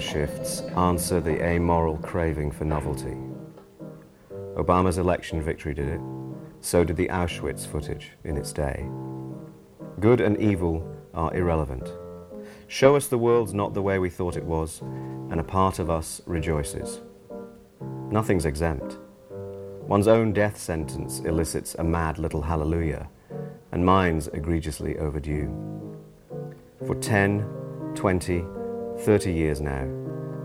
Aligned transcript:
Shifts 0.00 0.60
answer 0.76 1.20
the 1.20 1.42
amoral 1.42 1.96
craving 1.98 2.50
for 2.50 2.64
novelty. 2.64 3.16
Obama's 4.56 4.98
election 4.98 5.42
victory 5.42 5.74
did 5.74 5.88
it. 5.88 6.00
So 6.60 6.84
did 6.84 6.96
the 6.96 7.08
Auschwitz 7.08 7.66
footage 7.66 8.12
in 8.24 8.36
its 8.36 8.52
day. 8.52 8.88
Good 10.00 10.20
and 10.20 10.38
evil 10.38 10.86
are 11.14 11.34
irrelevant. 11.34 11.92
Show 12.68 12.96
us 12.96 13.06
the 13.06 13.18
world's 13.18 13.54
not 13.54 13.74
the 13.74 13.82
way 13.82 13.98
we 13.98 14.10
thought 14.10 14.36
it 14.36 14.44
was, 14.44 14.80
and 14.80 15.38
a 15.38 15.44
part 15.44 15.78
of 15.78 15.90
us 15.90 16.20
rejoices. 16.26 17.00
Nothing's 18.10 18.46
exempt. 18.46 18.98
One's 19.82 20.08
own 20.08 20.32
death 20.32 20.58
sentence 20.58 21.20
elicits 21.20 21.76
a 21.76 21.84
mad 21.84 22.18
little 22.18 22.42
hallelujah, 22.42 23.08
and 23.72 23.84
mine's 23.84 24.28
egregiously 24.28 24.98
overdue. 24.98 25.48
For 26.86 26.94
10, 26.94 27.92
20, 27.94 28.44
30 29.00 29.32
years 29.32 29.60
now, 29.60 29.86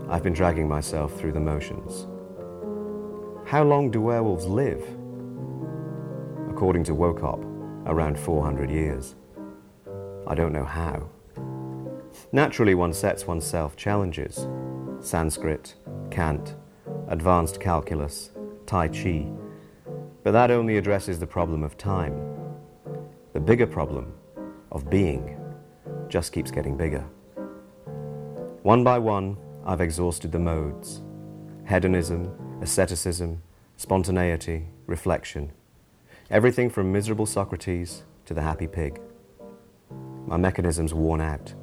I've 0.08 0.22
been 0.22 0.34
dragging 0.34 0.68
myself 0.68 1.18
through 1.18 1.32
the 1.32 1.40
motions. 1.40 2.06
How 3.48 3.64
long 3.64 3.90
do 3.90 4.00
werewolves 4.00 4.46
live? 4.46 4.82
According 6.50 6.84
to 6.84 6.94
WOCOP, 6.94 7.44
around 7.86 8.18
400 8.18 8.70
years. 8.70 9.14
I 10.26 10.34
don't 10.34 10.52
know 10.52 10.64
how. 10.64 11.08
Naturally, 12.30 12.74
one 12.74 12.92
sets 12.92 13.26
oneself 13.26 13.76
challenges 13.76 14.46
Sanskrit, 15.00 15.74
Kant, 16.10 16.54
advanced 17.08 17.58
calculus, 17.58 18.30
Tai 18.66 18.88
Chi. 18.88 19.26
But 20.22 20.32
that 20.32 20.50
only 20.50 20.76
addresses 20.76 21.18
the 21.18 21.26
problem 21.26 21.62
of 21.62 21.76
time. 21.76 22.14
The 23.32 23.40
bigger 23.40 23.66
problem 23.66 24.14
of 24.70 24.88
being 24.88 25.38
just 26.08 26.32
keeps 26.32 26.50
getting 26.50 26.76
bigger. 26.76 27.04
One 28.62 28.84
by 28.84 29.00
one, 29.00 29.38
I've 29.66 29.80
exhausted 29.80 30.30
the 30.30 30.38
modes 30.38 31.02
hedonism, 31.66 32.60
asceticism, 32.60 33.42
spontaneity, 33.76 34.66
reflection. 34.86 35.50
Everything 36.30 36.70
from 36.70 36.92
miserable 36.92 37.26
Socrates 37.26 38.04
to 38.24 38.34
the 38.34 38.42
happy 38.42 38.68
pig. 38.68 39.00
My 40.26 40.36
mechanism's 40.36 40.94
worn 40.94 41.20
out. 41.20 41.54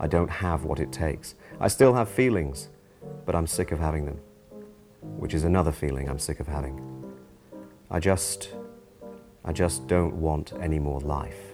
I 0.00 0.06
don't 0.06 0.30
have 0.30 0.64
what 0.64 0.80
it 0.80 0.92
takes. 0.92 1.34
I 1.60 1.68
still 1.68 1.92
have 1.92 2.08
feelings, 2.08 2.70
but 3.26 3.34
I'm 3.34 3.46
sick 3.46 3.70
of 3.70 3.78
having 3.78 4.06
them, 4.06 4.18
which 5.02 5.34
is 5.34 5.44
another 5.44 5.72
feeling 5.72 6.08
I'm 6.08 6.18
sick 6.18 6.40
of 6.40 6.46
having. 6.46 6.80
I 7.90 8.00
just, 8.00 8.48
I 9.44 9.52
just 9.52 9.86
don't 9.88 10.14
want 10.14 10.54
any 10.58 10.78
more 10.78 11.00
life. 11.00 11.53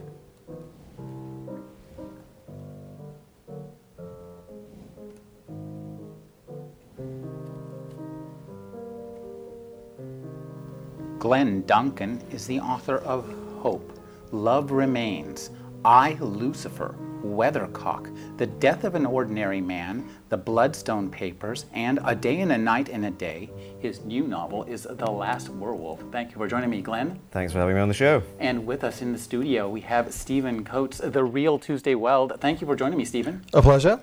Glen 11.21 11.63
Duncan 11.67 12.19
is 12.33 12.47
the 12.47 12.59
author 12.61 12.97
of 12.97 13.31
Hope, 13.59 13.93
Love 14.33 14.71
Remains, 14.71 15.51
I, 15.85 16.15
Lucifer, 16.15 16.95
Weathercock, 17.23 18.11
The 18.39 18.47
Death 18.47 18.85
of 18.85 18.95
an 18.95 19.05
Ordinary 19.05 19.61
Man, 19.61 20.09
The 20.31 20.39
Bloodstone 20.39 21.11
Papers, 21.11 21.67
and 21.75 21.99
A 22.07 22.15
Day 22.15 22.41
and 22.41 22.53
a 22.53 22.57
Night 22.57 22.89
and 22.89 23.05
a 23.05 23.11
Day. 23.11 23.51
His 23.81 24.03
new 24.03 24.27
novel 24.27 24.65
is 24.65 24.89
The 24.91 25.11
Last 25.11 25.51
Werewolf. 25.51 26.03
Thank 26.11 26.31
you 26.31 26.39
for 26.39 26.49
joining 26.49 26.71
me, 26.71 26.81
Glen. 26.81 27.21
Thanks 27.33 27.53
for 27.53 27.59
having 27.59 27.75
me 27.75 27.83
on 27.83 27.89
the 27.89 27.95
show. 27.95 28.23
And 28.39 28.65
with 28.65 28.83
us 28.83 29.03
in 29.03 29.13
the 29.13 29.19
studio, 29.19 29.69
we 29.69 29.83
have 29.83 30.15
Stephen 30.15 30.65
Coates, 30.65 31.03
the 31.05 31.23
real 31.23 31.59
Tuesday 31.59 31.97
Weld. 31.97 32.33
Thank 32.41 32.63
you 32.63 32.67
for 32.67 32.75
joining 32.75 32.97
me, 32.97 33.05
Stephen. 33.05 33.45
A 33.53 33.61
pleasure. 33.61 34.01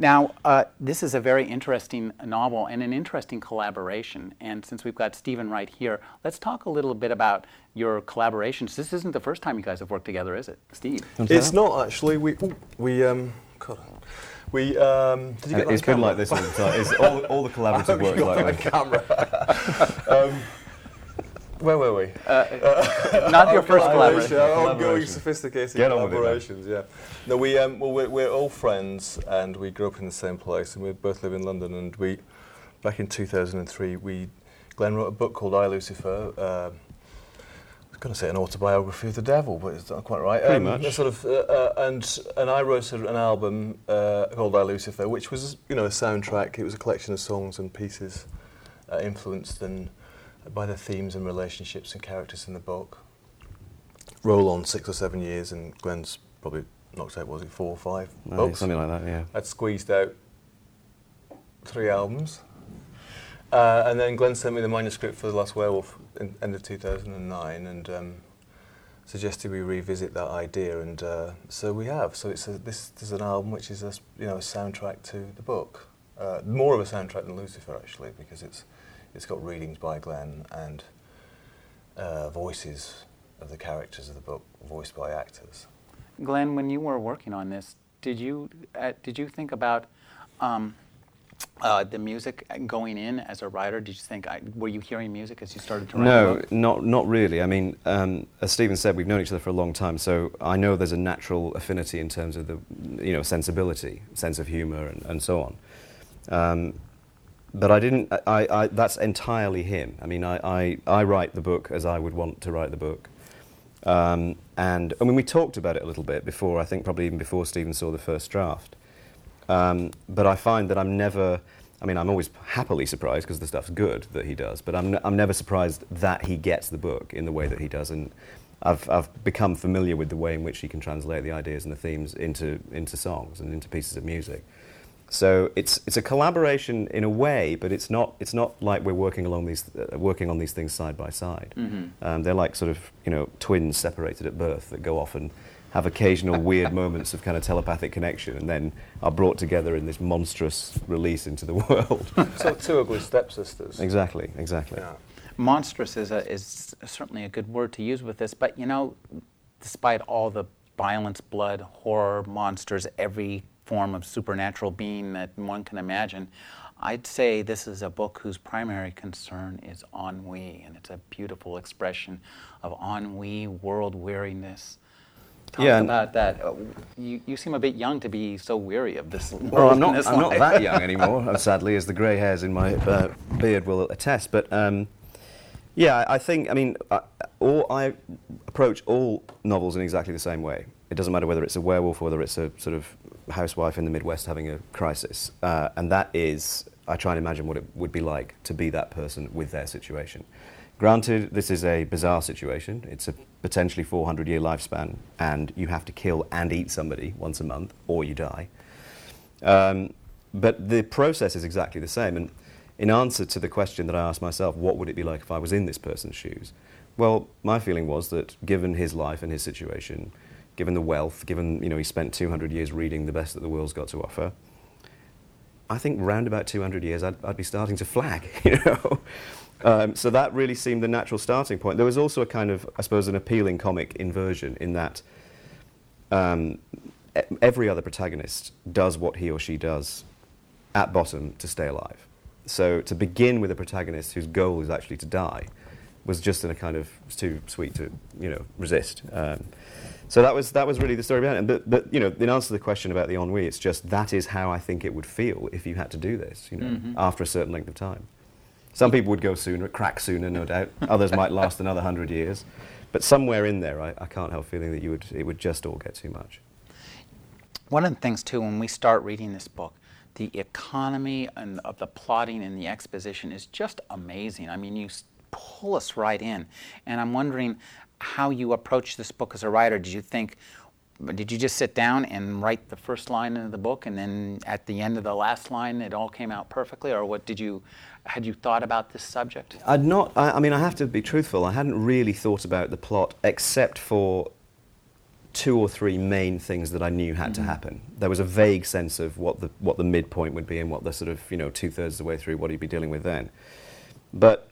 Now, 0.00 0.32
uh, 0.44 0.64
this 0.78 1.02
is 1.02 1.14
a 1.14 1.20
very 1.20 1.44
interesting 1.44 2.12
novel 2.24 2.66
and 2.66 2.84
an 2.84 2.92
interesting 2.92 3.40
collaboration. 3.40 4.32
And 4.40 4.64
since 4.64 4.84
we've 4.84 4.94
got 4.94 5.16
Stephen 5.16 5.50
right 5.50 5.68
here, 5.68 6.00
let's 6.22 6.38
talk 6.38 6.66
a 6.66 6.70
little 6.70 6.94
bit 6.94 7.10
about 7.10 7.48
your 7.74 8.00
collaborations. 8.02 8.76
This 8.76 8.92
isn't 8.92 9.10
the 9.10 9.18
first 9.18 9.42
time 9.42 9.58
you 9.58 9.64
guys 9.64 9.80
have 9.80 9.90
worked 9.90 10.04
together, 10.04 10.36
is 10.36 10.48
it, 10.48 10.60
Steve? 10.70 11.00
It's 11.18 11.52
not 11.52 11.84
actually. 11.84 12.16
We 12.16 12.36
we 12.78 13.04
um. 13.04 13.32
God. 13.58 13.78
We 14.52 14.78
um. 14.78 15.32
Did 15.32 15.50
you 15.50 15.56
get 15.56 15.66
that 15.66 15.74
it's 15.74 15.82
on 15.82 15.86
been 15.86 15.94
camera? 15.96 16.00
like 16.00 16.16
this 16.16 16.30
all 16.30 16.42
the 16.42 16.52
time. 16.52 16.80
It's 16.80 16.92
all, 16.94 17.18
all 17.24 17.42
the 17.42 17.50
collaborative 17.50 18.00
work 18.02 18.18
like 18.18 18.60
that 18.60 18.70
camera. 18.70 20.30
um, 20.30 20.40
where 21.60 21.78
were 21.78 21.94
we? 21.94 22.10
Not 22.26 23.52
your 23.52 23.62
first 23.62 23.86
Collaboration, 23.86 24.28
collaboration. 24.28 24.36
Ongoing, 24.38 24.76
Collaboration. 24.78 25.06
sophisticated 25.12 25.76
Get 25.76 25.92
on 25.92 26.02
with 26.04 26.12
it, 26.12 26.16
collaborations. 26.16 26.66
yeah. 26.68 26.82
No, 27.26 27.36
we 27.36 27.58
um. 27.58 27.78
Well, 27.78 27.92
we're, 27.92 28.08
we're 28.08 28.30
all 28.30 28.48
friends, 28.48 29.18
and 29.26 29.56
we 29.56 29.70
grew 29.70 29.86
up 29.88 29.98
in 29.98 30.06
the 30.06 30.12
same 30.12 30.36
place, 30.38 30.74
and 30.76 30.84
we 30.84 30.92
both 30.92 31.22
live 31.22 31.32
in 31.32 31.42
London. 31.42 31.74
And 31.74 31.94
we, 31.96 32.18
back 32.82 33.00
in 33.00 33.06
2003, 33.06 33.96
we, 33.96 34.28
Glen 34.76 34.94
wrote 34.94 35.06
a 35.06 35.10
book 35.12 35.34
called 35.34 35.54
I 35.54 35.66
Lucifer. 35.66 36.32
Um, 36.38 36.74
I 37.36 37.90
was 37.90 37.98
going 38.00 38.12
to 38.14 38.18
say 38.18 38.28
an 38.28 38.36
autobiography 38.36 39.08
of 39.08 39.14
the 39.16 39.22
devil, 39.22 39.58
but 39.58 39.74
it's 39.74 39.90
not 39.90 40.04
quite 40.04 40.20
right. 40.20 40.40
Pretty 40.40 40.56
Um, 40.56 40.64
much. 40.64 40.92
Sort 40.94 41.08
of, 41.08 41.24
uh, 41.24 41.30
uh, 41.30 41.72
and 41.78 42.18
and 42.36 42.48
I 42.50 42.62
wrote 42.62 42.92
an 42.92 43.06
album 43.16 43.78
uh, 43.88 44.26
called 44.34 44.54
I 44.54 44.62
Lucifer, 44.62 45.08
which 45.08 45.30
was 45.30 45.56
you 45.68 45.74
know 45.74 45.84
a 45.86 45.88
soundtrack. 45.90 46.58
It 46.58 46.64
was 46.64 46.74
a 46.74 46.78
collection 46.78 47.12
of 47.14 47.20
songs 47.20 47.58
and 47.58 47.72
pieces 47.72 48.26
uh, 48.92 49.00
influenced 49.02 49.62
and 49.62 49.90
by 50.54 50.66
the 50.66 50.76
themes 50.76 51.14
and 51.14 51.24
relationships 51.24 51.92
and 51.92 52.02
characters 52.02 52.46
in 52.48 52.54
the 52.54 52.60
book. 52.60 52.98
Roll 54.22 54.48
on 54.48 54.64
six 54.64 54.88
or 54.88 54.92
seven 54.92 55.20
years, 55.20 55.52
and 55.52 55.76
Glen's 55.78 56.18
probably 56.40 56.64
knocked 56.96 57.16
out. 57.18 57.28
Was 57.28 57.42
it 57.42 57.50
four 57.50 57.70
or 57.70 57.76
five 57.76 58.10
No, 58.24 58.36
books? 58.36 58.58
something 58.60 58.78
like 58.78 58.88
that, 58.88 59.06
yeah. 59.08 59.24
I'd 59.34 59.46
squeezed 59.46 59.90
out 59.90 60.14
three 61.64 61.88
albums. 61.88 62.40
Uh, 63.52 63.84
and 63.86 63.98
then 63.98 64.16
Glen 64.16 64.34
sent 64.34 64.54
me 64.54 64.60
the 64.60 64.68
manuscript 64.68 65.16
for 65.16 65.28
The 65.30 65.36
Last 65.36 65.56
Werewolf 65.56 65.98
in 66.20 66.34
end 66.42 66.54
of 66.54 66.62
2009 66.62 67.66
and 67.66 67.88
um, 67.88 68.14
suggested 69.06 69.50
we 69.50 69.60
revisit 69.60 70.12
that 70.14 70.28
idea. 70.28 70.80
And 70.80 71.02
uh, 71.02 71.30
so 71.48 71.72
we 71.72 71.86
have. 71.86 72.14
So 72.14 72.28
it's 72.28 72.46
a, 72.46 72.58
this, 72.58 72.88
this 72.88 73.04
is 73.04 73.12
an 73.12 73.22
album 73.22 73.50
which 73.50 73.70
is 73.70 73.82
a, 73.82 73.92
you 74.18 74.26
know, 74.26 74.36
a 74.36 74.40
soundtrack 74.40 75.02
to 75.04 75.26
the 75.34 75.42
book. 75.42 75.88
Uh, 76.18 76.40
more 76.44 76.74
of 76.74 76.80
a 76.80 76.84
soundtrack 76.84 77.24
than 77.24 77.36
Lucifer, 77.36 77.74
actually, 77.76 78.10
because 78.18 78.42
it's, 78.42 78.64
it's 79.18 79.26
got 79.26 79.44
readings 79.44 79.78
by 79.78 79.98
Glen 79.98 80.46
and 80.52 80.84
uh, 81.96 82.30
voices 82.30 83.04
of 83.40 83.50
the 83.50 83.56
characters 83.56 84.08
of 84.08 84.14
the 84.14 84.20
book, 84.20 84.44
voiced 84.68 84.94
by 84.94 85.10
actors. 85.10 85.66
Glen, 86.22 86.54
when 86.54 86.70
you 86.70 86.78
were 86.78 87.00
working 87.00 87.34
on 87.34 87.50
this, 87.50 87.74
did 88.00 88.20
you 88.20 88.48
uh, 88.78 88.92
did 89.02 89.18
you 89.18 89.28
think 89.28 89.50
about 89.50 89.86
um, 90.40 90.76
uh, 91.62 91.82
the 91.82 91.98
music 91.98 92.46
going 92.68 92.96
in 92.96 93.18
as 93.18 93.42
a 93.42 93.48
writer? 93.48 93.80
Did 93.80 93.96
you 93.96 94.02
think 94.02 94.28
I, 94.28 94.40
were 94.54 94.68
you 94.68 94.78
hearing 94.78 95.12
music 95.12 95.42
as 95.42 95.52
you 95.52 95.60
started 95.60 95.88
to 95.88 95.96
write? 95.96 96.04
No, 96.04 96.40
not 96.52 96.84
not 96.84 97.08
really. 97.08 97.42
I 97.42 97.46
mean, 97.46 97.76
um, 97.86 98.24
as 98.40 98.52
Stephen 98.52 98.76
said, 98.76 98.94
we've 98.94 99.08
known 99.08 99.20
each 99.20 99.32
other 99.32 99.40
for 99.40 99.50
a 99.50 99.58
long 99.62 99.72
time, 99.72 99.98
so 99.98 100.30
I 100.40 100.56
know 100.56 100.76
there's 100.76 100.92
a 100.92 100.96
natural 100.96 101.52
affinity 101.56 101.98
in 101.98 102.08
terms 102.08 102.36
of 102.36 102.46
the, 102.46 102.58
you 103.04 103.12
know, 103.12 103.22
sensibility, 103.22 104.02
sense 104.14 104.38
of 104.38 104.46
humour, 104.46 104.86
and, 104.86 105.02
and 105.06 105.20
so 105.20 105.42
on. 105.42 105.56
Um, 106.28 106.74
but 107.54 107.70
I 107.70 107.80
didn't. 107.80 108.12
I, 108.26 108.46
I, 108.50 108.66
that's 108.68 108.96
entirely 108.96 109.62
him. 109.62 109.96
I 110.00 110.06
mean, 110.06 110.24
I, 110.24 110.38
I, 110.44 110.78
I 110.86 111.02
write 111.04 111.34
the 111.34 111.40
book 111.40 111.70
as 111.70 111.84
I 111.84 111.98
would 111.98 112.14
want 112.14 112.40
to 112.42 112.52
write 112.52 112.70
the 112.70 112.76
book. 112.76 113.08
Um, 113.84 114.36
and 114.56 114.94
I 115.00 115.04
mean, 115.04 115.14
we 115.14 115.22
talked 115.22 115.56
about 115.56 115.76
it 115.76 115.82
a 115.82 115.86
little 115.86 116.02
bit 116.02 116.24
before. 116.24 116.60
I 116.60 116.64
think 116.64 116.84
probably 116.84 117.06
even 117.06 117.18
before 117.18 117.46
Stephen 117.46 117.72
saw 117.72 117.90
the 117.90 117.98
first 117.98 118.30
draft. 118.30 118.76
Um, 119.48 119.92
but 120.08 120.26
I 120.26 120.36
find 120.36 120.68
that 120.70 120.78
I'm 120.78 120.96
never. 120.96 121.40
I 121.80 121.86
mean, 121.86 121.96
I'm 121.96 122.10
always 122.10 122.28
happily 122.44 122.86
surprised 122.86 123.26
because 123.26 123.38
the 123.38 123.46
stuff's 123.46 123.70
good 123.70 124.08
that 124.12 124.26
he 124.26 124.34
does, 124.34 124.60
but 124.60 124.74
I'm, 124.74 124.94
n- 124.94 125.00
I'm 125.04 125.14
never 125.14 125.32
surprised 125.32 125.84
that 125.92 126.24
he 126.24 126.36
gets 126.36 126.68
the 126.68 126.76
book 126.78 127.14
in 127.14 127.24
the 127.24 127.30
way 127.30 127.46
that 127.46 127.60
he 127.60 127.68
does. 127.68 127.92
And 127.92 128.10
I've, 128.62 128.90
I've 128.90 129.22
become 129.22 129.54
familiar 129.54 129.96
with 129.96 130.08
the 130.08 130.16
way 130.16 130.34
in 130.34 130.42
which 130.42 130.58
he 130.58 130.66
can 130.66 130.80
translate 130.80 131.22
the 131.22 131.30
ideas 131.30 131.64
and 131.64 131.72
the 131.72 131.78
themes 131.78 132.14
into, 132.14 132.58
into 132.72 132.96
songs 132.96 133.38
and 133.38 133.52
into 133.52 133.68
pieces 133.68 133.96
of 133.96 134.04
music. 134.04 134.44
So 135.10 135.50
it's, 135.56 135.80
it's 135.86 135.96
a 135.96 136.02
collaboration 136.02 136.86
in 136.88 137.02
a 137.02 137.08
way, 137.08 137.54
but 137.54 137.72
it's 137.72 137.88
not, 137.88 138.14
it's 138.20 138.34
not 138.34 138.62
like 138.62 138.82
we're 138.82 138.92
working, 138.94 139.24
along 139.26 139.46
these, 139.46 139.64
uh, 139.74 139.98
working 139.98 140.28
on 140.30 140.38
these 140.38 140.52
things 140.52 140.72
side 140.72 140.96
by 140.96 141.10
side. 141.10 141.54
Um, 142.02 142.22
they're 142.22 142.34
like 142.34 142.54
sort 142.54 142.70
of 142.70 142.78
you 143.04 143.10
know, 143.10 143.28
twins 143.40 143.76
separated 143.76 144.26
at 144.26 144.36
birth 144.36 144.70
that 144.70 144.82
go 144.82 144.98
off 144.98 145.14
and 145.14 145.30
have 145.70 145.86
occasional 145.86 146.40
weird 146.50 146.72
moments 146.72 147.14
of 147.14 147.22
kind 147.22 147.36
of 147.36 147.42
telepathic 147.42 147.92
connection 147.92 148.36
and 148.36 148.48
then 148.48 148.72
are 149.02 149.10
brought 149.10 149.38
together 149.38 149.76
in 149.76 149.86
this 149.86 150.00
monstrous 150.00 150.78
release 150.86 151.26
into 151.26 151.46
the 151.46 151.54
world. 151.68 152.10
so 152.36 152.54
two 152.54 152.80
ugly 152.80 153.00
stepsisters. 153.00 153.80
exactly, 153.80 154.30
exactly. 154.36 154.78
Yeah. 154.78 154.92
monstrous 155.36 155.96
is, 155.96 156.10
a, 156.10 156.30
is 156.30 156.74
certainly 156.84 157.24
a 157.24 157.28
good 157.28 157.48
word 157.48 157.72
to 157.74 157.82
use 157.82 158.02
with 158.02 158.18
this, 158.18 158.34
but 158.34 158.58
you 158.58 158.66
know, 158.66 158.94
despite 159.60 160.00
all 160.02 160.30
the 160.30 160.44
violence, 160.76 161.20
blood, 161.20 161.60
horror, 161.60 162.22
monsters, 162.26 162.86
every 162.98 163.42
form 163.68 163.94
of 163.94 164.04
supernatural 164.04 164.70
being 164.70 165.12
that 165.12 165.30
one 165.36 165.62
can 165.62 165.76
imagine, 165.76 166.26
I'd 166.80 167.06
say 167.06 167.42
this 167.42 167.66
is 167.68 167.82
a 167.82 167.90
book 167.90 168.20
whose 168.22 168.38
primary 168.38 168.92
concern 168.92 169.60
is 169.62 169.84
ennui, 169.92 170.64
and 170.66 170.74
it's 170.74 170.88
a 170.88 170.98
beautiful 171.10 171.58
expression 171.58 172.20
of 172.62 172.72
ennui, 172.82 173.46
world 173.46 173.94
weariness. 173.94 174.78
Talk 175.52 175.66
Yeah, 175.66 175.80
about 175.80 176.12
that. 176.14 176.42
Uh, 176.42 176.54
You, 176.96 177.20
you 177.26 177.36
seem 177.36 177.54
a 177.54 177.58
bit 177.58 177.74
young 177.74 178.00
to 178.00 178.08
be 178.08 178.38
so 178.38 178.56
weary 178.56 178.96
of 178.96 179.10
this. 179.10 179.32
Well, 179.32 179.68
I'm 179.70 179.78
not, 179.78 180.06
I'm 180.06 180.20
not 180.20 180.38
that 180.38 180.62
young 180.68 180.80
anymore, 180.82 181.28
uh, 181.28 181.36
sadly, 181.36 181.76
as 181.76 181.84
the 181.84 181.92
grey 181.92 182.16
hairs 182.16 182.42
in 182.42 182.52
my 182.52 182.74
uh, 182.74 183.12
beard 183.38 183.66
will 183.66 183.82
attest. 183.90 184.30
But 184.30 184.50
um, 184.50 184.88
yeah, 185.74 185.96
I 185.96 186.14
I 186.14 186.18
think, 186.18 186.48
I 186.50 186.54
mean, 186.54 186.76
I, 186.90 187.00
all, 187.40 187.66
I 187.70 187.94
approach 188.46 188.82
all 188.86 189.24
novels 189.44 189.76
in 189.76 189.82
exactly 189.82 190.14
the 190.14 190.24
same 190.30 190.42
way. 190.42 190.64
It 190.90 190.94
doesn't 190.94 191.12
matter 191.12 191.26
whether 191.26 191.44
it's 191.44 191.56
a 191.56 191.60
werewolf 191.60 192.00
or 192.00 192.04
whether 192.06 192.22
it's 192.22 192.38
a 192.38 192.50
sort 192.56 192.74
of 192.74 192.96
housewife 193.30 193.78
in 193.78 193.84
the 193.84 193.90
Midwest 193.90 194.26
having 194.26 194.50
a 194.50 194.58
crisis. 194.72 195.32
Uh, 195.42 195.68
and 195.76 195.90
that 195.92 196.10
is, 196.14 196.68
I 196.86 196.96
try 196.96 197.12
and 197.12 197.18
imagine 197.18 197.46
what 197.46 197.56
it 197.56 197.64
would 197.74 197.92
be 197.92 198.00
like 198.00 198.34
to 198.44 198.54
be 198.54 198.70
that 198.70 198.90
person 198.90 199.28
with 199.32 199.50
their 199.50 199.66
situation. 199.66 200.24
Granted, 200.78 201.30
this 201.32 201.50
is 201.50 201.64
a 201.64 201.84
bizarre 201.84 202.22
situation. 202.22 202.86
It's 202.88 203.08
a 203.08 203.14
potentially 203.42 203.82
400 203.82 204.28
year 204.28 204.40
lifespan, 204.40 204.96
and 205.18 205.52
you 205.56 205.66
have 205.66 205.84
to 205.86 205.92
kill 205.92 206.26
and 206.30 206.52
eat 206.52 206.70
somebody 206.70 207.14
once 207.18 207.40
a 207.40 207.44
month, 207.44 207.74
or 207.86 208.04
you 208.04 208.14
die. 208.14 208.48
Um, 209.42 209.92
but 210.32 210.68
the 210.68 210.82
process 210.82 211.34
is 211.34 211.44
exactly 211.44 211.80
the 211.80 211.88
same. 211.88 212.16
And 212.16 212.30
in 212.78 212.90
answer 212.90 213.24
to 213.24 213.40
the 213.40 213.48
question 213.48 213.86
that 213.88 213.96
I 213.96 214.08
asked 214.08 214.22
myself, 214.22 214.56
what 214.56 214.76
would 214.76 214.88
it 214.88 214.94
be 214.94 215.02
like 215.02 215.22
if 215.22 215.30
I 215.32 215.38
was 215.38 215.52
in 215.52 215.66
this 215.66 215.78
person's 215.78 216.14
shoes? 216.14 216.52
Well, 216.96 217.28
my 217.42 217.58
feeling 217.58 217.86
was 217.86 218.10
that 218.10 218.36
given 218.44 218.74
his 218.74 218.94
life 218.94 219.22
and 219.22 219.32
his 219.32 219.42
situation, 219.42 220.12
given 220.58 220.74
the 220.74 220.80
wealth, 220.80 221.24
given, 221.24 221.62
you 221.62 221.68
know, 221.68 221.76
he 221.76 221.84
spent 221.84 222.12
200 222.12 222.50
years 222.50 222.72
reading 222.72 223.06
the 223.06 223.12
best 223.12 223.32
that 223.34 223.40
the 223.40 223.48
world's 223.48 223.72
got 223.72 223.86
to 223.86 224.02
offer, 224.02 224.32
I 225.70 225.78
think 225.78 226.00
round 226.00 226.26
about 226.26 226.48
200 226.48 226.82
years 226.82 227.04
I'd, 227.04 227.14
I'd 227.24 227.36
be 227.36 227.44
starting 227.44 227.76
to 227.76 227.84
flag, 227.84 228.28
you 228.44 228.58
know. 228.66 229.00
Um, 229.62 229.94
so 229.94 230.10
that 230.10 230.34
really 230.34 230.56
seemed 230.56 230.82
the 230.82 230.88
natural 230.88 231.18
starting 231.18 231.60
point. 231.60 231.76
There 231.76 231.86
was 231.86 231.96
also 231.96 232.22
a 232.22 232.26
kind 232.26 232.50
of, 232.50 232.68
I 232.76 232.82
suppose, 232.82 233.06
an 233.06 233.14
appealing 233.14 233.58
comic 233.58 233.94
inversion 233.96 234.56
in 234.60 234.72
that 234.72 235.00
um, 236.10 236.58
every 237.40 237.68
other 237.68 237.82
protagonist 237.82 238.52
does 238.72 238.98
what 238.98 239.14
he 239.16 239.30
or 239.30 239.38
she 239.38 239.56
does 239.56 240.02
at 240.74 240.92
bottom 240.92 241.34
to 241.38 241.46
stay 241.46 241.68
alive. 241.68 242.08
So 242.46 242.80
to 242.80 242.96
begin 242.96 243.40
with 243.40 243.52
a 243.52 243.54
protagonist 243.54 244.14
whose 244.14 244.26
goal 244.26 244.60
is 244.60 244.70
actually 244.70 244.96
to 244.96 245.06
die 245.06 245.46
was 246.04 246.20
just 246.20 246.42
in 246.42 246.50
a 246.50 246.54
kind 246.54 246.76
of 246.76 246.88
too 247.16 247.40
sweet 247.46 247.74
to 247.76 247.92
you 248.18 248.30
know 248.30 248.44
resist. 248.58 249.02
Um, 249.12 249.44
so 250.08 250.22
that 250.22 250.34
was 250.34 250.52
that 250.52 250.66
was 250.66 250.78
really 250.80 250.94
the 250.94 251.02
story 251.02 251.20
behind 251.20 251.38
it. 251.38 251.46
But, 251.46 251.68
but 251.70 251.92
you 251.92 252.00
know, 252.00 252.12
in 252.18 252.28
answer 252.28 252.48
to 252.48 252.52
the 252.54 252.58
question 252.58 252.90
about 252.90 253.08
the 253.08 253.14
ennui, 253.14 253.46
it's 253.46 253.58
just 253.58 253.88
that 253.90 254.12
is 254.12 254.26
how 254.26 254.50
I 254.50 254.58
think 254.58 254.84
it 254.84 254.94
would 254.94 255.06
feel 255.06 255.48
if 255.52 255.66
you 255.66 255.74
had 255.74 255.90
to 255.90 255.96
do 255.96 256.16
this. 256.16 256.48
You 256.50 256.58
know, 256.58 256.66
mm-hmm. 256.66 256.94
after 256.96 257.22
a 257.22 257.26
certain 257.26 257.52
length 257.52 257.68
of 257.68 257.74
time. 257.74 258.08
Some 258.72 258.90
people 258.92 259.10
would 259.10 259.20
go 259.20 259.34
sooner, 259.34 259.66
crack 259.66 259.98
sooner, 259.98 260.30
no 260.30 260.44
doubt. 260.44 260.70
Others 260.82 261.12
might 261.12 261.32
last 261.32 261.58
another 261.60 261.80
hundred 261.80 262.10
years. 262.10 262.44
But 262.92 263.02
somewhere 263.02 263.44
in 263.44 263.60
there, 263.60 263.82
I, 263.82 263.92
I 263.98 264.06
can't 264.06 264.30
help 264.30 264.46
feeling 264.46 264.72
that 264.72 264.82
you 264.82 264.90
would, 264.90 265.04
it 265.12 265.24
would 265.24 265.38
just 265.38 265.66
all 265.66 265.76
get 265.76 265.94
too 265.94 266.10
much. 266.10 266.40
One 267.68 267.84
of 267.84 267.94
the 267.94 268.00
things 268.00 268.22
too, 268.22 268.40
when 268.40 268.58
we 268.58 268.68
start 268.68 269.02
reading 269.02 269.32
this 269.32 269.48
book, 269.48 269.74
the 270.14 270.30
economy 270.32 271.28
and 271.36 271.60
of 271.64 271.78
the 271.78 271.86
plotting 271.86 272.42
and 272.42 272.58
the 272.58 272.66
exposition 272.66 273.30
is 273.30 273.46
just 273.46 273.80
amazing. 273.90 274.48
I 274.48 274.56
mean, 274.56 274.74
you 274.74 274.88
pull 275.30 275.74
us 275.74 275.96
right 275.96 276.20
in, 276.20 276.46
and 276.86 277.00
I'm 277.00 277.12
wondering 277.12 277.56
how 278.00 278.30
you 278.30 278.52
approach 278.52 278.96
this 278.96 279.12
book 279.12 279.34
as 279.34 279.42
a 279.42 279.48
writer. 279.48 279.78
Did 279.78 279.92
you 279.92 280.02
think, 280.02 280.36
did 281.14 281.30
you 281.30 281.38
just 281.38 281.56
sit 281.56 281.74
down 281.74 282.04
and 282.06 282.42
write 282.42 282.68
the 282.68 282.76
first 282.76 283.10
line 283.10 283.36
of 283.36 283.50
the 283.50 283.58
book, 283.58 283.86
and 283.86 283.96
then 283.96 284.40
at 284.46 284.66
the 284.66 284.80
end 284.80 284.98
of 284.98 285.04
the 285.04 285.14
last 285.14 285.50
line, 285.50 285.80
it 285.80 285.94
all 285.94 286.08
came 286.08 286.30
out 286.30 286.48
perfectly, 286.48 286.92
or 286.92 287.04
what 287.04 287.24
did 287.26 287.38
you? 287.38 287.62
Had 288.06 288.24
you 288.24 288.32
thought 288.32 288.62
about 288.62 288.90
this 288.90 289.02
subject? 289.02 289.58
I'd 289.66 289.84
not, 289.84 290.12
I, 290.16 290.30
I 290.30 290.40
mean, 290.40 290.54
I 290.54 290.58
have 290.58 290.74
to 290.76 290.86
be 290.86 291.02
truthful, 291.02 291.44
I 291.44 291.52
hadn't 291.52 291.84
really 291.84 292.14
thought 292.14 292.44
about 292.44 292.70
the 292.70 292.76
plot 292.76 293.14
except 293.22 293.78
for 293.78 294.30
two 295.34 295.58
or 295.58 295.68
three 295.68 295.98
main 295.98 296.38
things 296.38 296.70
that 296.72 296.82
I 296.82 296.88
knew 296.88 297.14
had 297.14 297.34
to 297.34 297.40
mm-hmm. 297.40 297.50
happen. 297.50 297.80
There 297.98 298.08
was 298.08 298.18
a 298.18 298.24
vague 298.24 298.64
sense 298.64 298.98
of 298.98 299.18
what 299.18 299.40
the, 299.40 299.50
what 299.58 299.76
the 299.76 299.84
midpoint 299.84 300.34
would 300.34 300.46
be 300.46 300.58
and 300.58 300.70
what 300.70 300.84
the 300.84 300.92
sort 300.92 301.08
of, 301.10 301.20
you 301.30 301.36
know, 301.36 301.50
two 301.50 301.70
thirds 301.70 301.94
of 301.94 301.98
the 301.98 302.04
way 302.04 302.16
through, 302.16 302.38
what 302.38 302.50
he'd 302.50 302.58
be 302.58 302.66
dealing 302.66 302.90
with 302.90 303.02
then. 303.02 303.30
But 304.12 304.48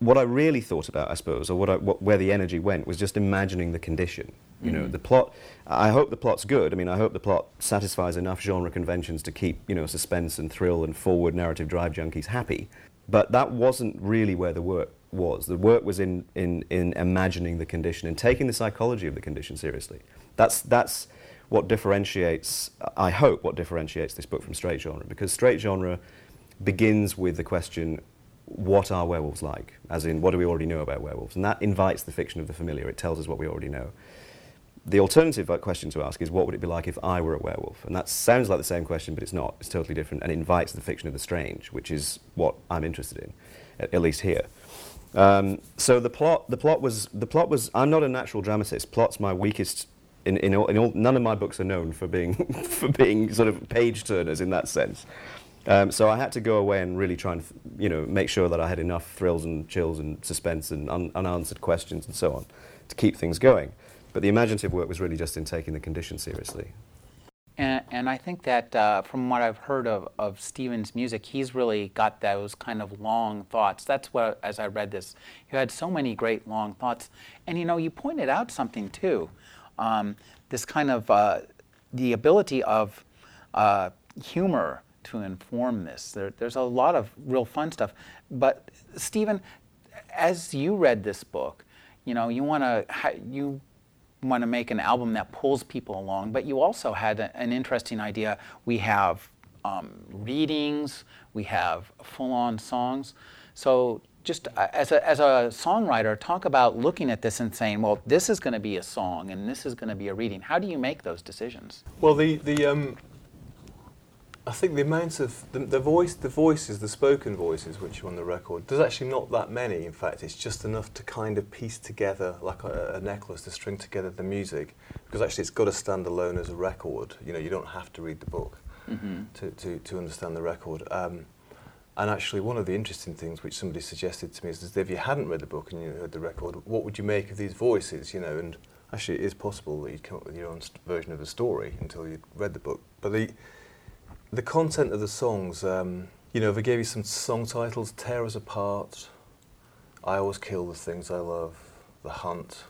what 0.00 0.18
I 0.18 0.22
really 0.22 0.60
thought 0.60 0.88
about, 0.88 1.10
I 1.10 1.14
suppose, 1.14 1.48
or 1.48 1.58
what 1.58 1.70
I, 1.70 1.76
what, 1.76 2.02
where 2.02 2.18
the 2.18 2.32
energy 2.32 2.58
went, 2.58 2.86
was 2.86 2.96
just 2.96 3.16
imagining 3.16 3.72
the 3.72 3.78
condition. 3.78 4.32
You 4.62 4.72
know, 4.72 4.82
mm-hmm. 4.82 4.90
the 4.90 4.98
plot. 4.98 5.34
I 5.66 5.88
hope 5.88 6.10
the 6.10 6.18
plot's 6.18 6.44
good. 6.44 6.74
I 6.74 6.76
mean, 6.76 6.88
I 6.88 6.98
hope 6.98 7.14
the 7.14 7.20
plot 7.20 7.46
satisfies 7.58 8.18
enough 8.18 8.42
genre 8.42 8.70
conventions 8.70 9.22
to 9.22 9.32
keep 9.32 9.60
you 9.68 9.74
know 9.74 9.86
suspense 9.86 10.38
and 10.38 10.52
thrill 10.52 10.84
and 10.84 10.94
forward 10.96 11.34
narrative 11.34 11.68
drive 11.68 11.92
junkies 11.92 12.26
happy. 12.26 12.68
But 13.08 13.32
that 13.32 13.50
wasn't 13.50 13.96
really 14.00 14.34
where 14.34 14.52
the 14.52 14.62
work 14.62 14.90
was. 15.10 15.46
The 15.46 15.56
work 15.56 15.84
was 15.84 15.98
in, 15.98 16.24
in, 16.34 16.64
in 16.70 16.92
imagining 16.94 17.58
the 17.58 17.66
condition 17.66 18.06
and 18.06 18.16
taking 18.16 18.46
the 18.46 18.52
psychology 18.52 19.06
of 19.06 19.14
the 19.14 19.20
condition 19.20 19.56
seriously. 19.56 20.00
That's, 20.36 20.62
that's 20.62 21.08
what 21.48 21.66
differentiates, 21.66 22.70
I 22.96 23.10
hope, 23.10 23.42
what 23.42 23.56
differentiates 23.56 24.14
this 24.14 24.26
book 24.26 24.42
from 24.42 24.54
straight 24.54 24.80
genre. 24.80 25.04
Because 25.06 25.32
straight 25.32 25.60
genre 25.60 25.98
begins 26.62 27.18
with 27.18 27.36
the 27.36 27.44
question, 27.44 28.00
what 28.50 28.90
are 28.90 29.06
werewolves 29.06 29.42
like? 29.42 29.74
As 29.88 30.04
in, 30.04 30.20
what 30.20 30.32
do 30.32 30.38
we 30.38 30.44
already 30.44 30.66
know 30.66 30.80
about 30.80 31.00
werewolves? 31.00 31.36
And 31.36 31.44
that 31.44 31.62
invites 31.62 32.02
the 32.02 32.12
fiction 32.12 32.40
of 32.40 32.46
the 32.46 32.52
familiar. 32.52 32.88
It 32.88 32.96
tells 32.96 33.18
us 33.18 33.28
what 33.28 33.38
we 33.38 33.46
already 33.46 33.68
know. 33.68 33.92
The 34.84 34.98
alternative 34.98 35.50
uh, 35.50 35.58
question 35.58 35.90
to 35.90 36.02
ask 36.02 36.20
is, 36.20 36.30
what 36.30 36.46
would 36.46 36.54
it 36.54 36.60
be 36.60 36.66
like 36.66 36.88
if 36.88 36.98
I 37.02 37.20
were 37.20 37.34
a 37.34 37.38
werewolf? 37.38 37.84
And 37.84 37.94
that 37.94 38.08
sounds 38.08 38.48
like 38.48 38.58
the 38.58 38.64
same 38.64 38.84
question, 38.84 39.14
but 39.14 39.22
it's 39.22 39.32
not. 39.32 39.54
It's 39.60 39.68
totally 39.68 39.94
different, 39.94 40.22
and 40.22 40.32
it 40.32 40.34
invites 40.34 40.72
the 40.72 40.80
fiction 40.80 41.06
of 41.06 41.12
the 41.12 41.18
strange, 41.18 41.68
which 41.68 41.90
is 41.90 42.18
what 42.34 42.56
I'm 42.70 42.82
interested 42.82 43.18
in, 43.18 43.32
at, 43.78 43.94
at 43.94 44.00
least 44.00 44.22
here. 44.22 44.46
Um, 45.14 45.60
so 45.76 46.00
the 46.00 46.10
plot, 46.10 46.50
the 46.50 46.56
plot 46.56 46.80
was, 46.80 47.08
the 47.12 47.26
plot 47.26 47.48
was. 47.48 47.70
I'm 47.74 47.90
not 47.90 48.02
a 48.02 48.08
natural 48.08 48.42
dramatist. 48.42 48.90
Plot's 48.90 49.20
my 49.20 49.32
weakest. 49.32 49.86
In, 50.26 50.36
in, 50.36 50.54
all, 50.54 50.66
in 50.66 50.76
all, 50.76 50.92
none 50.94 51.16
of 51.16 51.22
my 51.22 51.34
books 51.34 51.60
are 51.60 51.64
known 51.64 51.92
for 51.92 52.06
being 52.06 52.34
for 52.64 52.88
being 52.88 53.32
sort 53.32 53.48
of 53.48 53.68
page 53.68 54.04
turners 54.04 54.40
in 54.40 54.50
that 54.50 54.68
sense. 54.68 55.06
Um, 55.70 55.92
so 55.92 56.08
I 56.08 56.16
had 56.16 56.32
to 56.32 56.40
go 56.40 56.56
away 56.56 56.82
and 56.82 56.98
really 56.98 57.16
try 57.16 57.32
and, 57.32 57.44
you 57.78 57.88
know, 57.88 58.04
make 58.04 58.28
sure 58.28 58.48
that 58.48 58.60
I 58.60 58.68
had 58.68 58.80
enough 58.80 59.12
thrills 59.12 59.44
and 59.44 59.68
chills 59.68 60.00
and 60.00 60.22
suspense 60.24 60.72
and 60.72 60.90
un- 60.90 61.12
unanswered 61.14 61.60
questions 61.60 62.06
and 62.06 62.14
so 62.14 62.34
on 62.34 62.46
to 62.88 62.96
keep 62.96 63.16
things 63.16 63.38
going. 63.38 63.70
But 64.12 64.22
the 64.22 64.28
imaginative 64.28 64.72
work 64.72 64.88
was 64.88 65.00
really 65.00 65.16
just 65.16 65.36
in 65.36 65.44
taking 65.44 65.72
the 65.72 65.78
condition 65.78 66.18
seriously. 66.18 66.72
And, 67.56 67.84
and 67.92 68.10
I 68.10 68.16
think 68.16 68.42
that 68.42 68.74
uh, 68.74 69.02
from 69.02 69.30
what 69.30 69.42
I've 69.42 69.58
heard 69.58 69.86
of, 69.86 70.08
of 70.18 70.40
Stephen's 70.40 70.96
music, 70.96 71.24
he's 71.24 71.54
really 71.54 71.92
got 71.94 72.20
those 72.20 72.56
kind 72.56 72.82
of 72.82 73.00
long 73.00 73.44
thoughts. 73.44 73.84
That's 73.84 74.12
what, 74.12 74.40
as 74.42 74.58
I 74.58 74.66
read 74.66 74.90
this, 74.90 75.14
you 75.52 75.56
had 75.56 75.70
so 75.70 75.88
many 75.88 76.16
great 76.16 76.48
long 76.48 76.74
thoughts. 76.74 77.10
And 77.46 77.56
you 77.56 77.64
know, 77.64 77.76
you 77.76 77.90
pointed 77.90 78.28
out 78.28 78.50
something 78.50 78.90
too 78.90 79.30
um, 79.78 80.16
this 80.48 80.64
kind 80.64 80.90
of 80.90 81.10
uh, 81.10 81.40
the 81.92 82.12
ability 82.12 82.62
of 82.64 83.04
uh, 83.54 83.90
humor 84.22 84.82
to 85.04 85.18
inform 85.18 85.84
this. 85.84 86.12
There, 86.12 86.32
there's 86.38 86.56
a 86.56 86.62
lot 86.62 86.94
of 86.94 87.10
real 87.26 87.44
fun 87.44 87.72
stuff. 87.72 87.92
But 88.30 88.70
Stephen, 88.96 89.40
as 90.14 90.54
you 90.54 90.76
read 90.76 91.02
this 91.04 91.24
book, 91.24 91.64
you 92.04 92.14
know, 92.14 92.28
you 92.28 92.42
want 92.44 92.62
to 92.62 92.84
you 93.28 93.60
want 94.22 94.42
to 94.42 94.46
make 94.46 94.70
an 94.70 94.80
album 94.80 95.12
that 95.14 95.32
pulls 95.32 95.62
people 95.62 95.98
along, 95.98 96.32
but 96.32 96.44
you 96.44 96.60
also 96.60 96.92
had 96.92 97.20
a, 97.20 97.34
an 97.36 97.52
interesting 97.52 98.00
idea. 98.00 98.38
We 98.64 98.78
have 98.78 99.28
um, 99.64 99.90
readings, 100.10 101.04
we 101.32 101.44
have 101.44 101.90
full-on 102.02 102.58
songs. 102.58 103.14
So 103.54 104.02
just 104.24 104.48
uh, 104.56 104.68
as 104.72 104.92
a, 104.92 105.06
as 105.06 105.20
a 105.20 105.48
songwriter, 105.50 106.18
talk 106.18 106.44
about 106.44 106.76
looking 106.76 107.10
at 107.10 107.22
this 107.22 107.40
and 107.40 107.54
saying, 107.54 107.80
well, 107.80 108.00
this 108.06 108.28
is 108.28 108.40
going 108.40 108.52
to 108.54 108.60
be 108.60 108.76
a 108.76 108.82
song 108.82 109.30
and 109.30 109.48
this 109.48 109.64
is 109.64 109.74
going 109.74 109.88
to 109.88 109.94
be 109.94 110.08
a 110.08 110.14
reading. 110.14 110.40
How 110.40 110.58
do 110.58 110.66
you 110.66 110.78
make 110.78 111.02
those 111.02 111.22
decisions? 111.22 111.84
Well, 112.00 112.14
the 112.14 112.36
the 112.36 112.66
um, 112.66 112.96
I 114.46 114.52
think 114.52 114.74
the 114.74 114.82
amount 114.82 115.20
of 115.20 115.44
the, 115.52 115.60
the 115.60 115.78
voice, 115.78 116.14
the 116.14 116.28
voices, 116.28 116.78
the 116.78 116.88
spoken 116.88 117.36
voices 117.36 117.80
which 117.80 118.02
are 118.02 118.06
on 118.08 118.16
the 118.16 118.24
record, 118.24 118.66
there's 118.66 118.80
actually 118.80 119.10
not 119.10 119.30
that 119.32 119.50
many. 119.50 119.84
In 119.84 119.92
fact, 119.92 120.22
it's 120.22 120.34
just 120.34 120.64
enough 120.64 120.92
to 120.94 121.02
kind 121.02 121.36
of 121.36 121.50
piece 121.50 121.78
together, 121.78 122.36
like 122.40 122.64
a, 122.64 122.94
a 122.94 123.00
necklace, 123.00 123.42
to 123.42 123.50
string 123.50 123.76
together 123.76 124.08
the 124.10 124.22
music. 124.22 124.76
Because 125.04 125.20
actually, 125.20 125.42
it's 125.42 125.50
got 125.50 125.66
to 125.66 125.72
stand 125.72 126.06
alone 126.06 126.38
as 126.38 126.48
a 126.48 126.54
record. 126.54 127.16
You 127.24 127.34
know, 127.34 127.38
you 127.38 127.50
don't 127.50 127.68
have 127.68 127.92
to 127.94 128.02
read 128.02 128.20
the 128.20 128.30
book 128.30 128.58
Mm-hmm. 128.90 129.22
to, 129.34 129.50
to, 129.52 129.78
to 129.78 129.98
understand 129.98 130.34
the 130.34 130.42
record. 130.42 130.82
Um, 130.90 131.26
and 131.96 132.10
actually, 132.10 132.40
one 132.40 132.56
of 132.56 132.66
the 132.66 132.74
interesting 132.74 133.14
things 133.14 133.44
which 133.44 133.54
somebody 133.54 133.80
suggested 133.80 134.32
to 134.32 134.44
me 134.44 134.50
is 134.50 134.76
if 134.76 134.90
you 134.90 134.96
hadn't 134.96 135.28
read 135.28 135.40
the 135.40 135.46
book 135.46 135.70
and 135.70 135.80
you 135.80 135.90
heard 135.90 136.10
the 136.10 136.18
record, 136.18 136.56
what 136.64 136.82
would 136.82 136.98
you 136.98 137.04
make 137.04 137.30
of 137.30 137.36
these 137.36 137.52
voices? 137.52 138.12
You 138.12 138.20
know, 138.20 138.38
and 138.38 138.56
actually, 138.92 139.18
it 139.18 139.24
is 139.24 139.34
possible 139.34 139.80
that 139.82 139.92
you'd 139.92 140.02
come 140.02 140.16
up 140.16 140.26
with 140.26 140.36
your 140.36 140.48
own 140.48 140.60
st- 140.60 140.78
version 140.86 141.12
of 141.12 141.20
the 141.20 141.26
story 141.26 141.74
until 141.80 142.08
you'd 142.08 142.22
read 142.34 142.52
the 142.52 142.58
book. 142.58 142.80
But 143.00 143.12
the 143.12 143.30
the 144.32 144.42
content 144.42 144.92
of 144.92 145.00
the 145.00 145.08
songs, 145.08 145.64
um, 145.64 146.08
you 146.32 146.40
know, 146.40 146.52
they 146.52 146.62
gave 146.62 146.78
you 146.78 146.84
some 146.84 147.02
song 147.02 147.46
titles, 147.46 147.92
"Tear 147.92 148.24
Us 148.24 148.36
Apart," 148.36 149.08
"I 150.04 150.16
Always 150.16 150.38
Kill 150.38 150.66
the 150.66 150.74
Things 150.74 151.10
I 151.10 151.18
Love," 151.18 151.56
"The 152.02 152.10
Hunt," 152.10 152.64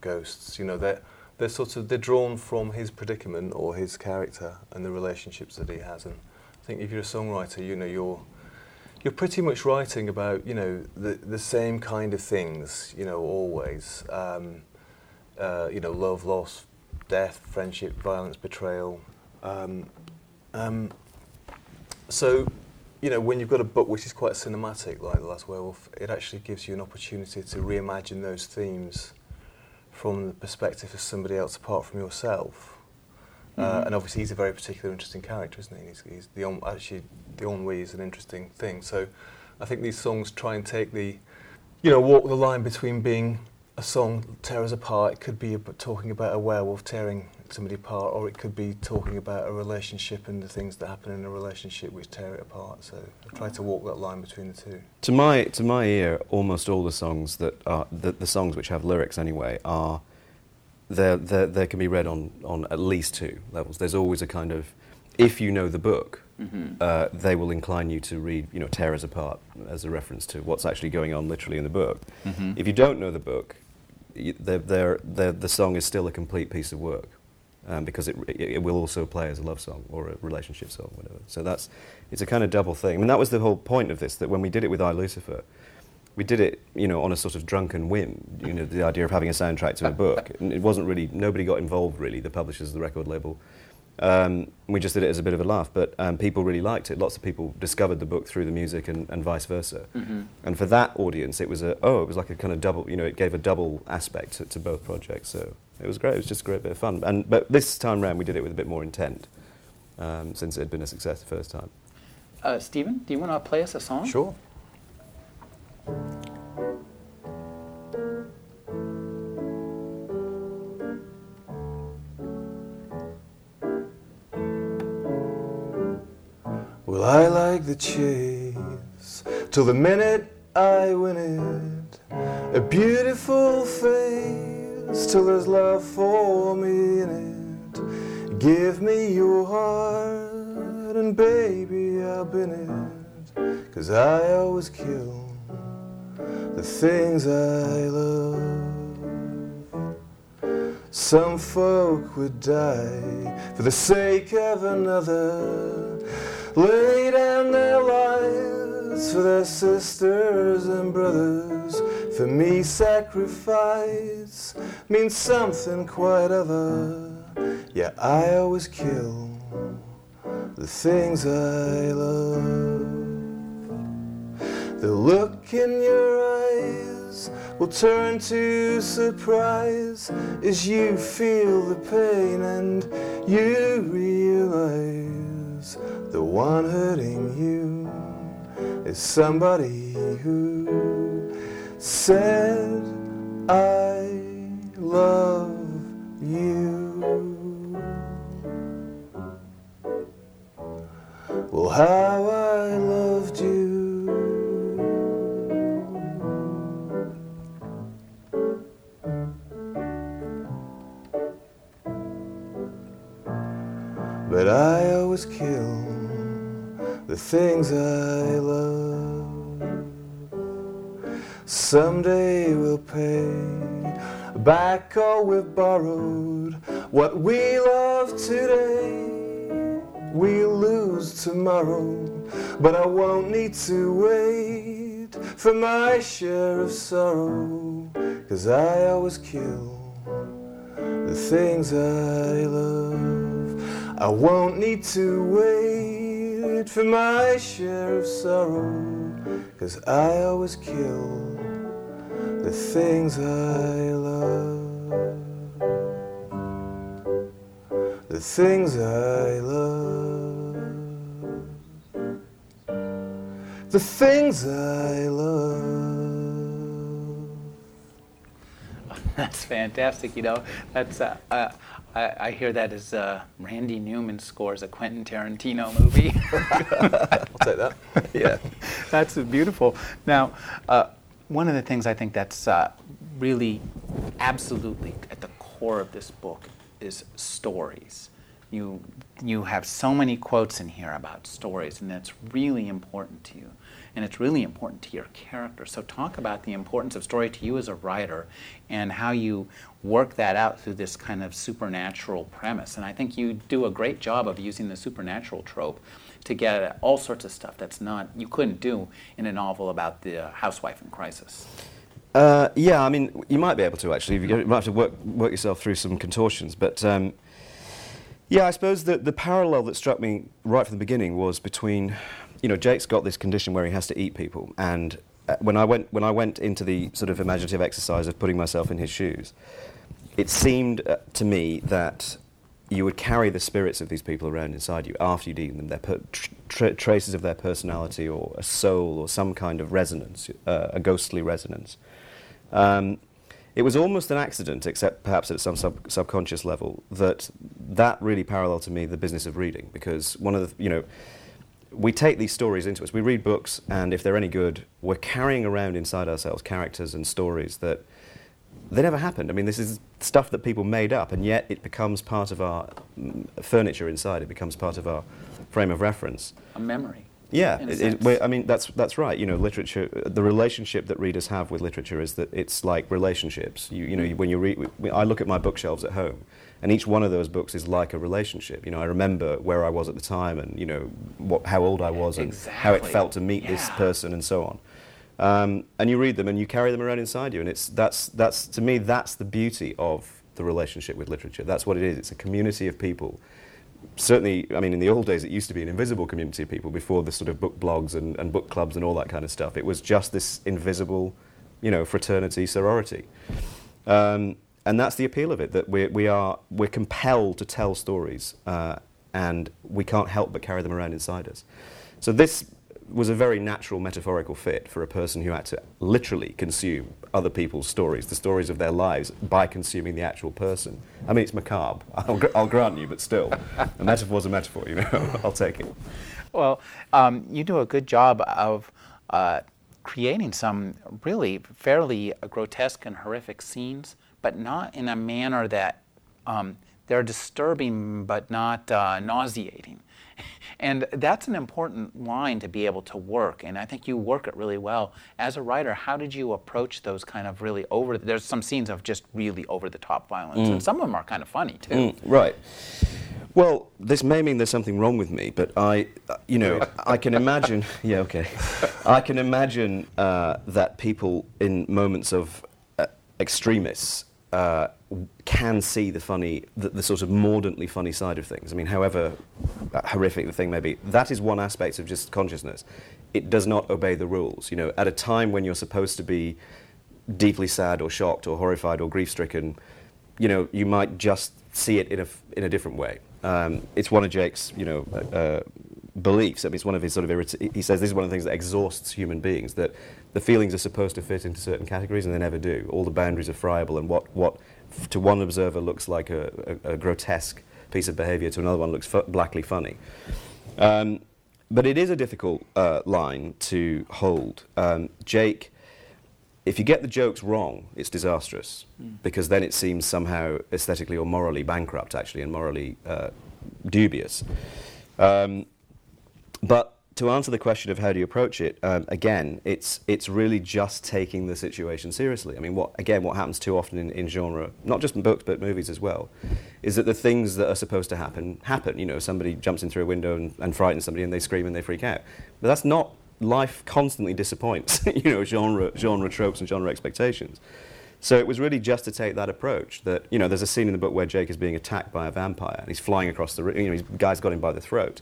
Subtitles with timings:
[0.00, 1.00] "Ghosts," you know, they're
[1.38, 5.70] they're sort of they're drawn from his predicament or his character and the relationships that
[5.70, 6.04] he has.
[6.04, 6.16] And
[6.62, 8.20] I think if you're a songwriter, you know, you're
[9.02, 13.18] you're pretty much writing about you know the the same kind of things, you know,
[13.18, 14.04] always.
[14.10, 14.62] Um,
[15.38, 16.66] uh, you know, love, loss,
[17.06, 19.00] death, friendship, violence, betrayal.
[19.42, 19.88] Um,
[20.54, 20.90] um,
[22.08, 22.46] so,
[23.00, 25.88] you know, when you've got a book which is quite cinematic, like The Last Werewolf,
[26.00, 29.12] it actually gives you an opportunity to reimagine those themes
[29.90, 32.74] from the perspective of somebody else apart from yourself.
[33.56, 33.86] Uh, Mhm.
[33.86, 35.88] and obviously, he's a very particular, interesting character, isn't he?
[35.88, 37.02] He's, he's the en- actually
[37.36, 38.82] the ennui is an interesting thing.
[38.82, 39.08] So,
[39.60, 41.18] I think these songs try and take the,
[41.82, 43.40] you know, walk the line between being
[43.76, 45.14] a song tear us apart.
[45.14, 49.16] It could be talking about a werewolf tearing somebody apart, or it could be talking
[49.16, 52.84] about a relationship and the things that happen in a relationship which tear it apart.
[52.84, 52.96] So,
[53.32, 54.80] I try to walk that line between the two.
[55.02, 58.68] To my to my ear, almost all the songs that are the, the songs which
[58.68, 60.00] have lyrics anyway are
[60.90, 63.78] they they they can be read on on at least two levels.
[63.78, 64.72] There's always a kind of
[65.18, 66.74] if you know the book, Mm-hmm.
[66.80, 70.24] uh, they will incline you to read you know tear us apart as a reference
[70.26, 72.00] to what's actually going on literally in the book.
[72.24, 72.56] Mhm.
[72.56, 73.56] If you don't know the book,
[74.14, 77.08] y- they're, they're, they're, the song is still a complete piece of work
[77.68, 80.70] um, because it, it, it will also play as a love song or a relationship
[80.70, 81.20] song, whatever.
[81.26, 81.68] So that's
[82.10, 82.94] it's a kind of double thing.
[82.94, 84.16] I mean, that was the whole point of this.
[84.16, 85.44] That when we did it with I Lucifer,
[86.16, 88.40] we did it, you know, on a sort of drunken whim.
[88.44, 90.30] You know, the idea of having a soundtrack to a book.
[90.40, 92.20] It wasn't really nobody got involved really.
[92.20, 93.38] The publishers, the record label.
[94.00, 96.60] Um, we just did it as a bit of a laugh, but um, people really
[96.60, 96.98] liked it.
[96.98, 99.86] Lots of people discovered the book through the music, and, and vice versa.
[99.94, 100.26] Mhm.
[100.44, 102.88] And for that audience, it was a oh, it was like a kind of double.
[102.88, 105.30] You know, it gave a double aspect to, to both projects.
[105.30, 106.14] So it was great.
[106.14, 107.02] It was just a great bit of fun.
[107.04, 109.26] And but this time round, we did it with a bit more intent,
[109.98, 111.70] um, since it had been a success the first time.
[112.42, 114.06] Uh, Stephen, do you want to play us a song?
[114.06, 114.34] Sure.
[126.88, 132.00] Well, I like the chase till the minute I win it.
[132.56, 138.38] A beautiful face till there's love for me in it.
[138.38, 143.74] Give me your heart and baby, I'll bin it.
[143.74, 145.30] Cause I always kill
[146.56, 148.38] the things I love.
[150.90, 155.97] Some folk would die for the sake of another.
[156.58, 161.80] Lay down their lives for their sisters and brothers.
[162.16, 164.56] For me, sacrifice
[164.88, 167.14] means something quite other.
[167.72, 169.30] Yeah, I always kill
[170.56, 172.40] the things I love.
[174.80, 176.10] The look in your
[176.42, 180.10] eyes will turn to surprise
[180.42, 182.82] as you feel the pain and
[183.28, 185.37] you realize
[185.76, 187.90] the one hurting you
[188.86, 191.36] is somebody who
[191.78, 192.82] said,
[193.48, 194.08] I
[194.76, 195.50] love
[196.22, 197.78] you.
[201.50, 203.57] Well, how I loved you.
[214.38, 215.84] But I always kill
[217.08, 219.72] the things I love.
[221.44, 223.26] Someday we'll pay
[224.36, 226.54] back all we've borrowed.
[226.92, 229.10] What we love today,
[230.12, 232.06] we'll lose tomorrow.
[232.60, 237.90] But I won't need to wait for my share of sorrow.
[238.28, 239.96] Cause I always kill
[240.76, 243.17] the things I love.
[243.98, 249.16] I won't need to wait for my share of sorrow.
[249.58, 251.36] Cause I always kill
[252.44, 255.18] the things I love.
[258.08, 259.98] The things I love.
[263.70, 266.38] the things I love.
[269.16, 270.16] That's fantastic.
[270.16, 271.50] You know, that's uh, uh,
[271.98, 276.12] I, I, hear that as uh, Randy Newman scores a Quentin Tarantino movie.
[276.32, 277.74] I'll say that.
[278.14, 278.38] yeah,
[278.90, 279.74] that's beautiful.
[280.06, 280.32] Now,
[280.68, 280.90] uh,
[281.26, 282.70] one of the things I think that's uh,
[283.18, 283.60] really
[284.20, 286.48] absolutely at the core of this book
[286.80, 288.10] is stories.
[288.52, 288.80] You
[289.20, 293.50] you have so many quotes in here about stories, and that's really important to you
[293.98, 295.66] and it's really important to your character.
[295.66, 298.28] So, talk about the importance of story to you as a writer
[298.70, 299.48] and how you
[299.82, 302.76] work that out through this kind of supernatural premise.
[302.76, 305.80] And I think you do a great job of using the supernatural trope
[306.22, 308.86] to get at all sorts of stuff that's not you couldn't do
[309.16, 311.48] in a novel about the housewife in crisis.
[312.14, 314.18] Uh, yeah, I mean, you might be able to actually.
[314.18, 316.84] You might have to work work yourself through some contortions, but.
[316.84, 317.14] Um,
[318.30, 321.96] yeah, I suppose the, the parallel that struck me right from the beginning was between
[322.42, 325.56] you know, Jake's got this condition where he has to eat people, and uh, when
[325.56, 328.78] I went when I went into the sort of imaginative exercise of putting myself in
[328.78, 329.32] his shoes,
[330.16, 332.16] it seemed uh, to me that
[332.70, 335.68] you would carry the spirits of these people around inside you after you'd eaten them,
[335.68, 336.00] their per-
[336.48, 340.80] tra- traces of their personality or a soul or some kind of resonance, uh, a
[340.80, 341.78] ghostly resonance.
[342.52, 342.98] Um,
[343.56, 348.22] it was almost an accident, except perhaps at some sub- subconscious level, that that really
[348.22, 350.84] paralleled to me the business of reading, because one of the, you know,
[351.72, 352.92] we take these stories into us.
[352.92, 357.06] We read books, and if they're any good, we're carrying around inside ourselves characters and
[357.06, 357.82] stories that
[358.70, 359.30] they never happened.
[359.30, 362.40] I mean, this is stuff that people made up, and yet it becomes part of
[362.40, 364.22] our mm, furniture inside.
[364.22, 365.04] It becomes part of our
[365.50, 366.34] frame of reference.
[366.54, 367.04] A memory.
[367.30, 369.18] Yeah, it, it, I mean that's that's right.
[369.18, 369.88] You know, literature.
[370.06, 373.70] The relationship that readers have with literature is that it's like relationships.
[373.70, 376.24] You, you know, when you read, I look at my bookshelves at home,
[376.62, 378.64] and each one of those books is like a relationship.
[378.64, 380.80] You know, I remember where I was at the time, and you know
[381.18, 382.60] what, how old I was, and exactly.
[382.60, 383.50] how it felt to meet yeah.
[383.52, 384.58] this person, and so on.
[385.20, 388.08] Um, and you read them, and you carry them around inside you, and it's that's
[388.08, 391.42] that's to me that's the beauty of the relationship with literature.
[391.42, 391.98] That's what it is.
[391.98, 393.20] It's a community of people
[393.96, 396.48] certainly, I mean, in the old days, it used to be an invisible community of
[396.48, 399.24] people before the sort of book blogs and, and book clubs and all that kind
[399.24, 399.56] of stuff.
[399.56, 401.14] It was just this invisible,
[401.60, 403.04] you know, fraternity, sorority.
[403.86, 404.36] Um,
[404.68, 408.34] and that's the appeal of it, that we're, we are, we're compelled to tell stories
[408.46, 408.76] uh,
[409.14, 411.44] and we can't help but carry them around inside us.
[412.00, 412.44] So this
[412.86, 417.30] was a very natural metaphorical fit for a person who had to literally consume other
[417.30, 420.82] people's stories, the stories of their lives, by consuming the actual person.
[421.08, 424.64] I mean, it's macabre, I'll, gr- I'll grant you, but still, a metaphor's a metaphor,
[424.68, 425.74] you know, I'll take it.
[426.34, 426.60] Well,
[426.92, 428.70] um, you do a good job of
[429.08, 429.40] uh,
[429.82, 435.82] creating some really fairly grotesque and horrific scenes, but not in a manner that
[436.26, 439.80] um, they're disturbing but not uh, nauseating.
[440.60, 443.44] And that's an important line to be able to work.
[443.44, 444.92] And I think you work it really well.
[445.16, 447.96] As a writer, how did you approach those kind of really over?
[447.96, 450.52] There's some scenes of just really over the top violence, mm.
[450.52, 451.74] and some of them are kind of funny too.
[451.74, 452.34] Mm, right.
[453.34, 456.96] Well, this may mean there's something wrong with me, but I, uh, you know, I
[456.96, 457.64] can imagine.
[457.84, 458.26] Yeah, okay.
[458.84, 462.44] I can imagine uh, that people in moments of
[462.78, 462.86] uh,
[463.20, 464.68] extremists uh,
[465.24, 468.52] can see the funny, the, the, sort of mordantly funny side of things.
[468.52, 469.12] I mean, however
[469.86, 472.64] horrific the thing may be, that is one aspect of just consciousness.
[473.14, 474.50] It does not obey the rules.
[474.50, 476.36] You know, at a time when you're supposed to be
[477.16, 479.56] deeply sad or shocked or horrified or grief-stricken,
[480.18, 482.98] you know, you might just see it in a, in a different way.
[483.22, 485.40] Um, it's one of Jake's, you know, uh,
[486.02, 486.44] beliefs.
[486.44, 488.10] I mean, it's one of his sort of irrit- he says this is one of
[488.10, 489.74] the things that exhausts human beings that
[490.12, 492.68] the feelings are supposed to fit into certain categories and they never do.
[492.70, 494.36] All the boundaries are friable, and what what
[494.70, 498.58] f- to one observer looks like a, a, a, grotesque piece of behaviour to another
[498.58, 499.76] one looks f- blackly funny.
[500.56, 501.00] Um,
[501.50, 504.44] but it is a difficult uh, line to hold.
[504.56, 505.50] Um, Jake,
[506.44, 508.96] if you get the jokes wrong, it's disastrous mm.
[509.02, 513.10] because then it seems somehow aesthetically or morally bankrupt, actually, and morally uh,
[513.66, 514.24] dubious.
[514.98, 515.46] Um,
[516.42, 520.08] but to answer the question of how do you approach it, um, again, it's it's
[520.08, 522.36] really just taking the situation seriously.
[522.36, 525.22] I mean, what again, what happens too often in, in genre, not just in books
[525.24, 526.10] but movies as well,
[526.60, 528.80] is that the things that are supposed to happen happen.
[528.80, 531.46] You know, somebody jumps in through a window and, and frightens somebody, and they scream
[531.46, 532.00] and they freak out.
[532.40, 533.62] But that's not life.
[533.64, 534.84] Constantly disappoints.
[534.94, 537.40] you know, genre genre tropes and genre expectations.
[538.00, 540.68] So it was really just to take that approach that, you know, there's a scene
[540.68, 543.34] in the book where Jake is being attacked by a vampire and he's flying across
[543.34, 545.00] the room, you know, his guy's got him by the throat.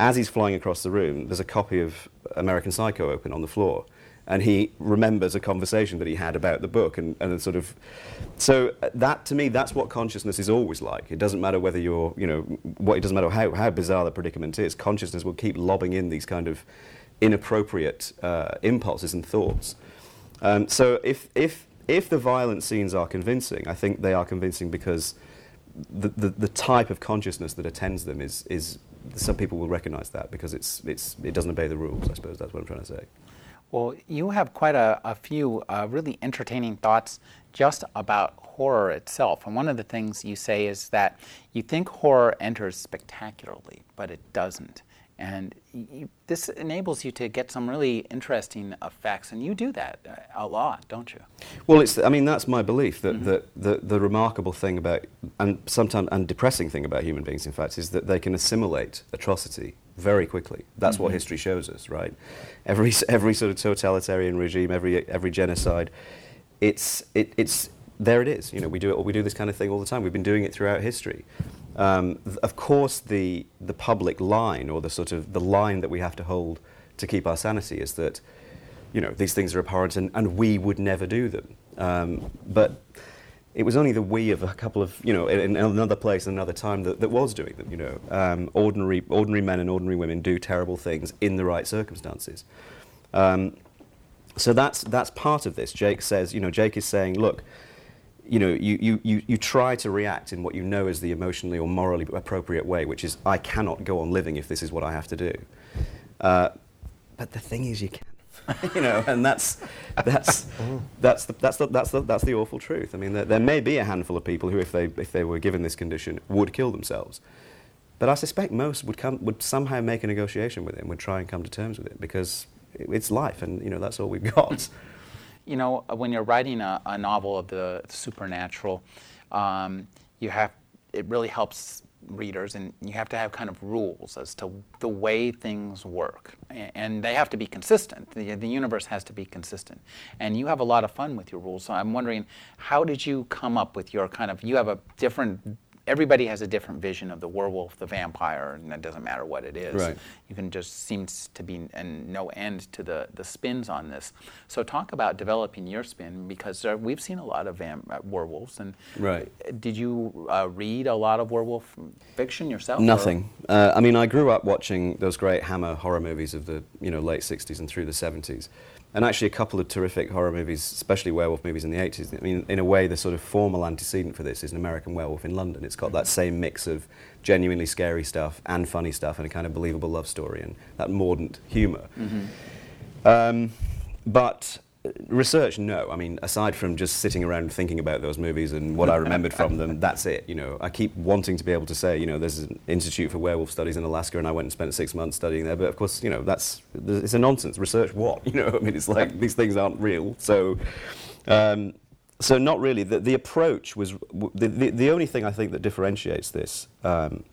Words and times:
As 0.00 0.16
he's 0.16 0.30
flying 0.30 0.54
across 0.54 0.82
the 0.82 0.90
room, 0.90 1.26
there's 1.26 1.40
a 1.40 1.44
copy 1.44 1.78
of 1.78 2.08
American 2.34 2.72
Psycho 2.72 3.10
open 3.10 3.34
on 3.34 3.42
the 3.42 3.46
floor. 3.46 3.84
And 4.26 4.42
he 4.42 4.72
remembers 4.78 5.34
a 5.34 5.40
conversation 5.40 5.98
that 5.98 6.08
he 6.08 6.14
had 6.14 6.36
about 6.36 6.62
the 6.62 6.68
book, 6.68 6.96
and, 6.96 7.16
and 7.20 7.42
sort 7.42 7.54
of. 7.54 7.74
So 8.38 8.74
that, 8.94 9.26
to 9.26 9.34
me, 9.34 9.50
that's 9.50 9.74
what 9.74 9.90
consciousness 9.90 10.38
is 10.38 10.48
always 10.48 10.80
like. 10.80 11.10
It 11.10 11.18
doesn't 11.18 11.40
matter 11.40 11.60
whether 11.60 11.78
you're, 11.78 12.14
you 12.16 12.26
know, 12.26 12.40
what 12.78 12.96
it 12.96 13.02
doesn't 13.02 13.14
matter 13.14 13.28
how, 13.28 13.52
how 13.52 13.68
bizarre 13.68 14.06
the 14.06 14.10
predicament 14.10 14.58
is. 14.58 14.74
Consciousness 14.74 15.22
will 15.22 15.34
keep 15.34 15.58
lobbing 15.58 15.92
in 15.92 16.08
these 16.08 16.24
kind 16.24 16.48
of 16.48 16.64
inappropriate 17.20 18.14
uh, 18.22 18.52
impulses 18.62 19.12
and 19.12 19.26
thoughts. 19.26 19.76
Um, 20.40 20.66
so 20.66 20.98
if, 21.04 21.28
if, 21.34 21.66
if 21.88 22.08
the 22.08 22.18
violent 22.18 22.62
scenes 22.62 22.94
are 22.94 23.06
convincing, 23.06 23.68
I 23.68 23.74
think 23.74 24.00
they 24.00 24.14
are 24.14 24.24
convincing 24.24 24.70
because 24.70 25.14
the, 25.90 26.08
the, 26.08 26.30
the 26.30 26.48
type 26.48 26.88
of 26.88 27.00
consciousness 27.00 27.52
that 27.54 27.66
attends 27.66 28.06
them 28.06 28.22
is, 28.22 28.46
is 28.48 28.78
some 29.14 29.36
people 29.36 29.58
will 29.58 29.68
recognize 29.68 30.10
that 30.10 30.30
because 30.30 30.54
it's, 30.54 30.82
it's, 30.84 31.16
it 31.22 31.34
doesn't 31.34 31.50
obey 31.50 31.66
the 31.68 31.76
rules, 31.76 32.08
I 32.08 32.14
suppose 32.14 32.38
that's 32.38 32.52
what 32.52 32.60
I'm 32.60 32.66
trying 32.66 32.80
to 32.80 32.86
say. 32.86 33.04
Well, 33.70 33.94
you 34.08 34.30
have 34.30 34.52
quite 34.52 34.74
a, 34.74 35.00
a 35.04 35.14
few 35.14 35.62
uh, 35.68 35.86
really 35.88 36.18
entertaining 36.22 36.76
thoughts 36.76 37.20
just 37.52 37.84
about 37.94 38.34
horror 38.38 38.90
itself. 38.90 39.46
And 39.46 39.54
one 39.54 39.68
of 39.68 39.76
the 39.76 39.84
things 39.84 40.24
you 40.24 40.34
say 40.34 40.66
is 40.66 40.88
that 40.88 41.18
you 41.52 41.62
think 41.62 41.88
horror 41.88 42.36
enters 42.40 42.76
spectacularly, 42.76 43.82
but 43.96 44.10
it 44.10 44.20
doesn't. 44.32 44.82
And 45.20 45.54
you, 45.74 46.08
this 46.28 46.48
enables 46.48 47.04
you 47.04 47.12
to 47.12 47.28
get 47.28 47.50
some 47.50 47.68
really 47.68 47.98
interesting 48.10 48.74
effects, 48.82 49.32
and 49.32 49.44
you 49.44 49.54
do 49.54 49.70
that 49.72 49.98
uh, 50.08 50.14
a 50.34 50.46
lot, 50.46 50.86
don't 50.88 51.12
you? 51.12 51.20
Well, 51.66 51.82
it's, 51.82 51.98
I 51.98 52.08
mean, 52.08 52.24
that's 52.24 52.48
my 52.48 52.62
belief 52.62 53.02
that, 53.02 53.16
mm-hmm. 53.16 53.26
that 53.26 53.48
the, 53.54 53.80
the 53.82 54.00
remarkable 54.00 54.54
thing 54.54 54.78
about, 54.78 55.04
and 55.38 55.58
sometimes, 55.66 56.08
and 56.10 56.26
depressing 56.26 56.70
thing 56.70 56.86
about 56.86 57.04
human 57.04 57.22
beings, 57.22 57.44
in 57.44 57.52
fact, 57.52 57.76
is 57.76 57.90
that 57.90 58.06
they 58.06 58.18
can 58.18 58.34
assimilate 58.34 59.02
atrocity 59.12 59.76
very 59.98 60.26
quickly. 60.26 60.64
That's 60.78 60.96
mm-hmm. 60.96 61.04
what 61.04 61.12
history 61.12 61.36
shows 61.36 61.68
us, 61.68 61.90
right? 61.90 62.14
Every, 62.64 62.90
every 63.06 63.34
sort 63.34 63.50
of 63.50 63.56
totalitarian 63.58 64.38
regime, 64.38 64.70
every, 64.70 65.06
every 65.06 65.30
genocide, 65.30 65.90
it's, 66.62 67.04
it, 67.14 67.34
it's, 67.36 67.68
there 68.00 68.22
it 68.22 68.28
is. 68.28 68.52
You 68.52 68.60
know, 68.60 68.68
we 68.68 68.78
do, 68.78 68.90
it, 68.90 69.04
we 69.04 69.12
do 69.12 69.22
this 69.22 69.34
kind 69.34 69.50
of 69.50 69.54
thing 69.54 69.68
all 69.70 69.78
the 69.78 69.86
time. 69.86 70.02
We've 70.02 70.12
been 70.12 70.22
doing 70.22 70.42
it 70.42 70.52
throughout 70.54 70.80
history. 70.80 71.24
Um, 71.76 72.18
th- 72.24 72.38
of 72.38 72.56
course, 72.56 72.98
the, 72.98 73.46
the 73.60 73.74
public 73.74 74.20
line, 74.20 74.70
or 74.70 74.80
the 74.80 74.90
sort 74.90 75.12
of 75.12 75.34
the 75.34 75.40
line 75.40 75.82
that 75.82 75.90
we 75.90 76.00
have 76.00 76.16
to 76.16 76.24
hold 76.24 76.60
to 76.96 77.06
keep 77.06 77.26
our 77.26 77.36
sanity, 77.36 77.76
is 77.78 77.92
that 77.92 78.20
you 78.92 79.00
know 79.00 79.12
these 79.12 79.34
things 79.34 79.54
are 79.54 79.60
abhorrent, 79.60 79.96
and, 79.96 80.10
and 80.14 80.36
we 80.36 80.56
would 80.58 80.78
never 80.78 81.06
do 81.06 81.28
them. 81.28 81.54
Um, 81.76 82.30
but 82.46 82.82
it 83.54 83.64
was 83.64 83.76
only 83.76 83.92
the 83.92 84.02
we 84.02 84.30
of 84.30 84.42
a 84.42 84.54
couple 84.54 84.80
of 84.82 84.98
you 85.04 85.12
know 85.12 85.28
in, 85.28 85.38
in 85.38 85.56
another 85.56 85.96
place, 85.96 86.26
in 86.26 86.32
another 86.32 86.54
time 86.54 86.82
that, 86.84 87.00
that 87.00 87.10
was 87.10 87.34
doing 87.34 87.54
them. 87.56 87.70
You 87.70 87.76
know, 87.76 88.00
um, 88.10 88.50
ordinary 88.54 89.04
ordinary 89.10 89.42
men 89.42 89.60
and 89.60 89.68
ordinary 89.68 89.96
women 89.96 90.22
do 90.22 90.38
terrible 90.38 90.78
things 90.78 91.12
in 91.20 91.36
the 91.36 91.44
right 91.44 91.66
circumstances. 91.66 92.44
Um, 93.12 93.56
so 94.36 94.54
that's 94.54 94.82
that's 94.82 95.10
part 95.10 95.44
of 95.44 95.54
this. 95.54 95.72
Jake 95.72 96.00
says, 96.00 96.32
you 96.32 96.40
know, 96.40 96.50
Jake 96.50 96.76
is 96.76 96.86
saying, 96.86 97.18
look 97.18 97.44
you 98.30 98.38
know, 98.38 98.50
you, 98.50 98.78
you, 98.80 99.00
you, 99.02 99.22
you 99.26 99.36
try 99.36 99.74
to 99.74 99.90
react 99.90 100.32
in 100.32 100.44
what 100.44 100.54
you 100.54 100.62
know 100.62 100.86
is 100.86 101.00
the 101.00 101.10
emotionally 101.10 101.58
or 101.58 101.66
morally 101.66 102.06
appropriate 102.12 102.64
way, 102.64 102.84
which 102.84 103.02
is, 103.02 103.18
I 103.26 103.38
cannot 103.38 103.82
go 103.82 103.98
on 103.98 104.12
living 104.12 104.36
if 104.36 104.46
this 104.46 104.62
is 104.62 104.70
what 104.70 104.84
I 104.84 104.92
have 104.92 105.08
to 105.08 105.16
do. 105.16 105.32
Uh, 106.20 106.50
but 107.16 107.32
the 107.32 107.40
thing 107.40 107.64
is, 107.64 107.82
you 107.82 107.88
can. 107.88 108.06
you 108.74 108.80
know, 108.80 109.04
and 109.06 109.26
that's 109.26 109.60
that's 110.04 110.46
that's 111.00 111.24
the, 111.24 111.32
that's 111.34 111.56
the, 111.56 111.66
that's 111.66 111.90
the, 111.90 112.00
that's 112.02 112.24
the 112.24 112.34
awful 112.34 112.58
truth. 112.58 112.94
I 112.94 112.98
mean, 112.98 113.12
there, 113.12 113.24
there, 113.24 113.40
may 113.40 113.60
be 113.60 113.76
a 113.78 113.84
handful 113.84 114.16
of 114.16 114.24
people 114.24 114.48
who, 114.48 114.58
if 114.58 114.72
they 114.72 114.84
if 114.96 115.12
they 115.12 115.24
were 115.24 115.38
given 115.38 115.62
this 115.62 115.76
condition, 115.76 116.20
would 116.28 116.52
kill 116.52 116.70
themselves. 116.70 117.20
But 117.98 118.08
I 118.08 118.14
suspect 118.14 118.52
most 118.52 118.84
would 118.84 118.96
come 118.96 119.22
would 119.24 119.42
somehow 119.42 119.80
make 119.80 120.04
a 120.04 120.06
negotiation 120.06 120.64
with 120.64 120.76
it, 120.76 120.80
and 120.80 120.88
would 120.88 120.98
try 120.98 121.20
and 121.20 121.28
come 121.28 121.42
to 121.42 121.50
terms 121.50 121.78
with 121.78 121.88
it 121.88 122.00
because 122.00 122.46
it's 122.74 123.10
life, 123.10 123.42
and 123.42 123.62
you 123.62 123.70
know 123.70 123.78
that's 123.78 124.00
all 124.00 124.08
we've 124.08 124.34
got 124.34 124.68
you 125.50 125.56
know, 125.56 125.84
when 125.88 126.12
you're 126.12 126.22
writing 126.22 126.60
a, 126.60 126.80
a 126.86 126.96
novel 126.96 127.36
of 127.36 127.48
the 127.48 127.82
supernatural, 127.88 128.84
um, 129.32 129.88
you 130.20 130.30
have 130.30 130.52
it 130.92 131.04
really 131.06 131.26
helps 131.28 131.82
readers, 132.06 132.54
and 132.54 132.72
you 132.80 132.92
have 132.92 133.08
to 133.08 133.16
have 133.16 133.32
kind 133.32 133.50
of 133.50 133.60
rules 133.62 134.16
as 134.16 134.34
to 134.36 134.50
the 134.78 134.88
way 134.88 135.32
things 135.32 135.84
work, 135.84 136.34
and 136.50 137.02
they 137.02 137.14
have 137.14 137.28
to 137.30 137.36
be 137.36 137.46
consistent. 137.46 138.08
The, 138.12 138.36
the 138.36 138.48
universe 138.48 138.86
has 138.86 139.02
to 139.04 139.12
be 139.12 139.24
consistent, 139.24 139.80
and 140.20 140.36
you 140.36 140.46
have 140.46 140.60
a 140.60 140.64
lot 140.64 140.84
of 140.84 140.92
fun 140.92 141.16
with 141.16 141.32
your 141.32 141.40
rules. 141.40 141.64
So 141.64 141.74
I'm 141.74 141.92
wondering, 141.92 142.26
how 142.56 142.84
did 142.84 143.04
you 143.04 143.24
come 143.24 143.58
up 143.58 143.74
with 143.74 143.92
your 143.92 144.06
kind 144.08 144.30
of? 144.30 144.44
You 144.44 144.54
have 144.56 144.68
a 144.68 144.78
different 144.98 145.58
everybody 145.86 146.26
has 146.26 146.42
a 146.42 146.46
different 146.46 146.80
vision 146.80 147.10
of 147.10 147.20
the 147.20 147.28
werewolf, 147.28 147.76
the 147.78 147.86
vampire, 147.86 148.54
and 148.54 148.72
it 148.72 148.82
doesn't 148.82 149.02
matter 149.02 149.24
what 149.24 149.44
it 149.44 149.56
is. 149.56 149.74
Right. 149.74 149.98
You 150.28 150.34
can 150.34 150.50
just 150.50 150.84
seems 150.84 151.30
to 151.34 151.42
be 151.42 151.68
and 151.72 152.08
no 152.08 152.28
end 152.28 152.72
to 152.72 152.82
the, 152.82 153.08
the 153.14 153.24
spins 153.24 153.68
on 153.68 153.88
this. 153.88 154.12
So 154.48 154.62
talk 154.62 154.92
about 154.92 155.16
developing 155.16 155.66
your 155.66 155.82
spin 155.82 156.28
because 156.28 156.64
uh, 156.64 156.76
we've 156.78 157.00
seen 157.00 157.18
a 157.18 157.24
lot 157.24 157.46
of 157.46 157.56
vamp- 157.56 157.90
uh, 157.90 157.98
werewolves. 158.04 158.60
And 158.60 158.74
right. 158.98 159.28
did 159.60 159.76
you 159.76 160.28
uh, 160.30 160.48
read 160.48 160.86
a 160.86 160.94
lot 160.94 161.20
of 161.20 161.30
werewolf 161.30 161.76
fiction 162.14 162.50
yourself? 162.50 162.80
Nothing. 162.80 163.30
Uh, 163.48 163.72
I 163.74 163.80
mean, 163.80 163.96
I 163.96 164.06
grew 164.06 164.30
up 164.30 164.44
watching 164.44 164.96
those 164.96 165.16
great 165.16 165.42
Hammer 165.42 165.74
horror 165.74 166.00
movies 166.00 166.34
of 166.34 166.46
the 166.46 166.62
you 166.80 166.90
know 166.90 167.00
late 167.00 167.20
'60s 167.20 167.58
and 167.58 167.68
through 167.68 167.86
the 167.86 167.92
'70s 167.92 168.48
and 168.92 169.04
actually 169.04 169.28
a 169.28 169.30
couple 169.30 169.60
of 169.60 169.68
terrific 169.68 170.10
horror 170.10 170.32
movies, 170.32 170.72
especially 170.72 171.12
werewolf 171.12 171.44
movies 171.44 171.64
in 171.64 171.70
the 171.70 171.76
80s. 171.76 172.16
I 172.16 172.20
mean, 172.22 172.44
in 172.48 172.58
a 172.58 172.64
way, 172.64 172.88
the 172.88 172.96
sort 172.96 173.14
of 173.14 173.20
formal 173.20 173.64
antecedent 173.64 174.16
for 174.16 174.24
this 174.24 174.42
is 174.42 174.50
an 174.50 174.58
American 174.58 174.94
Werewolf 174.94 175.24
in 175.24 175.34
London. 175.34 175.64
It's 175.64 175.76
got 175.76 175.92
that 175.92 176.08
same 176.08 176.40
mix 176.40 176.66
of 176.66 176.88
genuinely 177.22 177.66
scary 177.66 178.02
stuff 178.02 178.40
and 178.46 178.68
funny 178.68 178.90
stuff 178.90 179.18
and 179.18 179.26
a 179.26 179.28
kind 179.28 179.46
of 179.46 179.54
believable 179.54 179.90
love 179.90 180.08
story 180.08 180.40
and 180.40 180.56
that 180.76 180.90
mordant 180.90 181.38
humor. 181.46 181.88
Mm-hmm. 181.98 183.06
Um, 183.06 183.52
but 184.06 184.58
research, 185.08 185.58
no. 185.58 185.90
I 185.90 185.96
mean, 185.96 186.18
aside 186.22 186.54
from 186.54 186.76
just 186.76 186.96
sitting 186.96 187.22
around 187.22 187.52
thinking 187.52 187.78
about 187.78 188.00
those 188.00 188.18
movies 188.18 188.52
and 188.52 188.76
what 188.76 188.88
I 188.88 188.96
remembered 188.96 189.34
from 189.34 189.56
them, 189.58 189.80
that's 189.80 190.06
it. 190.06 190.24
You 190.26 190.34
know, 190.34 190.56
I 190.60 190.70
keep 190.70 190.96
wanting 190.96 191.36
to 191.36 191.44
be 191.44 191.52
able 191.52 191.66
to 191.66 191.74
say, 191.74 191.98
you 191.98 192.06
know, 192.06 192.18
there's 192.18 192.38
an 192.38 192.58
Institute 192.66 193.10
for 193.10 193.18
Werewolf 193.18 193.50
Studies 193.50 193.76
in 193.76 193.84
Alaska, 193.84 194.18
and 194.18 194.26
I 194.26 194.32
went 194.32 194.46
and 194.46 194.52
spent 194.52 194.72
six 194.74 194.94
months 194.94 195.16
studying 195.16 195.44
there. 195.44 195.56
But 195.56 195.68
of 195.68 195.76
course, 195.76 196.02
you 196.02 196.10
know, 196.10 196.22
that's 196.22 196.62
it's 196.86 197.14
a 197.14 197.18
nonsense. 197.18 197.58
Research 197.58 197.94
what? 197.94 198.26
You 198.30 198.36
know, 198.36 198.48
I 198.48 198.64
mean, 198.64 198.76
it's 198.76 198.88
like 198.88 199.18
these 199.18 199.34
things 199.34 199.56
aren't 199.56 199.80
real. 199.80 200.14
So. 200.18 200.56
Um, 201.26 201.74
so 202.20 202.36
not 202.36 202.60
really. 202.60 202.82
The, 202.82 203.00
the 203.00 203.14
approach 203.14 203.76
was 203.76 203.94
the, 204.12 204.48
the, 204.48 204.70
the 204.70 204.90
only 204.90 205.06
thing 205.06 205.24
I 205.24 205.30
think 205.30 205.52
that 205.52 205.62
differentiates 205.62 206.30
this 206.30 206.68
um, 206.84 207.24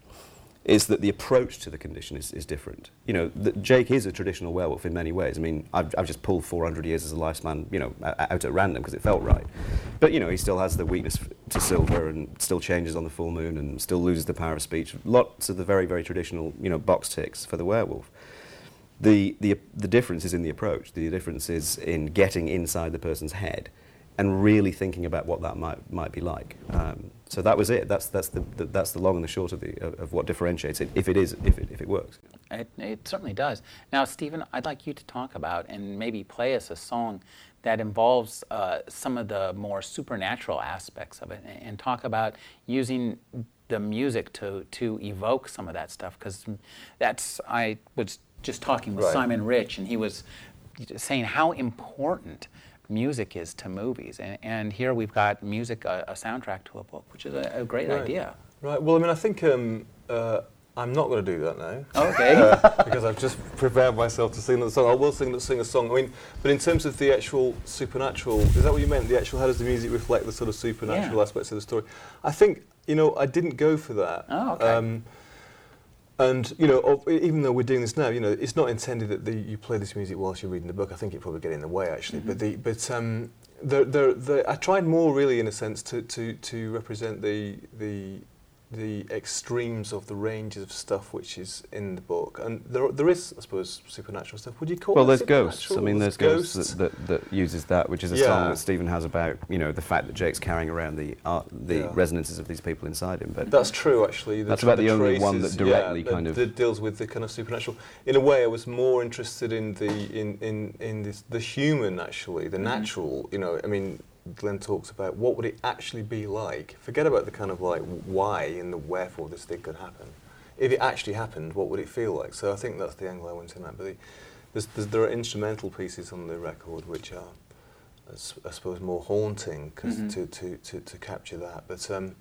is 0.67 0.88
that 0.88 0.99
the 0.99 1.08
approach 1.08 1.60
to 1.60 1.69
the 1.69 1.77
condition 1.77 2.17
is, 2.17 2.34
is 2.34 2.45
different. 2.45 2.91
You 3.06 3.13
know, 3.13 3.32
the, 3.34 3.53
Jake 3.53 3.89
is 3.89 4.06
a 4.06 4.12
traditional 4.12 4.51
werewolf 4.51 4.86
in 4.86 4.93
many 4.93 5.13
ways. 5.13 5.38
I 5.38 5.41
mean, 5.41 5.67
I've, 5.73 5.95
I've 5.97 6.06
just 6.06 6.21
pulled 6.21 6.43
400 6.43 6.86
years 6.86 7.06
as 7.06 7.13
a 7.13 7.15
lifespan, 7.15 7.71
you 7.71 7.80
know, 7.80 7.95
out 8.03 8.43
at 8.43 8.51
random 8.51 8.82
because 8.82 8.93
it 8.93 9.01
felt 9.01 9.23
right. 9.23 9.45
But, 10.01 10.12
you 10.12 10.19
know, 10.19 10.30
he 10.30 10.36
still 10.36 10.60
has 10.60 10.75
the 10.75 10.86
weakness 10.86 11.17
to 11.51 11.62
silver 11.62 12.10
and 12.10 12.30
still 12.41 12.60
changes 12.60 12.97
on 12.97 13.06
the 13.06 13.10
full 13.10 13.32
moon 13.32 13.58
and 13.58 13.82
still 13.82 14.03
loses 14.03 14.25
the 14.25 14.34
power 14.34 14.53
of 14.53 14.62
speech. 14.62 14.93
Lots 15.06 15.47
of 15.47 15.56
the 15.56 15.63
very, 15.63 15.86
very 15.86 16.03
traditional, 16.03 16.53
you 16.62 16.69
know, 16.69 16.77
box 16.77 17.08
ticks 17.08 17.45
for 17.45 17.56
the 17.56 17.65
werewolf. 17.65 18.12
The, 18.99 19.38
the, 19.39 19.58
the 19.73 19.88
difference 19.88 20.25
is 20.25 20.34
in 20.34 20.41
the 20.41 20.49
approach. 20.49 20.91
The 20.91 21.10
difference 21.10 21.49
is 21.49 21.77
in 21.77 22.08
getting 22.08 22.49
inside 22.49 22.91
the 22.91 22.99
person's 22.99 23.32
head 23.32 23.69
and 24.17 24.43
really 24.43 24.71
thinking 24.71 25.06
about 25.06 25.25
what 25.25 25.41
that 25.41 25.58
might, 25.58 25.91
might 25.91 26.12
be 26.12 26.21
like. 26.21 26.56
Um, 26.71 27.12
so 27.30 27.41
that 27.41 27.58
was 27.58 27.69
it. 27.69 27.88
That's, 27.88 28.08
that's, 28.08 28.30
the, 28.30 28.41
the, 28.56 28.65
that's 28.65 28.91
the 28.91 28.99
long 28.99 29.15
and 29.15 29.23
the 29.23 29.27
short 29.27 29.51
of, 29.51 29.60
the, 29.60 29.75
of, 29.86 29.99
of 29.99 30.13
what 30.13 30.25
differentiates 30.25 30.82
it, 30.82 30.89
if 30.95 31.08
it, 31.08 31.17
is, 31.17 31.36
if 31.43 31.58
it, 31.60 31.69
if 31.71 31.82
it 31.82 31.88
works. 31.88 32.19
It, 32.49 32.69
it 32.77 33.08
certainly 33.08 33.34
does. 33.34 33.62
Now, 33.93 34.06
Stephen, 34.06 34.43
I'd 34.53 34.65
like 34.65 34.88
you 34.88 34.93
to 34.93 35.06
talk 35.06 35.36
about 35.36 35.65
and 35.69 35.99
maybe 35.99 36.23
play 36.23 36.56
us 36.56 36.71
a 36.71 36.75
song 36.75 37.21
that 37.62 37.80
involves 37.80 38.43
uh, 38.49 38.80
some 38.88 39.17
of 39.17 39.27
the 39.27 39.53
more 39.53 39.82
supernatural 39.82 40.62
aspects 40.62 41.19
of 41.19 41.32
it 41.32 41.41
and, 41.45 41.62
and 41.62 41.80
talk 41.80 42.03
about 42.03 42.36
using 42.65 43.19
the 43.67 43.80
music 43.80 44.32
to, 44.34 44.65
to 44.71 44.99
evoke 45.01 45.49
some 45.49 45.67
of 45.67 45.73
that 45.73 45.91
stuff 45.91 46.17
because 46.17 46.45
that's 46.99 47.41
I 47.47 47.77
was 47.95 48.19
just 48.41 48.62
talking 48.62 48.95
with 48.95 49.06
right. 49.06 49.13
Simon 49.13 49.43
Rich 49.43 49.77
and 49.77 49.88
he 49.88 49.97
was 49.97 50.23
saying 50.95 51.25
how 51.25 51.51
important 51.51 52.47
music 52.89 53.36
is 53.36 53.54
to 53.56 53.69
movies. 53.69 54.19
And, 54.19 54.38
and 54.43 54.73
here 54.73 54.93
we've 54.93 55.13
got 55.13 55.43
music, 55.43 55.86
a, 55.86 56.06
a, 56.08 56.13
soundtrack 56.13 56.63
to 56.65 56.80
a 56.80 56.84
book, 56.84 57.06
which 57.12 57.26
is 57.26 57.34
a, 57.34 57.52
a 57.54 57.65
great 57.65 57.89
right. 57.89 58.02
idea. 58.02 58.36
Right. 58.62 58.82
Well, 58.82 58.95
I 58.95 59.00
mean, 59.00 59.10
I 59.10 59.15
think 59.15 59.43
um, 59.43 59.86
uh, 60.10 60.41
I'm 60.76 60.93
not 60.93 61.10
going 61.10 61.23
to 61.26 61.32
do 61.32 61.41
that 61.43 61.58
now. 61.58 61.86
Okay. 61.95 62.36
Uh, 62.36 62.84
because 62.84 63.04
I've 63.04 63.17
just 63.17 63.38
prepared 63.56 63.95
myself 63.95 64.32
to 64.34 64.41
sing 64.41 64.60
that 64.60 64.71
song. 64.71 64.89
I 64.89 64.95
will 64.95 65.12
sing, 65.12 65.38
sing 65.39 65.60
a 65.60 65.65
song. 65.65 65.91
I 65.91 65.95
mean, 65.95 66.13
but 66.41 66.52
in 66.52 66.60
terms 66.60 66.86
of 66.86 66.97
the 66.97 67.12
actual 67.12 67.56
supernatural, 67.65 68.41
is 68.41 68.63
that 68.63 68.71
what 68.71 68.82
you 68.82 68.88
meant? 68.88 69.08
The 69.08 69.17
actual, 69.17 69.39
how 69.39 69.47
does 69.47 69.58
the 69.58 69.65
music 69.65 69.91
reflect 69.91 70.26
the 70.26 70.32
sort 70.32 70.50
of 70.50 70.56
supernatural 70.56 71.17
yeah. 71.17 71.23
aspects 71.23 71.52
of 71.52 71.58
the 71.58 71.62
story? 71.62 71.84
I 72.23 72.32
think, 72.32 72.63
you 72.86 72.95
know, 72.95 73.15
I 73.15 73.26
didn't 73.26 73.58
go 73.58 73.76
for 73.76 73.93
that. 73.95 74.26
Oh, 74.30 74.54
okay. 74.54 74.67
Um, 74.67 75.04
and 76.19 76.53
you 76.58 76.67
know, 76.67 77.03
even 77.08 77.41
though 77.41 77.51
we're 77.51 77.63
doing 77.63 77.82
this 77.82 77.95
now, 77.95 78.10
you 78.10 78.19
know, 78.19 78.32
it's 78.32 78.56
not 78.56 78.69
intended 78.69 79.10
that 79.10 79.25
the, 79.25 79.36
you 79.36 79.58
play 79.58 79.77
this 79.77 79.95
music 79.95 80.17
whilst 80.17 80.41
you're 80.41 80.51
reading 80.51 80.67
the 80.67 80.73
book. 80.73 80.91
I 80.91 80.95
think 80.95 81.13
it 81.13 81.21
probably 81.21 81.39
get 81.39 81.51
in 81.51 81.62
the 81.62 81.67
way 81.67 81.89
actually. 81.89 82.19
Mm-hmm. 82.19 82.27
But 82.27 82.39
the 82.39 82.56
but 82.56 82.91
um, 82.91 83.32
the, 83.62 83.86
the, 83.86 84.13
the, 84.13 84.45
I 84.47 84.56
tried 84.56 84.86
more 84.86 85.13
really 85.13 85.39
in 85.39 85.47
a 85.47 85.51
sense 85.51 85.82
to, 85.84 86.01
to, 86.01 86.34
to 86.34 86.71
represent 86.71 87.21
the 87.21 87.58
the 87.77 88.21
the 88.71 89.06
extremes 89.10 89.93
of 89.93 90.08
the 90.08 90.15
ranges 90.15 90.62
of 90.62 90.71
stuff 90.73 91.13
which 91.13 91.38
is 91.38 91.63
in 91.71 91.95
the 91.95 92.01
book, 92.01 92.39
and 92.43 92.63
there 92.65 92.91
there 92.91 93.08
is, 93.08 93.34
I 93.38 93.41
suppose, 93.41 93.82
supernatural 93.88 94.39
stuff. 94.39 94.60
Would 94.60 94.69
you 94.69 94.75
call 94.75 94.95
Well, 94.95 95.06
there's 95.06 95.21
ghosts. 95.21 95.71
I 95.71 95.80
mean, 95.80 95.99
there's 95.99 96.17
ghosts, 96.17 96.73
That, 96.73 96.91
that, 96.91 97.08
that 97.08 97.34
uses 97.34 97.63
that, 97.65 97.89
which 97.89 98.03
is 98.03 98.12
a 98.12 98.17
song 98.17 98.49
that 98.49 98.58
Stephen 98.58 98.86
has 98.88 99.06
about, 99.06 99.38
you 99.47 99.58
know, 99.58 99.71
the 99.71 99.82
fact 99.82 100.08
that 100.08 100.13
Jake's 100.13 100.39
carrying 100.39 100.69
around 100.69 100.97
the 100.97 101.15
uh, 101.25 101.43
the 101.51 101.75
Yeah. 101.75 101.91
resonances 101.93 102.39
of 102.39 102.47
these 102.49 102.60
people 102.60 102.88
inside 102.88 103.21
him. 103.21 103.32
But 103.34 103.49
That's 103.51 103.71
true, 103.71 104.03
actually. 104.06 104.43
That's 104.43 104.63
about 104.63 104.80
the 104.80 104.89
only 104.89 105.17
one 105.19 105.41
that 105.41 105.56
directly 105.56 106.01
yeah, 106.01 106.12
kind 106.12 106.25
that, 106.25 106.32
of- 106.32 106.36
that 106.36 106.56
deals 106.56 106.82
with 106.82 106.97
the 106.97 107.08
kind 107.08 107.23
of 107.23 107.32
supernatural. 107.32 107.77
In 108.06 108.15
a 108.17 108.19
way, 108.19 108.43
I 108.43 108.47
was 108.47 108.67
more 108.67 109.01
interested 109.01 109.53
in 109.53 109.75
the 109.75 109.91
in 110.21 110.38
in 110.41 110.73
in 110.82 111.03
this, 111.03 111.23
the 111.30 111.39
human, 111.39 111.99
actually, 112.01 112.49
the 112.49 112.60
natural. 112.60 113.30
You 113.32 113.38
know, 113.39 113.60
I 113.63 113.67
mean, 113.67 114.03
Glen 114.35 114.59
talks 114.59 114.89
about 114.89 115.15
what 115.15 115.35
would 115.35 115.45
it 115.45 115.59
actually 115.63 116.03
be 116.03 116.27
like. 116.27 116.75
Forget 116.79 117.05
about 117.07 117.25
the 117.25 117.31
kind 117.31 117.51
of 117.51 117.61
like 117.61 117.81
why 118.05 118.43
and 118.45 118.71
the 118.73 118.77
wherefore 118.77 119.29
this 119.29 119.45
thing 119.45 119.61
could 119.61 119.75
happen. 119.77 120.07
If 120.57 120.71
it 120.71 120.79
actually 120.79 121.13
happened, 121.13 121.53
what 121.53 121.69
would 121.69 121.79
it 121.79 121.87
feel 121.89 122.13
like? 122.13 122.33
So 122.33 122.51
I 122.51 122.55
think 122.55 122.79
that's 122.79 122.95
the 122.95 123.09
angle 123.09 123.29
I 123.29 123.33
went 123.33 123.55
in 123.55 123.63
at. 123.65 123.77
But 123.77 123.85
the, 123.85 123.95
there's, 124.53 124.65
there's, 124.67 124.87
there 124.87 125.01
are 125.03 125.09
instrumental 125.09 125.69
pieces 125.69 126.11
on 126.11 126.27
the 126.27 126.37
record 126.37 126.87
which 126.87 127.13
are, 127.13 127.29
I 128.09 128.51
suppose, 128.51 128.79
more 128.79 129.01
haunting 129.01 129.71
'cause 129.75 129.97
Mhm. 129.97 130.09
to, 130.13 130.25
to, 130.27 130.57
to, 130.57 130.79
to 130.79 130.97
capture 130.97 131.37
that. 131.37 131.65
But 131.67 131.89
um, 131.91 132.15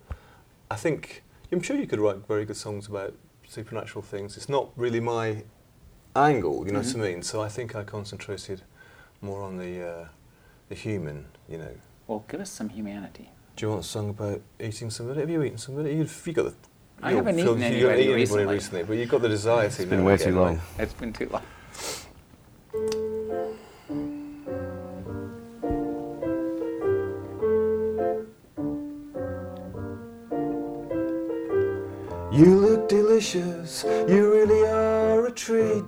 I 0.70 0.76
think 0.76 1.22
I'm 1.52 1.62
sure 1.62 1.76
you 1.76 1.86
could 1.86 2.00
write 2.00 2.26
very 2.26 2.44
good 2.44 2.56
songs 2.56 2.88
about 2.88 3.14
supernatural 3.48 4.02
things. 4.02 4.36
It's 4.36 4.48
not 4.48 4.70
really 4.76 5.00
my 5.00 5.44
angle, 6.14 6.66
you 6.66 6.72
know 6.72 6.80
Mhm. 6.80 6.96
what 6.96 7.06
I 7.06 7.10
mean. 7.10 7.22
So 7.22 7.40
I 7.40 7.48
think 7.48 7.74
I 7.76 7.84
concentrated 7.84 8.62
more 9.22 9.42
on 9.42 9.56
the 9.56 9.80
uh, 9.88 10.08
the 10.68 10.74
human, 10.74 11.26
you 11.48 11.58
know. 11.58 11.74
Well, 12.06 12.24
give 12.28 12.40
us 12.40 12.50
some 12.50 12.68
humanity. 12.68 13.30
Do 13.56 13.66
you 13.66 13.70
want 13.70 13.84
a 13.84 13.88
song 13.88 14.10
about 14.10 14.40
eating 14.60 14.90
somebody? 14.90 15.20
Have 15.20 15.30
you 15.30 15.42
eaten 15.42 15.58
somebody? 15.58 15.94
You've, 15.94 16.22
you 16.26 16.32
got 16.32 16.44
the. 16.44 16.54
I 17.02 17.10
you 17.10 17.16
haven't 17.16 17.38
eaten 17.38 17.58
you 17.58 17.64
anybody 17.64 17.80
haven't 17.82 18.00
eaten 18.00 18.14
recently. 18.14 18.46
recently, 18.46 18.82
but 18.84 18.96
you've 18.96 19.08
got 19.08 19.22
the 19.22 19.28
desire 19.28 19.68
to. 19.68 19.82
it's 19.82 19.90
been 19.90 20.04
way 20.04 20.16
too 20.16 20.34
long. 20.34 20.56
right? 20.56 20.60
It's 20.78 20.94
been 20.94 21.12
too 21.12 21.28
long. 21.30 21.42
You 32.32 32.54
look 32.56 32.88
delicious, 32.88 33.84
you 34.08 34.30
really 34.30 34.68
are 34.68 35.26
a 35.26 35.32
treat. 35.32 35.84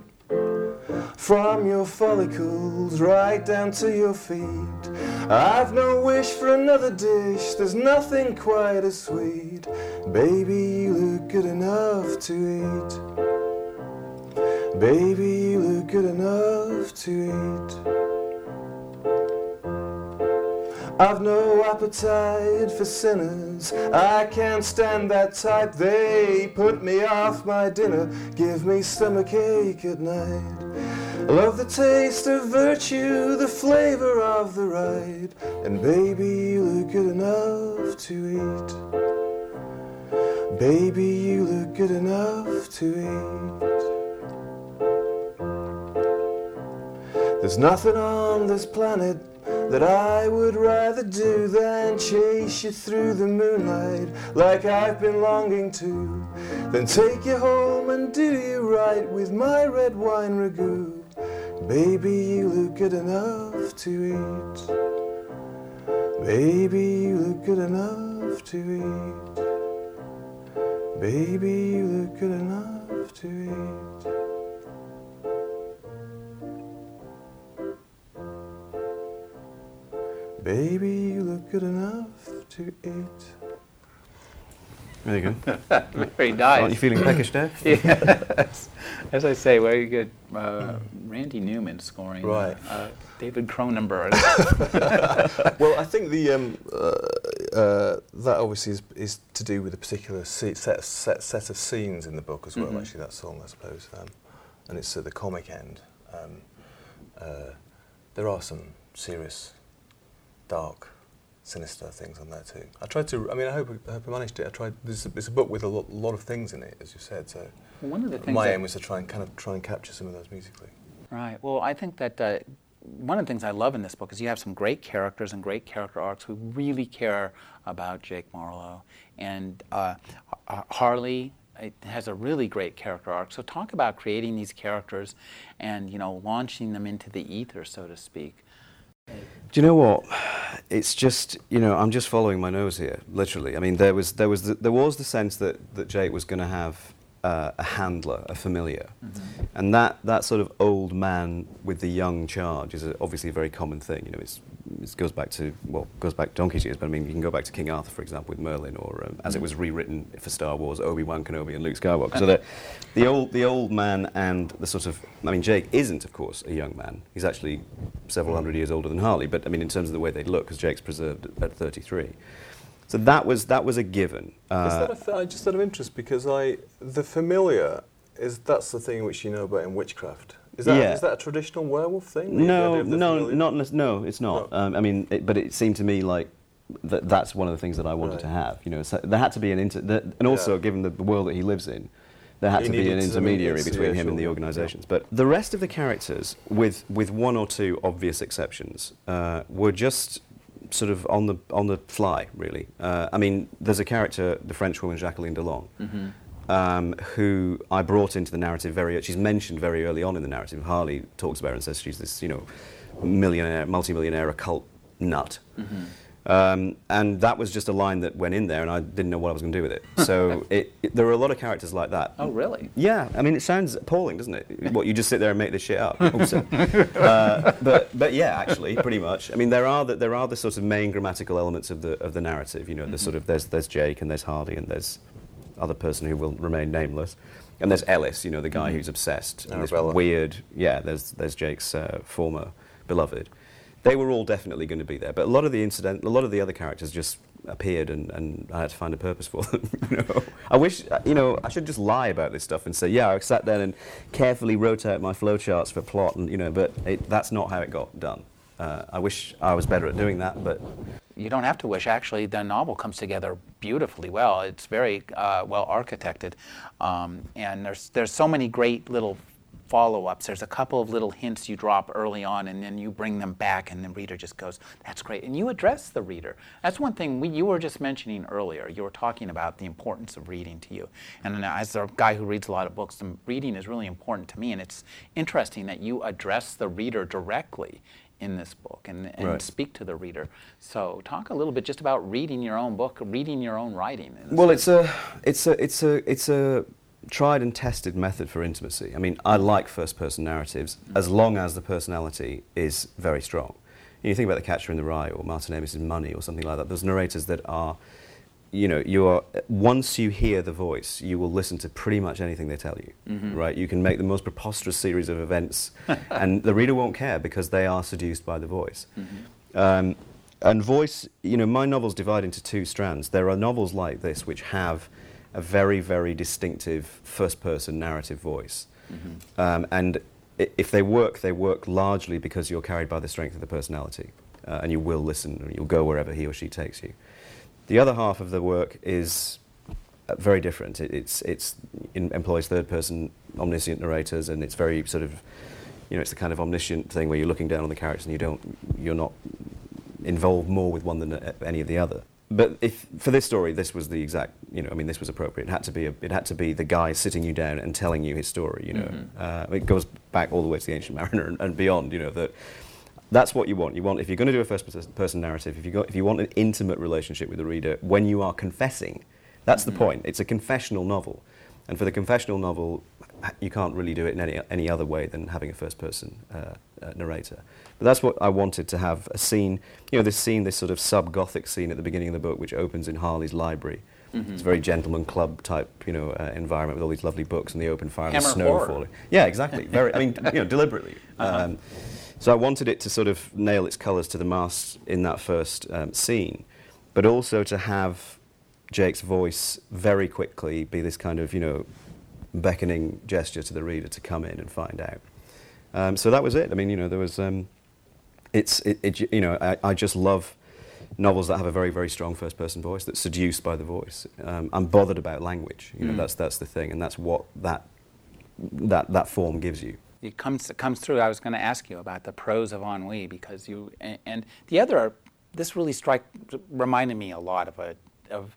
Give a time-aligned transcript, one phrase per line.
[1.16, 4.97] From your follicles right down to your feet.
[5.30, 9.68] I've no wish for another dish, there's nothing quite as sweet.
[10.10, 12.94] Baby, you look good enough to eat.
[14.80, 17.98] Baby, you look good enough to eat.
[20.98, 23.74] I've no appetite for sinners.
[23.92, 25.74] I can't stand that type.
[25.74, 30.57] They put me off my dinner, give me stomachache at night.
[31.28, 35.28] Love the taste of virtue, the flavor of the right.
[35.62, 38.72] And baby, you look good enough to eat.
[40.58, 43.60] Baby, you look good enough to eat.
[47.42, 49.18] There's nothing on this planet
[49.70, 55.70] that I would rather do than chase you through the moonlight like I've been longing
[55.72, 56.26] to.
[56.72, 60.97] Then take you home and do you right with my red wine ragout.
[61.66, 64.58] Baby, you look good enough to eat.
[66.24, 69.34] Baby, you look good enough to eat.
[71.00, 74.04] Baby, you look good enough to eat.
[80.42, 83.37] Baby, you look good enough to eat.
[85.10, 85.44] There good.
[85.68, 86.06] go.
[86.16, 87.50] Very Aren't you feeling peckish, now?
[87.64, 88.68] yes.
[89.12, 90.10] As I say, very good.
[90.34, 92.24] Uh, Randy Newman scoring.
[92.24, 92.56] Right.
[92.68, 94.12] Uh, David Cronenberg.
[95.58, 99.76] well, I think the um, uh, uh, that obviously is, is to do with a
[99.76, 102.68] particular se- set, set set of scenes in the book as well.
[102.68, 102.80] Mhm.
[102.80, 104.06] Actually, that song, I suppose, um,
[104.68, 105.80] and it's at the comic end.
[106.12, 106.42] Um,
[107.20, 107.52] uh,
[108.14, 109.54] there are some serious,
[110.48, 110.90] dark,
[111.48, 112.64] sinister things on there too.
[112.80, 113.30] I tried to.
[113.30, 114.46] I mean, I hope I hope I managed it.
[114.46, 114.74] I tried.
[114.84, 117.28] This it's a book with a lot, lot of things in it, as you said.
[117.28, 117.46] So
[117.80, 119.92] One of the things my aim was to try and kind of try and capture
[119.92, 120.68] some of those musically.
[121.10, 121.38] Right.
[121.42, 122.38] Well, I think that uh,
[122.82, 125.32] one of the things I love in this book is you have some great characters
[125.32, 127.32] and great character arcs who really care
[127.66, 128.82] about Jake Marlowe.
[129.16, 129.94] And uh,
[130.70, 133.32] Harley it has a really great character arc.
[133.32, 135.14] So talk about creating these characters
[135.58, 138.44] and you know launching them into the ether, so to speak.
[139.52, 140.04] Do you know what?
[140.70, 143.56] It's just you know I'm just following my nose here, literally.
[143.56, 146.24] I mean there was there was the, there was the sense that that Jake was
[146.24, 146.94] going to have
[147.24, 148.88] uh, a handler, a familiar,
[149.54, 153.32] and that that sort of old man with the young charge is a, obviously a
[153.32, 154.02] very common thing.
[154.06, 154.40] You know, it's,
[154.82, 157.30] it goes back to well goes back donkey's years, but I mean you can go
[157.30, 160.30] back to King Arthur for example with Merlin, or um, as it was rewritten for
[160.30, 162.18] Star Wars, Obi Wan Kenobi and Luke Skywalker.
[162.18, 162.42] So the
[162.94, 166.42] the old the old man and the sort of I mean Jake isn't of course
[166.46, 167.02] a young man.
[167.14, 167.60] He's actually
[168.08, 170.24] several hundred years older than Harley, but I mean in terms of the way they
[170.24, 172.10] look, because Jake's preserved at, at 33.
[172.88, 174.28] So that was that was a given.
[174.28, 177.84] Is Uh, that a th- I just out of interest because I the familiar
[178.18, 180.36] is that's the thing which you know about in witchcraft.
[180.58, 180.92] Is that Yeah.
[180.94, 182.36] is that a traditional werewolf thing?
[182.46, 183.36] no, idea of the no, familiar?
[183.36, 184.50] not nec- no, it's not.
[184.50, 184.56] No.
[184.58, 186.28] Um, I mean, it, but it seemed to me like
[186.84, 188.20] that that's one of the things that I wanted Right.
[188.22, 188.58] to have.
[188.64, 190.60] You know, so there had to be an inter, the, and also Yeah.
[190.60, 191.88] given the, the world that he lives in,
[192.40, 194.28] there had He to be an intermediary between yeah, him and the sure.
[194.30, 194.84] organisations.
[194.84, 199.72] But the rest of the characters, with with one or two obvious exceptions, uh, were
[199.72, 200.20] just
[200.70, 202.66] sort of on the on the fly, really.
[202.80, 205.68] Uh, I mean, there's a character, the French woman Jacqueline Delon.
[206.48, 209.00] Um, who I brought into the narrative very.
[209.02, 210.62] She's mentioned very early on in the narrative.
[210.64, 212.46] Harley talks about her and says she's this, you know,
[213.02, 214.66] millionaire, multimillionaire occult
[214.98, 215.38] nut.
[216.28, 219.18] Um, and that was just a line that went in there, and I didn't know
[219.18, 219.82] what I was going to do with it.
[220.04, 222.14] So it, it, there are a lot of characters like that.
[222.18, 222.68] Oh, really?
[222.76, 224.46] Yeah, I mean, it sounds appalling, doesn't it?
[224.78, 225.96] What you just sit there and make this shit up.
[226.98, 229.32] Uh, but but yeah, actually, pretty much.
[229.32, 231.92] I mean, there are the, there are the sort of main grammatical elements of the
[232.02, 232.68] of the narrative.
[232.68, 234.98] You know, the sort of there's there's Jake and there's Hardy and there's
[235.58, 237.16] other person who will remain nameless.
[237.60, 239.46] And there's Ellis, you know, the guy who's obsessed.
[239.46, 242.52] And this weird, yeah, there's, there's Jake's uh, former
[242.86, 243.28] beloved.
[243.82, 245.12] They were all definitely going to be there.
[245.12, 248.10] But a lot of the incident, a lot of the other characters just appeared and,
[248.10, 249.68] and I had to find a purpose for them.
[249.90, 250.22] you know?
[250.50, 253.18] I wish, you know, I should just lie about this stuff and say, yeah, I
[253.18, 253.74] sat down and
[254.12, 257.60] carefully wrote out my flowcharts for plot, and, you know, but it, that's not how
[257.60, 258.24] it got done.
[258.58, 260.60] Uh, I wish I was better at doing that, but
[261.18, 261.88] You don't have to wish.
[261.88, 264.42] Actually, the novel comes together beautifully well.
[264.42, 266.34] It's very uh, well architected,
[266.80, 269.16] um, and there's there's so many great little
[269.66, 270.26] follow-ups.
[270.26, 273.32] There's a couple of little hints you drop early on, and then you bring them
[273.32, 276.36] back, and the reader just goes, "That's great." And you address the reader.
[276.62, 278.68] That's one thing we, you were just mentioning earlier.
[278.68, 280.88] You were talking about the importance of reading to you,
[281.24, 284.38] and as a guy who reads a lot of books, reading is really important to
[284.38, 284.52] me.
[284.52, 284.84] And it's
[285.16, 287.82] interesting that you address the reader directly
[288.20, 289.42] in this book and, and Right.
[289.42, 290.28] speak to the reader.
[290.58, 294.16] So, talk a little bit just about reading your own book, reading your own writing.
[294.30, 296.64] Well, it's a, it's a, it's a, it's a
[297.10, 298.92] tried and tested method for intimacy.
[298.94, 303.54] I mean, I like first-person narratives as long as the personality is very strong.
[304.02, 306.56] You think about The Catcher in the Rye or Martin Amis's Money or something like
[306.56, 306.68] that.
[306.68, 307.76] Those narrators that are,
[308.50, 312.20] you know, you are once you hear the voice, you will listen to pretty much
[312.20, 312.92] anything they tell you.
[313.36, 313.56] Right?
[313.56, 315.72] You can make the most preposterous series of events,
[316.10, 318.86] and the reader won't care because they are seduced by the voice.
[319.54, 319.96] Um,
[320.40, 323.08] and voice, you know, my novels divide into two strands.
[323.08, 324.88] There are novels like this which have
[325.34, 328.66] a very, very distinctive first person narrative voice.
[329.36, 329.98] Um, and
[330.40, 333.46] i- if they work, they work largely because you're carried by the strength of the
[333.46, 334.10] personality.
[334.46, 336.92] Uh, and you will listen, and you'll go wherever he or she takes you.
[337.68, 339.38] The other half of the work is
[340.08, 340.80] uh, very different.
[340.80, 341.56] It, it's, it's
[341.94, 345.22] in, employs third person omniscient narrators, and it's very sort of,
[345.90, 348.06] you know, it's the kind of omniscient thing where you're looking down on the characters
[348.06, 349.12] and you don't, you're not
[350.04, 352.02] involved more with one than uh, any of the other.
[352.30, 355.08] But if for this story, this was the exact, you know, I mean, this was
[355.08, 355.48] appropriate.
[355.48, 357.74] It had to be, a, it had to be the guy sitting you down and
[357.74, 358.64] telling you his story.
[358.66, 361.56] You know, uh, it goes back all the way to the Ancient Mariner and, and
[361.56, 361.92] beyond.
[361.92, 362.34] You know that
[363.10, 363.74] that's what you want.
[363.74, 366.04] You want if you're going to do a first-person narrative, if you got, if you
[366.04, 369.04] want an intimate relationship with the reader when you are confessing,
[369.44, 370.02] that's the point.
[370.04, 371.22] It's a confessional novel,
[371.68, 372.82] and for the confessional novel,
[373.40, 376.16] you can't really do it in any any other way than having a first person
[376.34, 377.42] uh, uh, narrator.
[377.78, 379.60] But that's what I wanted to have a scene.
[379.90, 382.20] You know, this scene, this sort of sub gothic scene at the beginning of the
[382.20, 383.82] book, which opens in Harley's library.
[384.14, 387.52] It's a very gentleman club type, you know, uh, environment with all these lovely books
[387.52, 388.66] and the open fire and the snow horror.
[388.66, 388.88] falling.
[389.10, 389.66] Yeah, exactly.
[389.66, 389.94] Very.
[389.94, 390.94] I mean, you know, deliberately.
[391.18, 391.58] Um,
[392.18, 395.20] so I wanted it to sort of nail its colours to the mast in that
[395.20, 396.44] first um, scene,
[396.94, 398.18] but also to have
[398.72, 401.66] Jake's voice very quickly be this kind of, you know,
[402.34, 405.00] beckoning gesture to the reader to come in and find out.
[405.74, 406.50] Um, so that was it.
[406.50, 407.18] I mean, you know, there was.
[407.18, 407.48] Um,
[408.34, 410.36] it's it, it, you know I, I just love
[410.98, 414.06] novels that have a very very strong first person voice that's seduced by the voice.
[414.22, 415.72] Um, I'm bothered about language.
[415.78, 415.96] You know, Mm.
[415.96, 417.66] that's that's the thing, and that's what that
[418.38, 419.78] that that form gives you.
[420.02, 421.00] It comes it comes through.
[421.00, 424.26] I was going to ask you about the pros of ennui because you and, and
[424.48, 424.94] the other.
[425.34, 426.04] This really strike
[426.50, 427.76] reminded me a lot of a
[428.10, 428.36] of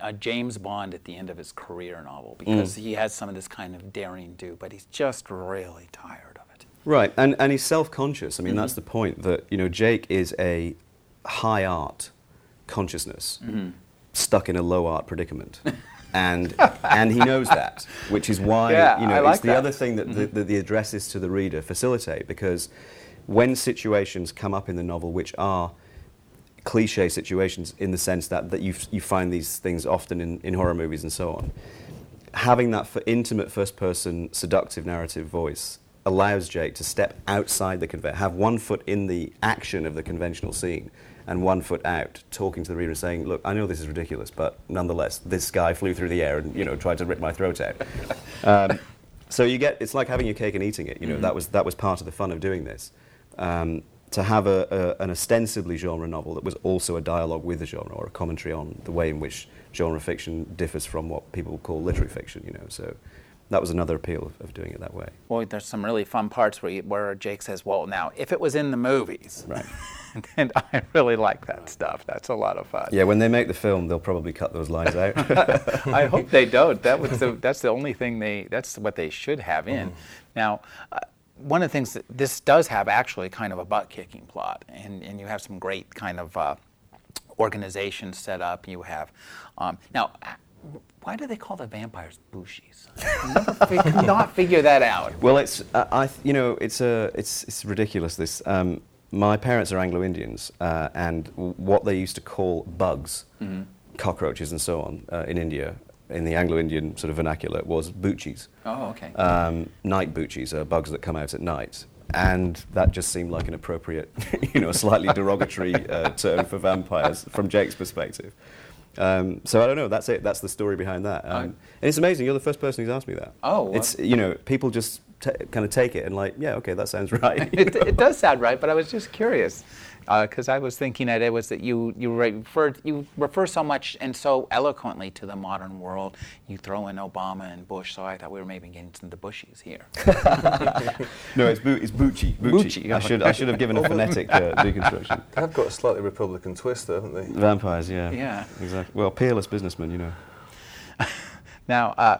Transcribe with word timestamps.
a 0.00 0.12
James 0.12 0.58
Bond 0.58 0.94
at 0.94 1.04
the 1.04 1.16
end 1.16 1.30
of 1.30 1.36
his 1.36 1.52
career 1.52 2.02
novel 2.04 2.34
mm. 2.34 2.38
because 2.38 2.74
he 2.74 2.94
has 2.94 3.14
some 3.14 3.28
of 3.28 3.34
this 3.34 3.48
kind 3.48 3.74
of 3.74 3.92
daring 3.92 4.34
do, 4.34 4.56
but 4.58 4.72
he's 4.72 4.86
just 4.86 5.30
really 5.30 5.88
tired 5.92 6.38
of 6.40 6.54
it. 6.54 6.66
Right, 6.84 7.12
and 7.16 7.34
and 7.38 7.52
he's 7.52 7.64
self-conscious. 7.64 8.38
I 8.40 8.42
mean, 8.42 8.56
that's 8.56 8.72
mm-hmm. 8.72 8.80
the 8.80 8.90
point. 8.90 9.22
That 9.22 9.44
you 9.50 9.58
know, 9.58 9.68
Jake 9.68 10.06
is 10.08 10.34
a 10.38 10.76
high 11.24 11.64
art 11.64 12.10
consciousness 12.66 13.40
mm-hmm. 13.42 13.70
stuck 14.12 14.48
in 14.48 14.56
a 14.56 14.62
low 14.62 14.86
art 14.86 15.06
predicament, 15.06 15.60
and 16.16 16.54
and 16.82 17.12
he 17.12 17.18
knows 17.18 17.48
that, 17.48 17.86
which 18.08 18.30
is 18.30 18.40
why 18.40 18.72
Yeah, 18.72 19.00
you 19.00 19.06
know 19.06 19.22
like 19.22 19.34
it's 19.34 19.42
the 19.42 19.48
that. 19.48 19.58
other 19.58 19.72
thing 19.72 19.96
that 19.96 20.08
the, 20.08 20.22
mm-hmm. 20.26 20.34
that 20.34 20.46
the 20.46 20.56
addresses 20.56 21.08
to 21.08 21.18
the 21.18 21.30
reader 21.30 21.60
facilitate 21.60 22.26
because 22.26 22.68
when 23.26 23.54
situations 23.54 24.32
come 24.32 24.54
up 24.54 24.68
in 24.68 24.76
the 24.76 24.82
novel 24.82 25.12
which 25.12 25.34
are 25.36 25.72
cliche 26.64 27.08
situations 27.08 27.74
in 27.78 27.92
the 27.92 27.98
sense 27.98 28.28
that, 28.28 28.50
that 28.50 28.60
you, 28.60 28.74
you 28.90 29.00
find 29.00 29.32
these 29.32 29.58
things 29.58 29.86
often 29.86 30.20
in, 30.20 30.40
in 30.42 30.52
horror 30.54 30.74
movies 30.74 31.02
and 31.02 31.12
so 31.12 31.32
on. 31.32 31.52
Having 32.34 32.72
that 32.72 32.86
for 32.86 33.02
intimate 33.06 33.50
first 33.50 33.76
person 33.76 34.32
seductive 34.32 34.84
narrative 34.84 35.28
voice 35.28 35.78
allows 36.04 36.48
Jake 36.48 36.74
to 36.74 36.84
step 36.84 37.18
outside 37.26 37.80
the 37.80 37.86
convention, 37.86 38.18
have 38.18 38.34
one 38.34 38.58
foot 38.58 38.82
in 38.86 39.06
the 39.06 39.32
action 39.42 39.86
of 39.86 39.94
the 39.94 40.02
conventional 40.02 40.52
scene 40.52 40.90
and 41.26 41.42
one 41.42 41.60
foot 41.60 41.84
out, 41.84 42.22
talking 42.30 42.62
to 42.62 42.70
the 42.70 42.76
reader 42.76 42.90
and 42.90 42.98
saying, 42.98 43.26
look, 43.26 43.40
I 43.44 43.52
know 43.52 43.66
this 43.66 43.80
is 43.80 43.88
ridiculous, 43.88 44.30
but 44.30 44.58
nonetheless, 44.68 45.18
this 45.18 45.50
guy 45.50 45.74
flew 45.74 45.92
through 45.92 46.08
the 46.08 46.22
air 46.22 46.38
and, 46.38 46.54
you 46.54 46.64
know, 46.64 46.76
tried 46.76 46.98
to 46.98 47.04
rip 47.04 47.18
my 47.18 47.32
throat 47.32 47.60
out. 47.60 47.76
Um, 48.44 48.78
so 49.28 49.42
you 49.44 49.58
get, 49.58 49.78
it's 49.80 49.94
like 49.94 50.06
having 50.06 50.26
your 50.26 50.34
cake 50.34 50.54
and 50.54 50.62
eating 50.62 50.86
it. 50.86 50.98
You 51.00 51.08
know, 51.08 51.16
that, 51.18 51.34
was, 51.34 51.48
that 51.48 51.64
was 51.64 51.74
part 51.74 52.00
of 52.00 52.04
the 52.04 52.12
fun 52.12 52.30
of 52.30 52.38
doing 52.38 52.62
this. 52.62 52.92
Um, 53.38 53.82
to 54.10 54.22
have 54.22 54.46
a, 54.46 54.96
a, 54.98 55.02
an 55.02 55.10
ostensibly 55.10 55.76
genre 55.76 56.06
novel 56.06 56.34
that 56.34 56.44
was 56.44 56.54
also 56.62 56.96
a 56.96 57.00
dialogue 57.00 57.42
with 57.42 57.58
the 57.58 57.66
genre 57.66 57.92
or 57.94 58.06
a 58.06 58.10
commentary 58.10 58.52
on 58.52 58.80
the 58.84 58.92
way 58.92 59.08
in 59.08 59.18
which 59.18 59.48
genre 59.74 60.00
fiction 60.00 60.44
differs 60.56 60.86
from 60.86 61.08
what 61.08 61.32
people 61.32 61.58
call 61.58 61.82
literary 61.82 62.08
fiction, 62.08 62.42
you 62.46 62.52
know. 62.52 62.66
So 62.68 62.94
that 63.50 63.60
was 63.60 63.70
another 63.70 63.96
appeal 63.96 64.26
of, 64.26 64.40
of 64.40 64.54
doing 64.54 64.72
it 64.72 64.80
that 64.80 64.94
way. 64.94 65.08
Boy, 65.28 65.44
there's 65.44 65.64
some 65.64 65.84
really 65.84 66.04
fun 66.04 66.28
parts 66.28 66.62
where, 66.62 66.72
you, 66.72 66.82
where 66.82 67.14
Jake 67.14 67.42
says, 67.42 67.64
"Well, 67.64 67.86
now 67.86 68.10
if 68.16 68.32
it 68.32 68.40
was 68.40 68.54
in 68.54 68.70
the 68.70 68.76
movies," 68.76 69.44
Right. 69.46 69.66
and 70.36 70.52
I 70.56 70.82
really 70.94 71.16
like 71.16 71.46
that 71.46 71.68
stuff. 71.68 72.04
That's 72.06 72.28
a 72.28 72.34
lot 72.34 72.56
of 72.56 72.66
fun. 72.66 72.88
Yeah, 72.92 73.04
when 73.04 73.18
they 73.18 73.28
make 73.28 73.48
the 73.48 73.54
film, 73.54 73.86
they'll 73.88 73.98
probably 73.98 74.32
cut 74.32 74.52
those 74.52 74.70
lines 74.70 74.96
out. 74.96 75.16
I 75.86 76.06
hope 76.06 76.30
they 76.30 76.46
don't. 76.46 76.82
That 76.82 76.98
was 76.98 77.18
the, 77.20 77.32
that's 77.32 77.60
the 77.60 77.68
only 77.68 77.92
thing 77.92 78.18
they. 78.18 78.48
That's 78.50 78.78
what 78.78 78.96
they 78.96 79.10
should 79.10 79.40
have 79.40 79.68
in. 79.68 79.92
Now, 80.34 80.62
uh, 80.90 81.00
one 81.36 81.62
of 81.62 81.70
the 81.70 81.72
things 81.72 81.92
that 81.92 82.04
this 82.08 82.40
does 82.40 82.66
have 82.68 82.88
actually 82.88 83.28
kind 83.28 83.52
of 83.52 83.58
a 83.58 83.64
butt 83.64 83.90
kicking 83.90 84.26
plot, 84.26 84.64
and 84.68 85.02
and 85.02 85.20
you 85.20 85.26
have 85.26 85.42
some 85.42 85.58
great 85.58 85.94
kind 85.94 86.18
of. 86.18 86.36
Uh, 86.36 86.56
organizations 87.38 88.16
set 88.16 88.40
up. 88.40 88.66
You 88.66 88.82
have 88.82 89.12
um, 89.58 89.78
now. 89.92 90.12
Why 91.06 91.14
do 91.14 91.28
they 91.28 91.36
call 91.36 91.56
the 91.56 91.68
vampires 91.68 92.18
bushies? 92.32 92.88
I 93.60 93.80
could 93.80 94.04
not 94.04 94.34
figure 94.34 94.60
that 94.62 94.82
out. 94.82 95.16
Well, 95.22 95.36
it's 95.38 95.62
uh, 95.72 95.86
I 95.92 96.08
th- 96.08 96.18
you 96.24 96.32
know 96.32 96.58
it's 96.60 96.80
a 96.80 97.12
it's 97.14 97.44
it's 97.44 97.64
ridiculous. 97.64 98.16
This 98.16 98.42
um, 98.44 98.82
my 99.12 99.36
parents 99.36 99.70
are 99.70 99.78
Anglo 99.78 100.02
Indians, 100.02 100.50
uh, 100.60 100.88
and 100.94 101.28
what 101.36 101.84
they 101.84 101.96
used 101.96 102.16
to 102.16 102.20
call 102.20 102.64
bugs, 102.64 103.26
cockroaches, 103.98 104.50
and 104.50 104.60
so 104.60 104.82
on 104.82 105.06
uh, 105.12 105.26
in 105.28 105.38
India, 105.38 105.76
in 106.10 106.24
the 106.24 106.34
Anglo 106.34 106.58
Indian 106.58 106.96
sort 106.96 107.10
of 107.10 107.16
vernacular, 107.16 107.62
was 107.64 107.92
buchis. 107.92 108.48
Oh, 108.64 108.86
okay. 108.86 109.12
Um, 109.14 109.70
night 109.84 110.12
buchis 110.12 110.52
are 110.52 110.64
bugs 110.64 110.90
that 110.90 111.02
come 111.02 111.14
out 111.14 111.34
at 111.34 111.40
night. 111.40 111.84
And 112.14 112.64
that 112.72 112.92
just 112.92 113.10
seemed 113.10 113.32
like 113.32 113.48
an 113.48 113.54
appropriate, 113.54 114.12
you 114.54 114.60
know, 114.60 114.70
slightly 114.70 115.08
derogatory 115.12 115.74
uh, 115.88 116.10
term 116.10 116.46
for 116.46 116.56
vampires 116.56 117.26
from 117.30 117.48
Jake's 117.48 117.74
perspective. 117.74 118.32
Um, 118.98 119.40
so 119.44 119.62
I 119.62 119.66
don't 119.66 119.76
know. 119.76 119.88
That's 119.88 120.08
it. 120.08 120.22
That's 120.22 120.40
the 120.40 120.48
story 120.48 120.76
behind 120.76 121.04
that. 121.04 121.24
Um, 121.24 121.42
and 121.42 121.56
it's 121.82 121.98
amazing. 121.98 122.24
You're 122.26 122.34
the 122.34 122.40
first 122.40 122.60
person 122.60 122.84
who's 122.84 122.92
asked 122.92 123.08
me 123.08 123.14
that. 123.14 123.34
Oh, 123.42 123.64
well. 123.64 123.76
it's 123.76 123.98
you 123.98 124.16
know, 124.16 124.34
people 124.44 124.70
just 124.70 125.00
t- 125.20 125.30
kind 125.50 125.64
of 125.64 125.70
take 125.70 125.94
it 125.96 126.04
and 126.04 126.14
like, 126.14 126.34
yeah, 126.38 126.54
okay, 126.54 126.74
that 126.74 126.88
sounds 126.88 127.12
right. 127.22 127.48
it, 127.52 127.74
it 127.76 127.96
does 127.96 128.16
sound 128.18 128.40
right, 128.40 128.60
but 128.60 128.70
I 128.70 128.74
was 128.74 128.90
just 128.90 129.12
curious 129.12 129.64
because 130.06 130.48
I 130.48 130.58
was 130.58 130.76
thinking 130.78 131.08
that 131.08 131.22
it 131.22 131.32
was 131.32 131.48
that 131.48 131.60
you 131.60 131.94
you 131.96 132.14
refer 132.14 132.72
you 132.84 133.06
refer 133.16 133.46
so 133.46 133.62
much 133.64 133.96
and 134.00 134.14
so 134.14 134.46
eloquently 134.50 135.10
to 135.12 135.26
the 135.26 135.36
modern 135.36 135.80
world. 135.80 136.16
You 136.48 136.58
throw 136.58 136.88
in 136.88 136.96
Obama 136.96 137.52
and 137.52 137.66
Bush, 137.66 137.94
so 137.94 138.04
I 138.04 138.16
thought 138.16 138.30
we 138.30 138.38
were 138.38 138.46
maybe 138.46 138.68
getting 138.68 138.90
to 138.92 139.06
the 139.06 139.16
Bushies 139.16 139.60
here. 139.60 139.86
no, 141.36 141.46
it's 141.48 141.60
bu- 141.60 141.78
it's 141.82 141.90
Bucci. 141.90 142.34
Bucci, 142.36 142.92
I 142.92 142.98
should 143.00 143.22
I 143.22 143.32
should 143.32 143.48
have 143.48 143.58
given 143.58 143.76
a 143.76 143.88
phonetic 143.88 144.32
uh, 144.32 144.54
deconstruction. 144.62 145.22
They 145.34 145.40
have 145.40 145.52
got 145.52 145.66
a 145.66 145.70
slightly 145.70 146.00
Republican 146.00 146.54
twist, 146.54 146.86
though, 146.86 146.94
haven't 146.94 147.14
they? 147.14 147.40
Vampires, 147.40 147.90
yeah. 147.90 148.10
Yeah. 148.10 148.44
Exactly. 148.60 148.92
Well, 148.98 149.10
peerless 149.10 149.46
businessmen, 149.46 149.90
you 149.90 149.98
know. 149.98 150.12
Now, 151.68 151.90
uh, 151.98 152.18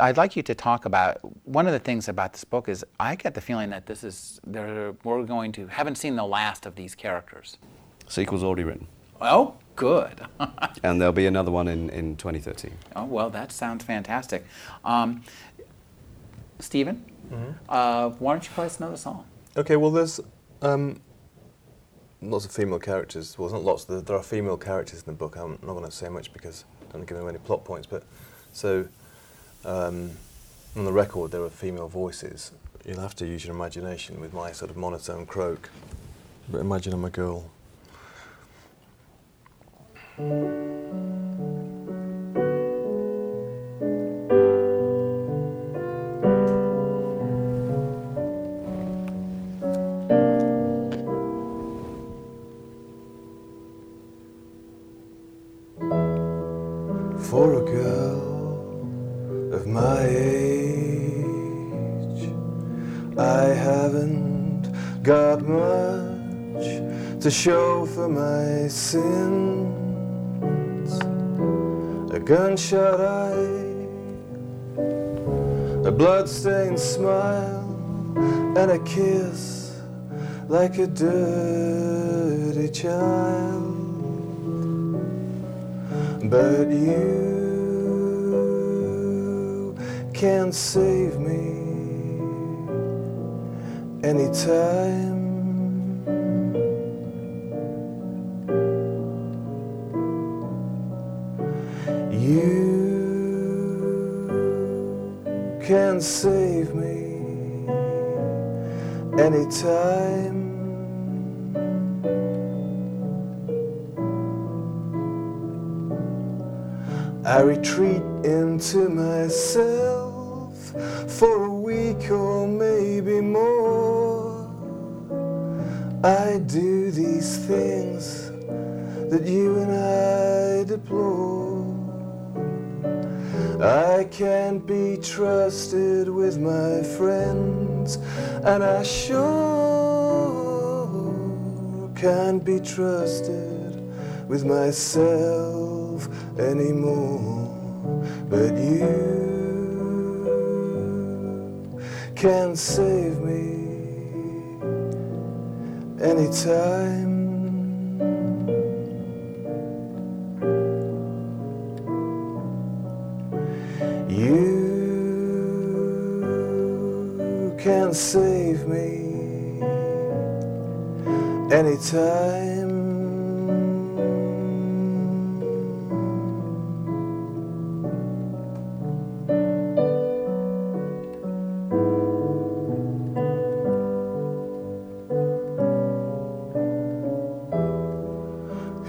I'd 0.00 0.16
like 0.16 0.36
you 0.36 0.42
to 0.44 0.54
talk 0.54 0.84
about 0.84 1.18
one 1.46 1.66
of 1.66 1.72
the 1.72 1.78
things 1.78 2.08
about 2.08 2.32
this 2.32 2.44
book 2.44 2.68
is 2.68 2.84
I 2.98 3.14
get 3.14 3.34
the 3.34 3.40
feeling 3.40 3.70
that 3.70 3.86
this 3.86 4.02
is 4.04 4.40
there, 4.46 4.94
we're 5.04 5.24
going 5.24 5.52
to 5.52 5.66
haven't 5.66 5.96
seen 5.96 6.16
the 6.16 6.24
last 6.24 6.66
of 6.66 6.76
these 6.76 6.94
characters. 6.94 7.58
Sequel's 8.08 8.42
already 8.42 8.64
written, 8.64 8.86
Oh, 9.20 9.54
good. 9.76 10.20
and 10.82 11.00
there'll 11.00 11.12
be 11.12 11.26
another 11.26 11.50
one 11.50 11.68
in, 11.68 11.90
in 11.90 12.16
2013. 12.16 12.72
oh 12.96 13.04
well, 13.04 13.30
that 13.30 13.52
sounds 13.52 13.84
fantastic. 13.84 14.44
Um, 14.84 15.22
Stephen, 16.58 17.04
uh, 17.68 18.10
why 18.10 18.34
don't 18.34 18.44
you 18.44 18.50
play 18.54 18.66
us 18.66 18.78
another 18.78 18.96
song? 18.96 19.24
Okay, 19.56 19.76
well, 19.76 19.90
there's 19.90 20.20
um, 20.62 21.00
lots 22.20 22.44
of 22.44 22.52
female 22.52 22.78
characters. 22.78 23.38
Well, 23.38 23.50
not 23.50 23.62
lots. 23.62 23.84
There, 23.84 24.00
there 24.00 24.16
are 24.16 24.22
female 24.22 24.56
characters 24.56 25.00
in 25.00 25.06
the 25.06 25.12
book. 25.12 25.36
I'm 25.36 25.52
not 25.62 25.74
going 25.74 25.84
to 25.84 25.90
say 25.90 26.08
much 26.08 26.32
because 26.32 26.64
I 26.80 26.84
don't 26.84 27.00
want 27.00 27.08
give 27.08 27.18
away 27.18 27.30
any 27.30 27.38
plot 27.38 27.64
points. 27.64 27.86
But 27.86 28.04
so 28.52 28.86
um, 29.64 30.12
on 30.76 30.84
the 30.84 30.92
record, 30.92 31.30
there 31.30 31.42
are 31.42 31.50
female 31.50 31.88
voices. 31.88 32.52
You'll 32.84 33.00
have 33.00 33.14
to 33.16 33.26
use 33.26 33.44
your 33.44 33.54
imagination 33.54 34.20
with 34.20 34.32
my 34.32 34.52
sort 34.52 34.70
of 34.70 34.76
monotone 34.76 35.26
croak. 35.26 35.70
But 36.48 36.58
imagine 36.58 36.92
I'm 36.92 37.04
a 37.04 37.10
girl. 37.10 37.50
To 67.22 67.30
show 67.30 67.86
for 67.86 68.08
my 68.08 68.66
sins. 68.66 69.70
A 72.12 72.18
gunshot 72.18 73.00
eye, 73.00 73.86
a 75.86 75.92
bloodstained 75.92 76.80
smile, 76.80 77.62
and 78.56 78.72
a 78.72 78.78
kiss 78.80 79.80
like 80.48 80.78
a 80.78 80.88
dirty 80.88 82.68
child. 82.68 83.78
But 86.28 86.70
you 86.72 87.36
can't 90.12 90.52
save 90.52 91.20
me 91.20 92.18
anytime. 94.02 95.11
Save 106.02 106.74
me 106.74 107.12
anytime. 109.22 110.42
I 117.24 117.40
retreat 117.40 118.02
into 118.24 118.88
myself 118.88 120.56
for 121.06 121.44
a 121.44 121.54
week 121.54 122.10
or 122.10 122.48
maybe 122.48 123.20
more. 123.20 124.50
I 126.02 126.40
do 126.46 126.90
these 126.90 127.38
things 127.46 128.30
that 129.08 129.24
you 129.24 129.56
and 129.58 129.70
I 129.70 130.64
deplore. 130.64 131.42
I 133.62 134.04
can't 134.10 134.66
be 134.66 134.96
trusted 134.96 135.71
my 136.42 136.82
friends, 136.82 137.98
and 138.44 138.62
I 138.64 138.82
sure 138.82 139.22
can't 141.94 142.44
be 142.44 142.58
trusted 142.58 143.80
with 144.28 144.44
myself 144.44 146.08
anymore. 146.38 147.48
But 148.28 148.56
you 148.56 149.12
can 152.16 152.56
save 152.56 153.20
me 153.20 153.58
anytime. 156.02 157.11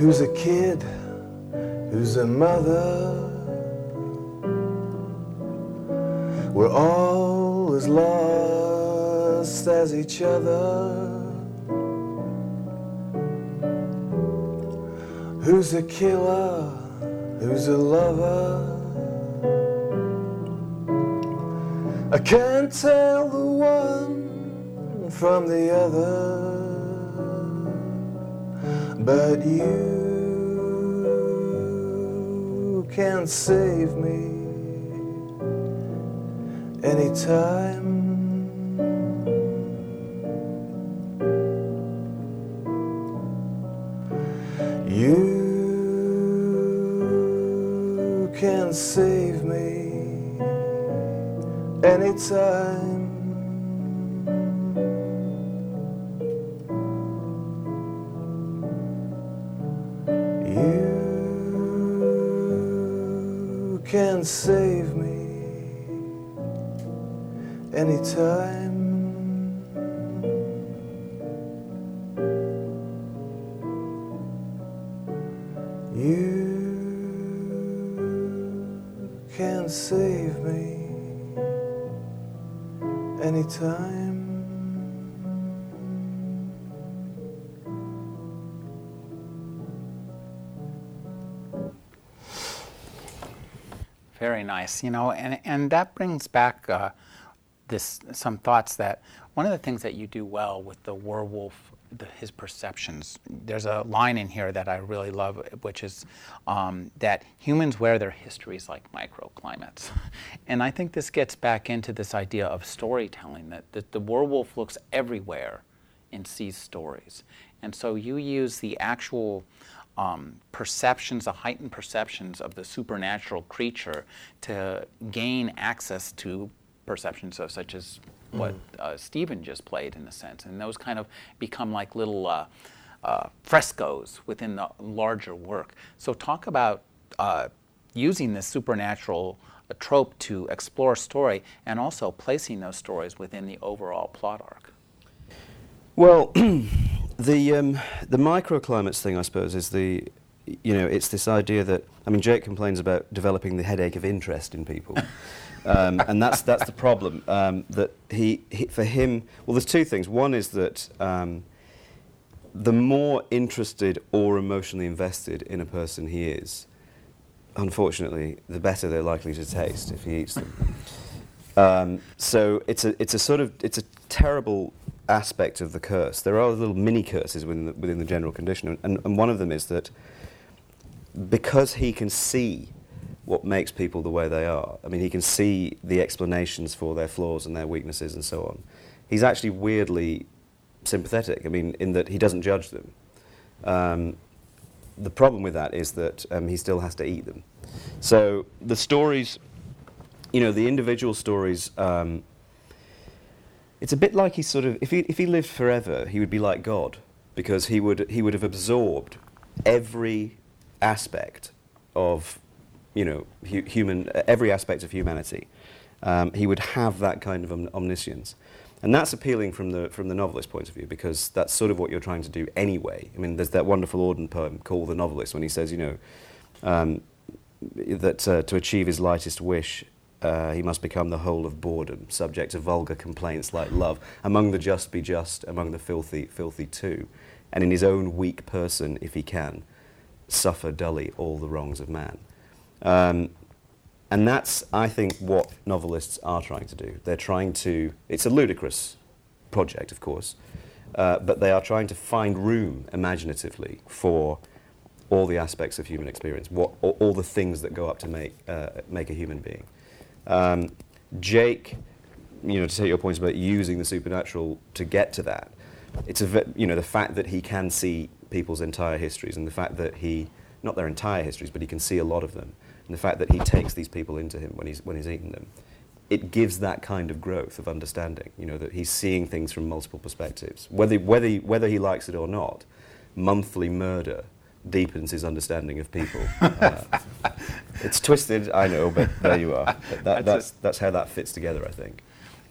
Who's 0.03 0.19
a 0.19 0.33
kid? 0.33 0.83
Who's 1.89 2.17
a 2.17 2.27
mother? 2.27 3.23
We're 6.51 6.69
all 6.69 7.73
as 7.73 7.87
lost 7.87 9.65
as 9.65 9.95
each 9.95 10.21
other. 10.21 11.21
Who's 15.41 15.73
a 15.73 15.83
killer? 15.83 16.69
Who's 17.39 17.69
a 17.69 17.77
lover? 17.77 18.59
I 22.11 22.17
can't 22.17 22.69
tell 22.73 23.29
the 23.29 23.45
one 23.45 25.09
from 25.09 25.47
the 25.47 25.73
other. 25.73 26.63
But 28.99 29.45
you 29.45 29.92
can 32.95 33.25
save 33.25 33.95
me 33.95 34.43
anytime. 36.83 37.92
Very 94.23 94.45
nice, 94.45 94.81
you 94.81 94.89
know, 94.89 95.11
and 95.11 95.37
and 95.43 95.69
that 95.71 95.95
brings 95.95 96.29
back 96.29 96.69
uh, 96.69 96.91
this 97.67 97.99
some 98.13 98.37
thoughts 98.37 98.77
that 98.77 99.01
one 99.33 99.45
of 99.45 99.51
the 99.51 99.57
things 99.57 99.81
that 99.81 99.95
you 99.95 100.07
do 100.07 100.23
well 100.23 100.63
with 100.63 100.81
the 100.83 100.93
werewolf, 100.95 101.73
the, 101.91 102.05
his 102.05 102.31
perceptions. 102.31 103.19
There's 103.29 103.65
a 103.65 103.81
line 103.81 104.17
in 104.17 104.29
here 104.29 104.53
that 104.53 104.69
I 104.69 104.77
really 104.77 105.11
love, 105.11 105.45
which 105.59 105.83
is 105.83 106.05
um, 106.47 106.89
that 106.99 107.25
humans 107.37 107.81
wear 107.81 107.99
their 107.99 108.11
histories 108.11 108.69
like 108.69 108.89
microclimates, 108.93 109.89
and 110.47 110.63
I 110.63 110.71
think 110.71 110.93
this 110.93 111.09
gets 111.09 111.35
back 111.35 111.69
into 111.69 111.91
this 111.91 112.15
idea 112.15 112.47
of 112.47 112.65
storytelling 112.65 113.49
that, 113.49 113.69
that 113.73 113.91
the 113.91 113.99
werewolf 113.99 114.55
looks 114.55 114.77
everywhere 114.93 115.63
and 116.13 116.25
sees 116.25 116.55
stories, 116.55 117.25
and 117.61 117.75
so 117.75 117.95
you 117.95 118.15
use 118.15 118.59
the 118.59 118.79
actual 118.79 119.43
um, 119.97 120.37
perceptions, 120.51 121.25
the 121.25 121.31
heightened 121.31 121.71
perceptions 121.71 122.41
of 122.41 122.55
the 122.55 122.63
supernatural 122.63 123.43
creature 123.43 124.05
to 124.41 124.87
gain 125.11 125.53
access 125.57 126.11
to 126.13 126.49
perceptions 126.85 127.39
of 127.39 127.51
such 127.51 127.75
as 127.75 127.99
what 128.31 128.55
uh, 128.79 128.97
Stephen 128.97 129.43
just 129.43 129.63
played 129.63 129.95
in 129.95 130.07
a 130.07 130.11
sense, 130.11 130.45
and 130.45 130.59
those 130.59 130.77
kind 130.77 130.97
of 130.97 131.05
become 131.39 131.71
like 131.71 131.95
little 131.95 132.25
uh, 132.25 132.45
uh, 133.03 133.29
frescoes 133.43 134.21
within 134.25 134.55
the 134.55 134.67
larger 134.79 135.35
work. 135.35 135.75
So 135.97 136.13
talk 136.13 136.47
about 136.47 136.81
uh, 137.19 137.49
using 137.93 138.33
this 138.33 138.47
supernatural 138.47 139.37
uh, 139.69 139.75
trope 139.79 140.17
to 140.19 140.47
explore 140.47 140.95
story, 140.95 141.43
and 141.65 141.79
also 141.79 142.11
placing 142.11 142.59
those 142.59 142.75
stories 142.75 143.19
within 143.19 143.45
the 143.45 143.59
overall 143.61 144.07
plot 144.07 144.41
arc. 144.41 144.73
Well, 145.95 146.33
the 147.17 147.55
um, 147.55 147.79
the 148.09 148.17
microclimates 148.17 149.01
thing, 149.01 149.17
I 149.17 149.21
suppose, 149.21 149.55
is 149.55 149.69
the 149.69 150.03
you 150.45 150.73
know 150.73 150.85
it's 150.85 151.07
this 151.07 151.27
idea 151.27 151.63
that 151.63 151.83
I 152.05 152.09
mean 152.09 152.21
Jake 152.21 152.43
complains 152.43 152.79
about 152.79 153.11
developing 153.13 153.57
the 153.57 153.63
headache 153.63 153.95
of 153.95 154.03
interest 154.03 154.53
in 154.53 154.65
people, 154.65 154.97
um, 155.65 156.01
and 156.07 156.21
that's 156.21 156.41
that's 156.41 156.65
the 156.65 156.71
problem. 156.71 157.23
Um, 157.27 157.65
that 157.69 157.91
he, 158.09 158.41
he 158.49 158.65
for 158.65 158.83
him, 158.83 159.23
well, 159.45 159.53
there's 159.53 159.65
two 159.65 159.85
things. 159.85 160.09
One 160.09 160.33
is 160.33 160.49
that 160.49 160.89
um, 160.99 161.43
the 162.53 162.73
more 162.73 163.23
interested 163.31 163.99
or 164.11 164.37
emotionally 164.37 164.85
invested 164.85 165.41
in 165.43 165.61
a 165.61 165.65
person 165.65 166.07
he 166.07 166.29
is, 166.29 166.67
unfortunately, 167.55 168.37
the 168.49 168.59
better 168.59 168.89
they're 168.89 169.03
likely 169.03 169.33
to 169.33 169.45
taste 169.45 169.91
if 169.91 170.03
he 170.03 170.17
eats 170.17 170.35
them. 170.35 170.75
Um, 171.55 172.01
so 172.17 172.63
it's 172.65 172.83
a 172.83 172.99
it's 172.99 173.13
a 173.13 173.19
sort 173.19 173.39
of 173.39 173.53
it's 173.63 173.77
a 173.77 173.83
terrible 174.09 174.73
aspect 175.09 175.61
of 175.61 175.73
the 175.73 175.79
curse. 175.79 176.21
There 176.21 176.39
are 176.39 176.49
little 176.49 176.75
mini 176.75 177.03
curses 177.03 177.45
within 177.45 177.65
the, 177.65 177.73
within 177.73 177.99
the 177.99 178.05
general 178.05 178.31
condition, 178.31 178.77
and, 178.83 178.99
and 179.03 179.17
one 179.17 179.29
of 179.29 179.39
them 179.39 179.51
is 179.51 179.65
that 179.67 179.89
because 181.29 181.75
he 181.75 181.93
can 181.93 182.09
see 182.09 182.69
what 183.25 183.45
makes 183.45 183.71
people 183.71 184.01
the 184.01 184.09
way 184.09 184.27
they 184.27 184.45
are, 184.45 184.77
I 184.83 184.87
mean, 184.87 185.01
he 185.01 185.09
can 185.09 185.21
see 185.21 185.77
the 185.83 186.01
explanations 186.01 186.75
for 186.75 186.93
their 186.95 187.07
flaws 187.07 187.45
and 187.45 187.55
their 187.55 187.67
weaknesses 187.67 188.13
and 188.13 188.23
so 188.23 188.43
on. 188.43 188.63
He's 189.09 189.23
actually 189.23 189.51
weirdly 189.51 190.25
sympathetic. 190.83 191.45
I 191.45 191.49
mean, 191.49 191.75
in 191.79 191.93
that 191.93 192.09
he 192.09 192.17
doesn't 192.17 192.41
judge 192.41 192.69
them. 192.69 192.91
Um, 193.63 194.17
the 194.97 195.09
problem 195.09 195.41
with 195.41 195.53
that 195.53 195.73
is 195.73 195.93
that 195.93 196.25
um, 196.31 196.47
he 196.47 196.57
still 196.57 196.79
has 196.81 196.95
to 196.95 197.05
eat 197.05 197.25
them. 197.25 197.43
So 197.99 198.45
the 198.61 198.75
stories, 198.75 199.39
you 200.31 200.41
know, 200.41 200.51
the 200.51 200.67
individual 200.67 201.13
stories. 201.13 201.71
Um, 201.77 202.23
it's 203.83 203.91
a 203.91 203.97
bit 203.97 204.15
like 204.15 204.35
he 204.35 204.41
sort 204.41 204.63
of, 204.63 204.77
if 204.79 204.91
he, 204.91 204.99
if 205.09 205.17
he 205.17 205.25
lived 205.25 205.49
forever, 205.49 206.05
he 206.07 206.21
would 206.21 206.29
be 206.29 206.39
like 206.39 206.63
God, 206.63 206.99
because 207.35 207.65
he 207.65 207.81
would, 207.81 208.09
he 208.09 208.21
would 208.21 208.33
have 208.33 208.41
absorbed 208.41 209.17
every 209.65 210.37
aspect 210.81 211.51
of, 211.93 212.39
you 212.93 213.03
know, 213.03 213.27
hu- 213.45 213.63
human, 213.63 214.09
every 214.25 214.53
aspect 214.53 214.83
of 214.83 214.91
humanity. 214.91 215.49
Um, 216.01 216.31
he 216.31 216.47
would 216.47 216.59
have 216.59 216.99
that 216.99 217.19
kind 217.19 217.43
of 217.43 217.51
om- 217.51 217.69
omniscience. 217.73 218.35
And 218.81 218.95
that's 218.95 219.11
appealing 219.11 219.51
from 219.51 219.71
the, 219.71 219.89
from 219.89 220.07
the 220.07 220.15
novelist's 220.15 220.49
point 220.49 220.69
of 220.69 220.75
view, 220.75 220.87
because 220.87 221.27
that's 221.27 221.51
sort 221.51 221.69
of 221.69 221.77
what 221.77 221.91
you're 221.91 221.99
trying 221.99 222.21
to 222.21 222.29
do 222.29 222.47
anyway. 222.55 223.11
I 223.13 223.17
mean, 223.17 223.35
there's 223.35 223.49
that 223.49 223.65
wonderful 223.65 223.99
Auden 223.99 224.29
poem 224.29 224.59
called 224.59 224.87
The 224.87 224.95
Novelist, 224.95 225.33
when 225.33 225.43
he 225.43 225.49
says, 225.49 225.73
you 225.73 225.77
know, 225.77 225.97
um, 226.63 227.01
that 227.75 228.25
uh, 228.29 228.43
to 228.43 228.55
achieve 228.55 228.87
his 228.87 229.01
lightest 229.01 229.41
wish, 229.41 229.83
uh, 230.23 230.53
he 230.53 230.61
must 230.61 230.81
become 230.81 231.09
the 231.09 231.19
whole 231.19 231.45
of 231.45 231.59
boredom, 231.59 232.05
subject 232.09 232.51
to 232.51 232.59
vulgar 232.59 232.95
complaints 232.95 233.53
like 233.53 233.71
love. 233.71 233.99
Among 234.23 234.51
the 234.51 234.59
just 234.59 234.91
be 234.91 235.01
just, 235.01 235.43
among 235.47 235.71
the 235.71 235.79
filthy, 235.79 236.25
filthy 236.25 236.65
too. 236.65 237.07
And 237.51 237.63
in 237.63 237.71
his 237.71 237.83
own 237.83 238.15
weak 238.15 238.45
person, 238.45 238.97
if 239.01 239.13
he 239.13 239.21
can, 239.21 239.63
suffer 240.27 240.71
dully 240.71 241.11
all 241.17 241.37
the 241.37 241.47
wrongs 241.47 241.79
of 241.79 241.89
man. 241.89 242.17
Um, 242.81 243.29
and 244.09 244.27
that's, 244.27 244.63
I 244.71 244.87
think, 244.87 245.17
what 245.17 245.51
novelists 245.65 246.19
are 246.23 246.41
trying 246.41 246.67
to 246.67 246.75
do. 246.75 246.99
They're 247.03 247.15
trying 247.15 247.53
to, 247.53 247.93
it's 248.09 248.25
a 248.25 248.29
ludicrous 248.29 248.97
project, 249.51 249.91
of 249.91 249.99
course, 249.99 250.35
uh, 250.95 251.19
but 251.19 251.39
they 251.39 251.51
are 251.51 251.61
trying 251.61 251.87
to 251.87 251.95
find 251.95 252.45
room 252.45 252.85
imaginatively 252.93 253.81
for 253.87 254.39
all 255.09 255.27
the 255.27 255.37
aspects 255.37 255.79
of 255.79 255.87
human 255.87 256.07
experience, 256.07 256.49
what, 256.49 256.71
all, 256.81 256.97
all 256.99 257.13
the 257.13 257.23
things 257.23 257.61
that 257.61 257.73
go 257.73 257.87
up 257.87 257.99
to 257.99 258.07
make, 258.07 258.35
uh, 258.47 258.69
make 258.89 259.09
a 259.09 259.13
human 259.13 259.39
being. 259.39 259.63
Um, 260.27 260.69
Jake, 261.19 261.77
you 262.43 262.59
know, 262.59 262.67
to 262.67 262.75
take 262.75 262.87
your 262.87 262.97
points 262.97 263.19
about 263.19 263.35
using 263.35 263.77
the 263.77 263.85
supernatural 263.85 264.59
to 264.73 264.85
get 264.85 265.13
to 265.13 265.23
that, 265.23 265.51
it's 266.07 266.21
a, 266.21 266.45
you 266.55 266.67
know, 266.67 266.75
the 266.75 266.83
fact 266.83 267.15
that 267.15 267.27
he 267.27 267.41
can 267.41 267.69
see 267.69 268.09
people's 268.29 268.61
entire 268.61 268.97
histories 268.97 269.37
and 269.37 269.45
the 269.45 269.51
fact 269.51 269.77
that 269.77 269.95
he, 269.97 270.27
not 270.63 270.75
their 270.75 270.87
entire 270.87 271.23
histories, 271.23 271.49
but 271.49 271.61
he 271.61 271.67
can 271.67 271.79
see 271.79 271.97
a 271.99 272.03
lot 272.03 272.23
of 272.23 272.33
them, 272.33 272.53
and 272.87 272.93
the 272.93 272.99
fact 272.99 273.19
that 273.19 273.31
he 273.31 273.39
takes 273.39 273.73
these 273.73 273.87
people 273.87 274.17
into 274.17 274.39
him 274.39 274.51
when 274.55 274.67
he's, 274.67 274.83
when 274.85 274.95
he's 274.95 275.07
eating 275.07 275.31
them, 275.31 275.47
it 276.09 276.31
gives 276.31 276.59
that 276.59 276.81
kind 276.81 277.09
of 277.09 277.21
growth 277.21 277.59
of 277.59 277.67
understanding, 277.67 278.31
you 278.37 278.45
know, 278.45 278.57
that 278.57 278.73
he's 278.73 278.89
seeing 278.89 279.27
things 279.27 279.51
from 279.51 279.69
multiple 279.69 279.99
perspectives. 279.99 280.67
Whether, 280.69 280.99
whether, 280.99 281.27
he, 281.27 281.39
whether 281.39 281.67
he 281.67 281.79
likes 281.79 282.09
it 282.09 282.15
or 282.15 282.27
not, 282.27 282.65
monthly 283.15 283.69
murder 283.69 284.25
deepens 284.69 285.11
his 285.11 285.23
understanding 285.23 285.79
of 285.79 285.91
people. 285.91 286.21
Uh, 286.41 286.81
it's 287.81 287.99
twisted, 287.99 288.49
I 288.51 288.67
know, 288.67 288.89
but 288.89 289.09
there 289.21 289.37
you 289.37 289.53
are. 289.55 289.75
That, 290.03 290.03
That's 290.03 290.25
that's, 290.25 290.51
that's 290.61 290.77
how 290.77 290.91
that 290.91 291.09
fits 291.09 291.33
together, 291.33 291.65
I 291.67 291.71
think. 291.71 292.03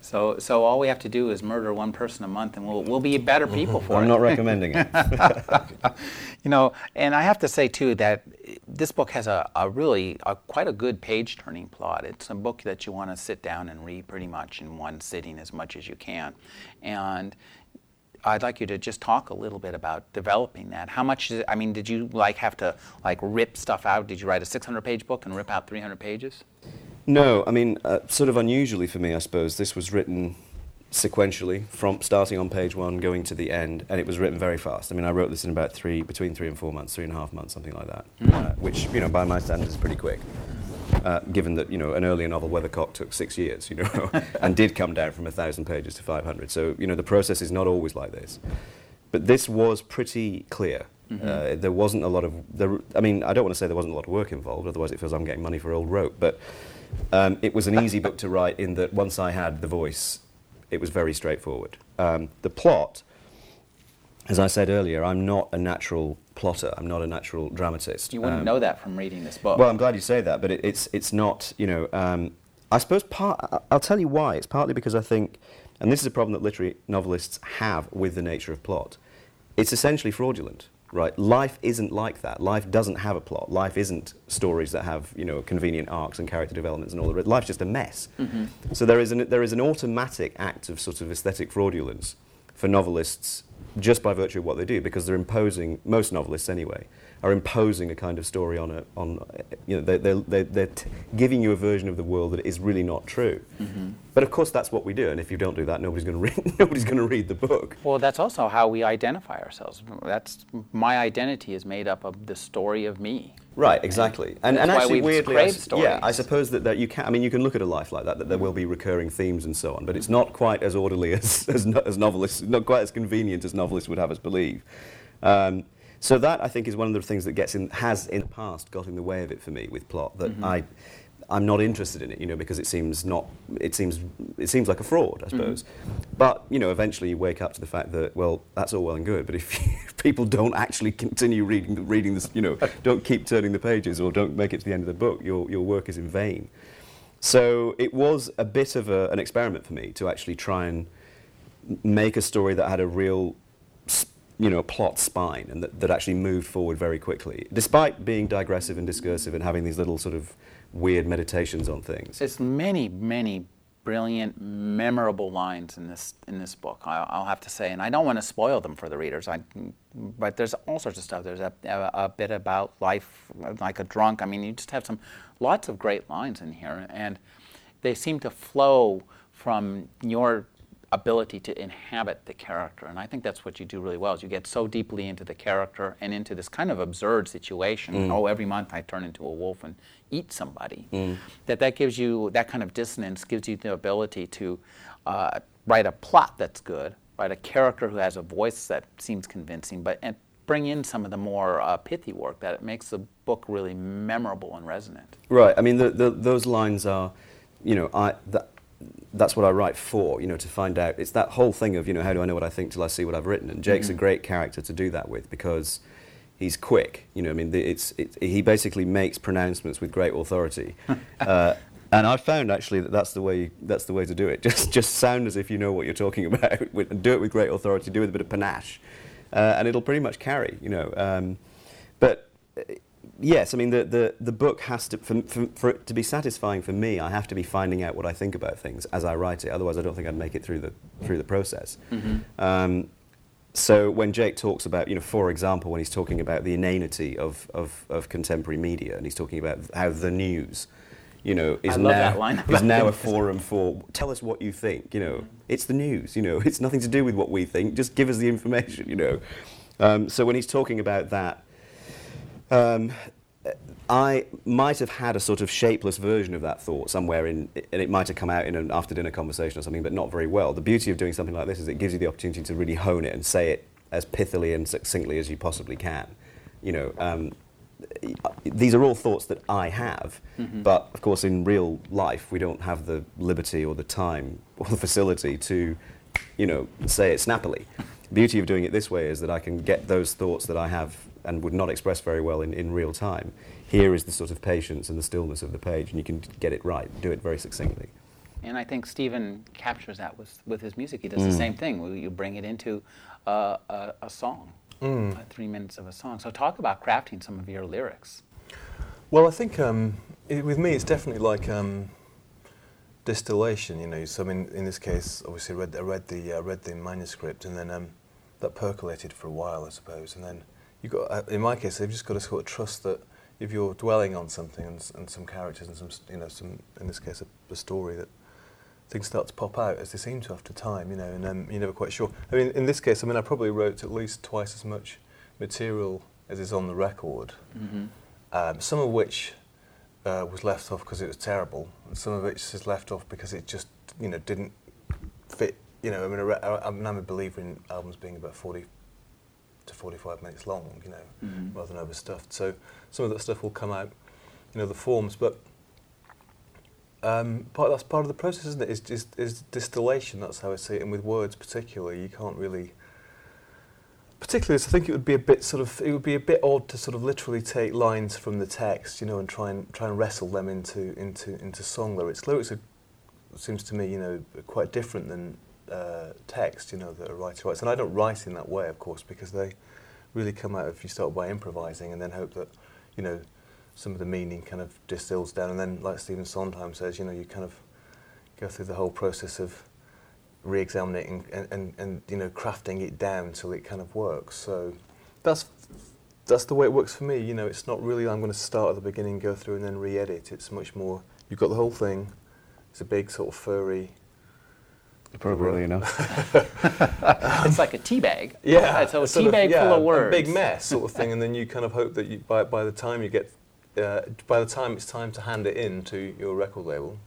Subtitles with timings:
[0.02, 2.82] So, so all we have to do is murder one person a month, and we'll,
[2.82, 3.96] we'll be better people for it.
[3.98, 4.88] I'm not recommending it.
[6.42, 8.24] you know, and I have to say too that
[8.66, 12.04] this book has a, a really a, quite a good page turning plot.
[12.04, 15.00] It's a book that you want to sit down and read pretty much in one
[15.00, 16.34] sitting as much as you can,
[16.82, 17.36] and.
[18.24, 20.88] I'd like you to just talk a little bit about developing that.
[20.88, 21.30] How much?
[21.30, 24.06] Is it, I mean, did you like have to like rip stuff out?
[24.06, 26.44] Did you write a 600-page book and rip out 300 pages?
[27.06, 29.56] No, I mean, uh, sort of unusually for me, I suppose.
[29.56, 30.36] This was written
[30.92, 34.58] sequentially, from starting on page one, going to the end, and it was written very
[34.58, 34.92] fast.
[34.92, 37.12] I mean, I wrote this in about three, between three and four months, three and
[37.12, 39.96] a half months, something like that, uh, which, you know, by my standards is pretty
[39.96, 40.20] quick.
[41.04, 44.54] Uh, given that, you know, an earlier novel, Weathercock, took six years, you know, and
[44.54, 46.50] did come down from a thousand pages to 500.
[46.50, 48.38] So, you know, the process is not always like this.
[49.10, 50.86] But this was pretty clear.
[51.10, 51.28] Mm-hmm.
[51.28, 52.32] Uh, there wasn't a lot of.
[52.56, 54.66] There, I mean, I don't want to say there wasn't a lot of work involved.
[54.66, 56.16] Otherwise, it feels I'm getting money for old rope.
[56.18, 56.40] But
[57.12, 60.20] um, it was an easy book to write in that once I had the voice,
[60.70, 61.76] it was very straightforward.
[61.98, 63.02] Um, the plot,
[64.28, 66.72] as I said earlier, I'm not a natural plotter.
[66.76, 68.12] I'm not a natural dramatist.
[68.12, 69.58] You wouldn't um, know that from reading this book.
[69.58, 71.52] Well, I'm glad you say that, but it, it's it's not.
[71.56, 72.32] You know, um,
[72.70, 73.40] I suppose part.
[73.70, 74.36] I'll tell you why.
[74.36, 75.38] It's partly because I think,
[75.80, 78.96] and this is a problem that literary novelists have with the nature of plot.
[79.56, 81.18] It's essentially fraudulent right?
[81.18, 82.40] Life isn't like that.
[82.40, 83.50] Life doesn't have a plot.
[83.50, 87.14] Life isn't stories that have you know convenient arcs and character developments and all the
[87.14, 87.26] rest.
[87.26, 88.08] Life's just a mess.
[88.20, 88.44] Mm-hmm.
[88.72, 92.16] So there is an there is an automatic act of sort of aesthetic fraudulence
[92.54, 93.42] for novelists
[93.78, 96.86] just by virtue of what they do because they're imposing most novelists anyway
[97.22, 98.86] are imposing a kind of story on it.
[98.96, 99.24] on
[99.66, 102.58] you know they're, they're, they're t- giving you a version of the world that is
[102.58, 103.90] really not true mm-hmm.
[104.14, 106.16] but of course that's what we do and if you don't do that nobody's going
[106.16, 109.82] to read nobody's going to read the book well that's also how we identify ourselves
[110.02, 114.70] that's my identity is made up of the story of me Right, exactly, and, and,
[114.70, 117.04] actually, weirdly, I, yeah, I suppose that, that you can.
[117.04, 119.10] I mean, you can look at a life like that; that there will be recurring
[119.10, 119.84] themes and so on.
[119.84, 123.52] But it's not quite as orderly as as, as novelists, not quite as convenient as
[123.52, 124.62] novelists would have us believe.
[125.22, 125.64] Um,
[126.02, 128.26] so that I think is one of the things that gets in has in the
[128.26, 130.44] past got in the way of it for me with plot that mm-hmm.
[130.44, 130.64] I
[131.30, 133.24] I'm not interested in it, you know, because it seems not
[133.60, 134.00] it seems
[134.36, 135.36] it seems like a fraud, I mm-hmm.
[135.36, 135.62] suppose.
[135.62, 136.14] Mm-hmm.
[136.18, 138.96] But you know, eventually you wake up to the fact that well, that's all well
[138.96, 139.54] and good, but if,
[139.86, 144.00] if people don't actually continue reading reading this, you know, don't keep turning the pages
[144.00, 146.08] or don't make it to the end of the book, your your work is in
[146.08, 146.48] vain.
[147.20, 150.88] So it was a bit of a, an experiment for me to actually try and
[151.84, 153.36] make a story that had a real
[154.38, 158.26] you know, a plot spine and that, that actually moved forward very quickly, despite being
[158.26, 160.34] digressive and discursive and having these little sort of
[160.72, 162.18] weird meditations on things.
[162.18, 163.46] There's many, many
[163.84, 166.82] brilliant, memorable lines in this in this book.
[166.84, 169.28] I, will have to say, and I don't want to spoil them for the readers.
[169.28, 169.40] I,
[169.94, 171.24] but there's all sorts of stuff.
[171.24, 173.30] There's a, a, a, bit about life
[173.60, 174.22] like a drunk.
[174.22, 174.98] I mean, you just have some
[175.40, 177.18] lots of great lines in here, and
[177.82, 179.02] they seem to flow
[179.32, 180.46] from your
[180.92, 182.86] ability to inhabit the character.
[182.86, 185.24] And I think that's what you do really well is you get so deeply into
[185.24, 187.94] the character and into this kind of absurd situation.
[187.94, 188.10] Mm.
[188.10, 189.74] Oh, every month I turn into a wolf and
[190.10, 190.88] eat somebody.
[190.92, 191.16] Mm.
[191.46, 194.58] That that gives you that kind of dissonance gives you the ability to
[195.06, 199.26] uh, write a plot that's good, write a character who has a voice that seems
[199.26, 200.14] convincing, but and
[200.46, 203.74] bring in some of the more uh, pithy work that it makes the book really
[203.74, 205.16] memorable and resonant.
[205.28, 205.54] Right.
[205.56, 207.12] I mean, the, the, those lines are,
[207.64, 208.44] you know, I, the,
[209.14, 210.98] that's what I write for, you know, to find out.
[210.98, 212.82] It's that whole thing of, you know, how do I know what I think till
[212.82, 213.50] I see what I've written?
[213.50, 213.96] And Jake's mm-hmm.
[213.96, 215.80] a great character to do that with because
[216.38, 217.08] he's quick.
[217.14, 220.76] You know, I mean, the, it's, it, he basically makes pronouncements with great authority.
[221.20, 221.54] uh,
[221.92, 224.40] and I found actually that that's the way that's the way to do it.
[224.52, 227.30] Just just sound as if you know what you're talking about, and do it with
[227.30, 227.90] great authority.
[227.90, 228.80] Do it with a bit of panache,
[229.32, 230.56] uh, and it'll pretty much carry.
[230.62, 231.38] You know, um,
[232.00, 232.30] but
[233.22, 236.02] yes, I mean, the, the, the book has to, for, for, for, it to be
[236.02, 239.04] satisfying for me, I have to be finding out what I think about things as
[239.04, 239.50] I write it.
[239.50, 241.78] Otherwise, I don't think I'd make it through the, through the process.
[241.90, 242.40] Mm-hmm.
[242.40, 242.88] Um,
[243.54, 247.18] so when Jake talks about, you know, for example, when he's talking about the inanity
[247.18, 250.68] of, of, of contemporary media, and he's talking about how the news,
[251.22, 254.94] you know, is now, is now a forum for tell us what you think.
[254.94, 256.16] You know, it's the news.
[256.16, 257.74] You know, it's nothing to do with what we think.
[257.74, 258.88] Just give us the information.
[258.88, 259.20] You know,
[259.78, 261.41] um, so when he's talking about that,
[262.52, 262.92] um,
[263.90, 267.82] I might have had a sort of shapeless version of that thought somewhere in, and
[267.82, 270.26] it might have come out in an after dinner conversation or something, but not very
[270.26, 270.52] well.
[270.52, 272.74] The beauty of doing something like this is it gives you the opportunity to really
[272.74, 276.06] hone it and say it as pithily and succinctly as you possibly can.
[276.62, 277.32] You know, um,
[278.44, 280.62] these are all thoughts that I have, mm-hmm.
[280.62, 284.66] but of course, in real life, we don't have the liberty or the time or
[284.66, 285.76] the facility to,
[286.36, 287.66] you know, say it snappily.
[288.08, 290.56] The beauty of doing it this way is that I can get those thoughts that
[290.56, 293.32] I have and would not express very well in, in real time.
[293.66, 296.22] Here is the sort of patience and the stillness of the page, and you can
[296.40, 297.88] get it right, do it very succinctly.
[298.42, 301.02] And I think Stephen captures that with, with his music.
[301.02, 301.30] He does mm.
[301.30, 301.82] the same thing.
[301.96, 302.82] You bring it into
[303.26, 305.16] uh, a, a, song, mm.
[305.16, 306.18] uh, three minutes of a song.
[306.18, 308.22] So talk about crafting some of your lyrics.
[309.10, 309.96] Well, I think um,
[310.28, 311.88] it, with me, it's definitely like um,
[313.04, 313.78] distillation.
[313.78, 316.40] You know, so I mean, in this case, obviously, I read, I read the uh,
[316.42, 317.90] read the manuscript, and then um,
[318.40, 320.42] that percolated for a while, I suppose, and then
[320.82, 323.00] you got, uh, in my case, they've just got to sort of trust that
[323.38, 326.86] if you're dwelling on something and, and some characters and some, you know, some, in
[326.86, 328.08] this case, a, a, story that
[328.88, 331.48] things start to pop out as they seem to after time, you know, and um,
[331.50, 332.10] you're never quite sure.
[332.30, 334.98] I mean, in this case, I mean, I probably wrote at least twice as much
[335.40, 337.86] material as is on the record, mm-hmm.
[338.32, 339.34] um, some of which
[340.04, 343.08] uh, was left off because it was terrible, and some of which is left off
[343.08, 343.68] because it just,
[344.00, 344.52] you know, didn't
[345.28, 345.56] fit.
[345.82, 348.64] You know, I mean, I, I'm a believer in albums being about 40,
[349.66, 351.54] to 45 minutes long, you know, Mhm.
[351.54, 352.32] rather than overstuffed.
[352.32, 352.54] So
[352.90, 353.90] some of that stuff will come out,
[354.54, 355.38] you know, the forms, but
[357.04, 358.70] um, part, that's part of the process, isn't it?
[358.70, 360.20] Is, is, is distillation.
[360.20, 360.82] That's how I see it.
[360.82, 362.74] And with words, particularly, you can't really.
[364.20, 365.80] Particularly, I think it would be a bit sort of.
[365.84, 369.00] It would be a bit odd to sort of literally take lines from the text,
[369.00, 372.28] you know, and try and try and wrestle them into into into song lyrics.
[372.28, 372.60] Lyrics are,
[373.34, 375.36] seems to me, you know, quite different than
[375.72, 377.60] uh, text, you know, that a writer writes.
[377.60, 379.52] And I don't write in that way, of course, because they
[380.14, 382.48] really come out if you start by improvising and then hope that,
[382.96, 383.20] you know,
[383.74, 385.50] some of the meaning kind of distills down.
[385.50, 387.54] And then, like Stephen Sondheim says, you know, you kind of
[388.38, 389.62] go through the whole process of
[390.44, 394.36] re-examining and, and, and you know, crafting it down till it kind of works.
[394.36, 394.74] So
[395.22, 395.46] that's
[396.26, 397.18] that's the way it works for me.
[397.18, 399.64] You know, it's not really I'm going to start at the beginning, go through, and
[399.64, 400.32] then re-edit.
[400.32, 401.02] It's much more.
[401.28, 402.12] You've got the whole thing.
[402.70, 403.92] It's a big sort of furry.
[405.14, 406.34] Appropriately enough.
[407.46, 408.36] it's like a tea bag.
[408.42, 410.14] Yeah, so a sort tea bag yeah, full of words.
[410.14, 412.44] A big mess sort of thing, and then you kind of hope that you, by,
[412.44, 413.30] by the time you get,
[413.76, 416.98] uh, by the time it's time to hand it in to your record label,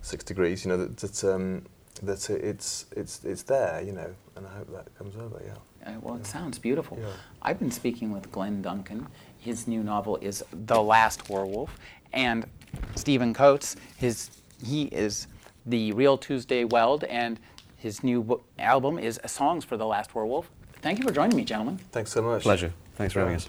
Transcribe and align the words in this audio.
Six 0.00 0.24
Degrees, 0.24 0.64
you 0.64 0.70
know 0.70 0.78
that 0.78 0.96
that, 0.98 1.24
um, 1.24 1.64
that 2.02 2.28
it's 2.30 2.86
it's 2.92 3.24
it's 3.24 3.42
there, 3.42 3.82
you 3.82 3.92
know, 3.92 4.14
and 4.36 4.46
I 4.46 4.50
hope 4.50 4.72
that 4.72 4.94
comes 4.96 5.16
over. 5.16 5.40
Yeah. 5.44 5.54
Uh, 5.86 5.98
well, 6.00 6.16
it 6.16 6.26
sounds 6.26 6.58
beautiful. 6.58 6.98
Yeah. 7.00 7.08
I've 7.42 7.58
been 7.58 7.70
speaking 7.70 8.10
with 8.10 8.30
Glen 8.32 8.62
Duncan. 8.62 9.06
His 9.38 9.68
new 9.68 9.82
novel 9.82 10.16
is 10.22 10.42
The 10.66 10.80
Last 10.80 11.28
Werewolf, 11.28 11.78
and 12.12 12.46
Stephen 12.94 13.34
Coates. 13.34 13.76
His 13.96 14.30
he 14.64 14.84
is 14.84 15.26
the 15.66 15.92
Real 15.92 16.18
Tuesday 16.18 16.64
Weld, 16.64 17.04
and 17.04 17.38
his 17.76 18.02
new 18.02 18.42
album 18.58 18.98
is 18.98 19.20
Songs 19.26 19.64
for 19.64 19.76
the 19.76 19.86
Last 19.86 20.14
Werewolf. 20.14 20.50
Thank 20.82 20.98
you 20.98 21.04
for 21.04 21.12
joining 21.12 21.36
me, 21.36 21.44
gentlemen. 21.44 21.78
Thanks 21.92 22.10
so 22.12 22.22
much. 22.22 22.42
Pleasure. 22.42 22.72
Thanks 22.96 23.14
for 23.14 23.20
having 23.20 23.36
us. 23.36 23.48